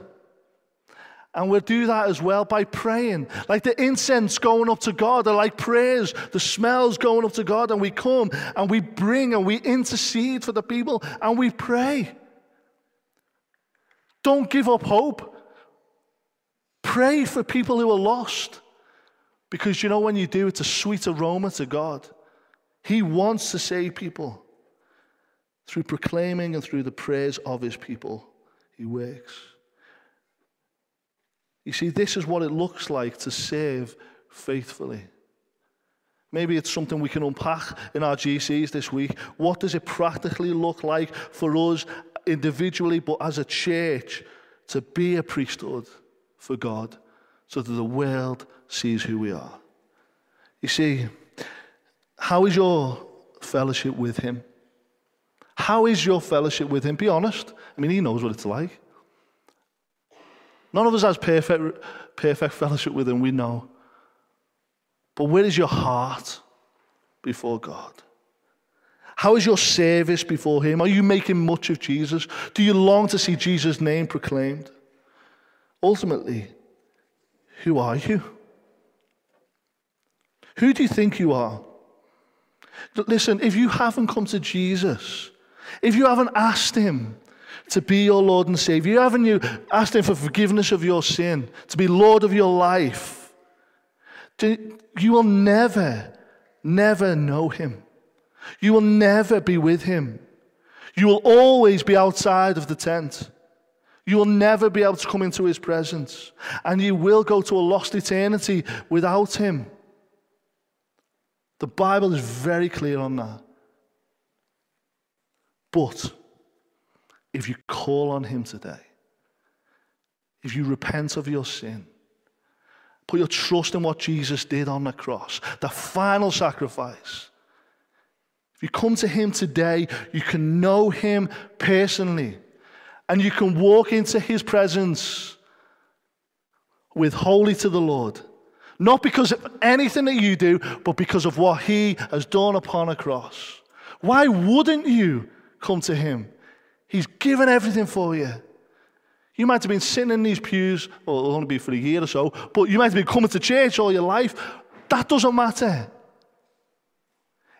And 1.34 1.50
we'll 1.50 1.62
do 1.62 1.88
that 1.88 2.08
as 2.08 2.22
well 2.22 2.46
by 2.46 2.66
praying. 2.66 3.30
Like 3.50 3.64
the 3.64 3.82
incense 3.82 4.38
going 4.38 4.70
up 4.70 4.82
to 4.82 4.94
God, 4.94 5.28
are 5.28 5.34
like 5.34 5.58
prayers, 5.58 6.14
the 6.32 6.40
smells 6.40 7.00
going 7.00 7.26
up 7.26 7.34
to 7.34 7.44
God, 7.44 7.72
and 7.72 7.82
we 7.82 7.90
come 7.90 8.30
and 8.56 8.70
we 8.70 8.82
bring 8.82 9.34
and 9.34 9.44
we 9.44 9.56
intercede 9.56 10.44
for 10.44 10.52
the 10.52 10.62
people 10.62 11.02
and 11.20 11.36
we 11.36 11.50
pray. 11.50 12.16
Don't 14.24 14.52
give 14.52 14.70
up 14.70 14.84
hope. 14.84 15.36
Pray 16.84 17.26
for 17.26 17.44
people 17.44 17.80
who 17.80 17.90
are 17.90 17.98
lost. 17.98 18.62
Because 19.56 19.82
you 19.82 19.88
know, 19.88 20.02
when 20.02 20.18
you 20.18 20.28
do, 20.28 20.48
it's 20.48 20.60
a 20.60 20.66
sweet 20.66 21.08
aroma 21.08 21.50
to 21.52 21.66
God. 21.66 22.06
He 22.84 23.02
wants 23.02 23.52
to 23.52 23.58
save 23.58 23.96
people. 23.96 24.44
Through 25.66 25.84
proclaiming 25.84 26.56
and 26.56 26.62
through 26.62 26.84
the 26.84 26.92
prayers 26.92 27.38
of 27.46 27.62
his 27.62 27.78
people, 27.78 28.28
he 28.76 28.84
works. 28.84 29.34
You 31.64 31.72
see, 31.72 31.88
this 31.88 32.18
is 32.18 32.28
what 32.28 32.44
it 32.44 32.52
looks 32.52 32.90
like 32.90 33.18
to 33.20 33.32
serve 33.32 33.96
faithfully. 34.30 35.06
Maybe 36.34 36.58
it's 36.58 36.70
something 36.70 37.00
we 37.00 37.08
can 37.08 37.24
unpack 37.24 37.78
in 37.94 38.04
our 38.04 38.18
GCs 38.18 38.72
this 38.72 38.92
week. 38.92 39.18
What 39.38 39.62
does 39.62 39.74
it 39.74 39.86
practically 39.86 40.52
look 40.52 40.84
like 40.84 41.16
for 41.16 41.56
us 41.56 41.86
individually, 42.28 43.00
but 43.00 43.22
as 43.22 43.38
a 43.38 43.46
church, 43.46 44.22
to 44.68 44.82
be 44.82 45.16
a 45.16 45.24
priesthood 45.24 45.88
for 46.38 46.58
God 46.58 46.98
so 47.48 47.62
that 47.62 47.72
the 47.72 47.86
world 47.86 48.48
sees 48.68 49.04
who 49.04 49.20
we 49.20 49.32
are. 49.32 49.60
You 50.62 50.70
see, 50.70 51.08
how 52.18 52.46
is 52.46 52.56
your 52.56 53.06
fellowship 53.42 53.96
with 53.96 54.18
Him? 54.18 54.44
How 55.56 55.86
is 55.86 56.06
your 56.06 56.22
fellowship 56.22 56.70
with 56.70 56.84
Him? 56.84 56.96
Be 56.96 57.08
honest. 57.08 57.54
I 57.78 57.82
mean, 57.82 57.92
He 57.92 58.02
knows 58.02 58.24
what 58.24 58.32
it's 58.32 58.46
like. 58.46 58.80
None 60.74 60.88
of 60.88 60.94
us 60.94 61.04
has 61.04 61.18
perfect, 61.18 61.84
perfect 62.16 62.54
fellowship 62.54 62.94
with 62.94 63.08
Him, 63.08 63.22
we 63.22 63.32
know. 63.32 63.70
But 65.16 65.26
where 65.26 65.46
is 65.46 65.58
your 65.58 65.68
heart 65.68 66.42
before 67.22 67.60
God? 67.60 67.94
How 69.16 69.38
is 69.38 69.46
your 69.46 69.58
service 69.58 70.24
before 70.24 70.64
Him? 70.64 70.82
Are 70.82 70.88
you 70.88 71.02
making 71.02 71.46
much 71.46 71.70
of 71.70 71.80
Jesus? 71.80 72.28
Do 72.54 72.62
you 72.62 72.74
long 72.74 73.08
to 73.08 73.18
see 73.18 73.36
Jesus' 73.36 73.80
name 73.80 74.08
proclaimed? 74.08 74.70
Ultimately, 75.82 76.48
who 77.64 77.78
are 77.78 77.96
you? 77.96 78.22
Who 80.58 80.74
do 80.74 80.84
you 80.84 80.90
think 80.90 81.20
you 81.20 81.34
are? 81.34 81.62
Listen, 82.96 83.40
if 83.42 83.56
you 83.56 83.70
haven't 83.70 84.08
come 84.08 84.26
to 84.26 84.40
Jesus, 84.40 85.32
if 85.82 85.96
you 85.96 86.06
haven't 86.06 86.30
asked 86.36 86.76
Him 86.76 87.18
to 87.70 87.82
be 87.82 88.06
your 88.06 88.22
Lord 88.22 88.48
and 88.48 88.58
Savior, 88.58 88.94
you 88.94 89.00
haven't 89.00 89.26
you 89.26 89.40
asked 89.72 89.96
Him 89.96 90.04
for 90.04 90.16
forgiveness 90.16 90.72
of 90.72 90.84
your 90.84 91.04
sin, 91.04 91.50
to 91.68 91.78
be 91.78 91.88
Lord 91.88 92.24
of 92.24 92.34
your 92.34 92.54
life, 92.54 93.34
you 94.42 95.12
will 95.12 95.24
never, 95.24 96.14
never 96.64 97.16
know 97.16 97.50
Him. 97.50 97.84
You 98.60 98.74
will 98.74 98.82
never 98.82 99.42
be 99.42 99.58
with 99.58 99.84
him. 99.84 100.20
You 100.96 101.08
will 101.08 101.22
always 101.24 101.84
be 101.84 101.98
outside 101.98 102.58
of 102.58 102.68
the 102.68 102.76
tent. 102.76 103.30
You 104.06 104.18
will 104.18 104.26
never 104.26 104.70
be 104.70 104.84
able 104.84 104.98
to 104.98 105.08
come 105.08 105.24
into 105.24 105.46
his 105.46 105.60
presence. 105.60 106.32
And 106.64 106.82
you 106.82 106.96
will 106.96 107.24
go 107.24 107.42
to 107.42 107.56
a 107.56 107.60
lost 107.60 107.96
eternity 107.96 108.64
without 108.90 109.36
him. 109.36 109.66
The 111.66 111.72
Bible 111.72 112.14
is 112.14 112.22
very 112.22 112.70
clear 112.70 113.00
on 113.00 113.16
that. 113.16 113.42
But 115.72 116.14
if 117.34 117.50
you 117.50 117.56
call 117.68 118.12
on 118.12 118.24
him 118.24 118.44
today, 118.44 118.82
if 120.44 120.56
you 120.56 120.64
repent 120.64 121.18
of 121.18 121.28
your 121.28 121.44
sin, 121.44 121.88
put 123.08 123.18
your 123.18 123.28
trust 123.28 123.74
in 123.74 123.82
what 123.82 123.98
Jesus 123.98 124.46
did 124.46 124.68
on 124.68 124.84
the 124.84 124.94
cross, 124.94 125.42
the 125.60 125.68
final 125.68 126.30
sacrifice, 126.30 127.32
if 128.54 128.62
you 128.62 128.70
come 128.70 128.94
to 128.98 129.08
Him 129.08 129.32
today, 129.32 129.88
you 130.14 130.22
can 130.22 130.60
know 130.60 130.92
Him 130.92 131.30
personally 131.58 132.38
and 133.10 133.20
you 133.20 133.32
can 133.32 133.60
walk 133.60 133.92
into 133.92 134.20
His 134.20 134.44
presence 134.44 135.36
with 136.94 137.16
holy 137.16 137.56
to 137.56 137.70
the 137.70 137.82
Lord. 137.82 138.22
Not 138.78 139.02
because 139.02 139.32
of 139.32 139.58
anything 139.62 140.06
that 140.06 140.16
you 140.16 140.36
do, 140.36 140.60
but 140.84 140.98
because 140.98 141.26
of 141.26 141.38
what 141.38 141.62
He 141.62 141.96
has 142.12 142.26
done 142.26 142.56
upon 142.56 142.90
a 142.90 142.96
cross. 142.96 143.62
Why 144.02 144.28
wouldn't 144.28 144.88
you 144.88 145.30
come 145.62 145.82
to 145.82 145.96
Him? 145.96 146.30
He's 146.88 147.08
given 147.08 147.50
everything 147.50 147.86
for 147.86 148.16
you. 148.16 148.32
You 149.36 149.46
might 149.46 149.64
have 149.64 149.70
been 149.70 149.80
sitting 149.82 150.12
in 150.12 150.24
these 150.24 150.40
pews, 150.40 150.88
well, 151.06 151.20
it'll 151.20 151.36
only 151.36 151.48
be 151.48 151.58
for 151.58 151.74
a 151.74 151.78
year 151.78 152.02
or 152.02 152.08
so, 152.08 152.32
but 152.54 152.70
you 152.70 152.78
might 152.78 152.86
have 152.86 152.94
been 152.94 153.06
coming 153.06 153.30
to 153.30 153.40
church 153.40 153.80
all 153.80 153.92
your 153.92 154.02
life. 154.02 154.36
That 154.90 155.10
doesn't 155.10 155.36
matter. 155.36 155.90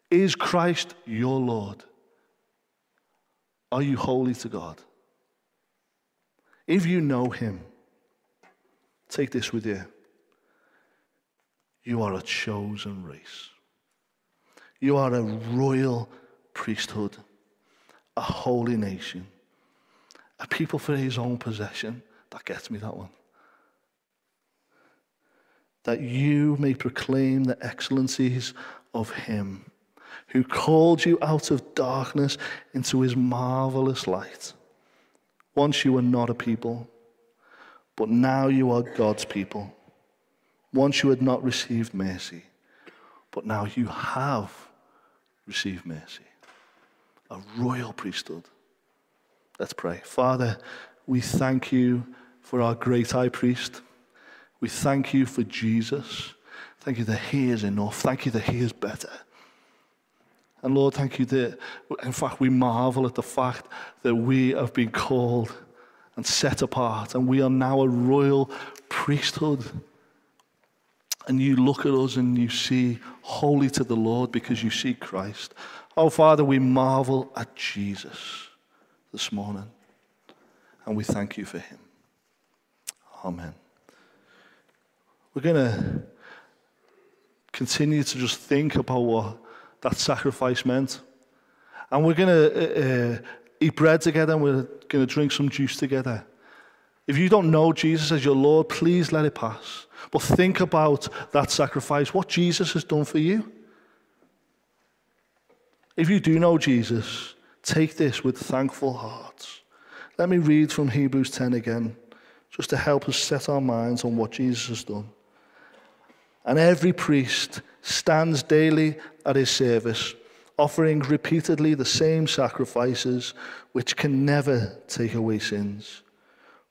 Is 0.10 0.36
Christ 0.36 0.96
your 1.06 1.40
Lord? 1.40 1.84
Are 3.72 3.82
you 3.82 3.98
holy 3.98 4.34
to 4.36 4.48
God? 4.48 4.82
If 6.68 6.86
you 6.86 7.02
know 7.02 7.30
Him, 7.30 7.62
take 9.10 9.32
this 9.32 9.52
with 9.52 9.66
you. 9.66 9.86
You 11.86 12.02
are 12.04 12.14
a 12.16 12.22
chosen 12.22 13.04
race. 13.06 13.50
You 14.82 14.98
are 14.98 15.14
a 15.14 15.22
royal 15.22 16.10
priesthood, 16.54 17.16
a 18.18 18.22
holy 18.22 18.76
nation, 18.76 19.26
a 20.40 20.48
people 20.48 20.80
for 20.80 20.98
His 20.98 21.18
own 21.18 21.38
possession. 21.38 22.04
That 22.32 22.44
gets 22.44 22.70
me, 22.70 22.80
that 22.80 22.98
one. 22.98 23.10
That 25.84 26.02
you 26.02 26.58
may 26.60 26.74
proclaim 26.74 27.46
the 27.46 27.58
excellencies 27.66 28.54
of 28.94 29.12
Him 29.12 29.72
who 30.28 30.44
called 30.44 31.06
you 31.06 31.18
out 31.22 31.52
of 31.52 31.76
darkness 31.76 32.38
into 32.74 33.02
his 33.02 33.16
marvelous 33.16 34.08
light. 34.08 34.54
Once 35.56 35.86
you 35.86 35.94
were 35.94 36.02
not 36.02 36.30
a 36.30 36.34
people, 36.34 36.90
but 37.96 38.10
now 38.10 38.48
you 38.48 38.72
are 38.72 38.82
God's 38.82 39.24
people. 39.24 39.74
Once 40.76 41.02
you 41.02 41.10
had 41.10 41.22
not 41.22 41.42
received 41.42 41.94
mercy, 41.94 42.44
but 43.32 43.46
now 43.46 43.66
you 43.76 43.88
have 43.88 44.52
received 45.48 45.86
mercy. 45.86 46.26
A 47.32 47.40
royal 47.58 47.94
priesthood. 47.94 48.44
Let's 49.58 49.74
pray. 49.74 50.02
Father, 50.04 50.58
we 51.08 51.22
thank 51.22 51.72
you 51.72 52.06
for 52.42 52.62
our 52.62 52.76
great 52.76 53.10
high 53.12 53.30
priest. 53.30 53.82
We 54.60 54.68
thank 54.68 55.14
you 55.14 55.26
for 55.26 55.44
Jesus. 55.44 56.34
Thank 56.82 56.98
you 56.98 57.06
that 57.06 57.20
he 57.20 57.50
is 57.50 57.64
enough. 57.64 58.02
Thank 58.02 58.26
you 58.26 58.32
that 58.34 58.44
he 58.44 58.60
is 58.60 58.74
better. 58.74 59.12
And 60.62 60.76
Lord, 60.76 60.94
thank 60.94 61.20
you 61.20 61.26
that, 61.26 61.58
in 62.04 62.12
fact, 62.12 62.42
we 62.42 62.50
marvel 62.50 63.08
at 63.08 63.16
the 63.16 63.24
fact 63.24 63.68
that 64.02 64.14
we 64.14 64.50
have 64.50 64.74
been 64.74 64.92
called 64.92 65.56
and 66.18 66.26
set 66.26 66.62
apart, 66.62 67.16
and 67.16 67.28
we 67.28 67.42
are 67.42 67.50
now 67.50 67.82
a 67.82 67.88
royal 67.88 68.52
priesthood. 68.90 69.64
And 71.28 71.42
you 71.42 71.56
look 71.56 71.86
at 71.86 71.94
us 71.94 72.18
and 72.18 72.38
you 72.38 72.50
see 72.50 73.00
holy 73.22 73.70
to 73.72 73.84
the 73.84 73.96
Lord 73.96 74.32
because 74.32 74.64
you 74.64 74.70
see 74.70 74.94
Christ. 74.94 75.54
Oh, 75.98 76.10
Father, 76.10 76.44
we 76.44 76.60
marvel 76.60 77.32
at 77.36 77.56
Jesus 77.56 78.48
this 79.12 79.32
morning, 79.32 79.70
and 80.86 80.96
we 80.96 81.04
thank 81.04 81.38
you 81.38 81.46
for 81.46 81.60
him. 81.60 81.80
Amen. 83.24 83.56
We're 85.34 85.42
going 85.42 85.56
to 85.56 86.04
continue 87.52 88.04
to 88.04 88.18
just 88.18 88.38
think 88.38 88.76
about 88.76 89.00
what 89.00 89.38
that 89.82 89.96
sacrifice 89.96 90.66
meant. 90.66 91.00
And 91.92 92.06
we're 92.06 92.14
going 92.14 92.30
to 92.30 93.14
uh, 93.14 93.16
uh, 93.16 93.18
eat 93.60 93.76
bread 93.76 94.02
together 94.02 94.34
and 94.34 94.44
we're 94.44 94.64
going 94.90 95.06
to 95.06 95.14
drink 95.14 95.32
some 95.32 95.50
juice 95.50 95.78
together. 95.78 96.26
If 97.08 97.18
you 97.18 97.30
don't 97.30 97.52
know 97.52 97.72
Jesus 97.72 98.12
as 98.12 98.26
your 98.26 98.36
Lord, 98.36 98.70
please 98.70 99.12
let 99.12 99.26
it 99.26 99.36
pass. 99.36 99.86
But 100.12 100.22
think 100.22 100.60
about 100.60 101.08
that 101.32 101.52
sacrifice, 101.52 102.14
what 102.14 102.28
Jesus 102.28 102.74
has 102.74 102.84
done 102.84 103.06
for 103.06 103.20
you. 103.20 103.52
If 105.96 106.10
you 106.10 106.20
do 106.20 106.40
know 106.40 106.58
Jesus, 106.58 107.36
take 107.64 107.96
this 107.96 108.24
with 108.24 108.38
thankful 108.38 108.94
hearts. 108.94 109.62
Let 110.18 110.30
me 110.30 110.38
read 110.38 110.72
from 110.72 110.88
Hebrews 110.88 111.32
10 111.32 111.54
again, 111.54 111.96
just 112.50 112.70
to 112.72 112.78
help 112.78 113.08
us 113.08 113.18
set 113.18 113.50
our 113.50 113.62
minds 113.62 114.04
on 114.04 114.18
what 114.18 114.32
Jesus 114.32 114.68
has 114.68 114.84
done. 114.84 115.10
And 116.46 116.60
every 116.60 116.94
priest 116.94 117.62
stands 117.82 118.44
daily 118.44 118.98
at 119.26 119.36
his 119.36 119.50
service, 119.50 120.16
offering 120.58 121.00
repeatedly 121.00 121.74
the 121.74 121.86
same 121.86 122.28
sacrifices 122.28 123.34
which 123.74 123.96
can 123.96 124.26
never 124.26 124.80
take 124.88 125.14
away 125.14 125.40
sins. 125.40 126.02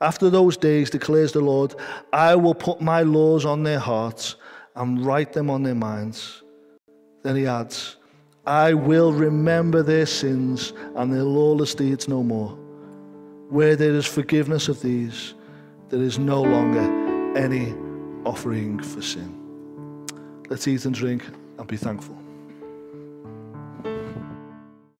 After 0.00 0.28
those 0.28 0.56
days, 0.56 0.90
declares 0.90 1.32
the 1.32 1.40
Lord, 1.40 1.74
I 2.12 2.34
will 2.36 2.54
put 2.54 2.80
my 2.80 3.02
laws 3.02 3.46
on 3.46 3.62
their 3.62 3.78
hearts 3.78 4.36
and 4.74 5.04
write 5.04 5.32
them 5.32 5.48
on 5.48 5.62
their 5.62 5.74
minds. 5.74 6.42
Then 7.22 7.36
he 7.36 7.46
adds, 7.46 7.96
I 8.46 8.74
will 8.74 9.12
remember 9.12 9.82
their 9.82 10.06
sins 10.06 10.72
and 10.94 11.12
their 11.12 11.22
lawless 11.22 11.74
deeds 11.74 12.08
no 12.08 12.22
more. 12.22 12.50
Where 13.48 13.74
there 13.74 13.94
is 13.94 14.06
forgiveness 14.06 14.68
of 14.68 14.82
these, 14.82 15.34
there 15.88 16.02
is 16.02 16.18
no 16.18 16.42
longer 16.42 17.36
any 17.36 17.74
offering 18.24 18.80
for 18.80 19.00
sin. 19.00 19.42
Let's 20.48 20.68
eat 20.68 20.84
and 20.84 20.94
drink 20.94 21.24
and 21.58 21.66
be 21.66 21.76
thankful. 21.76 22.25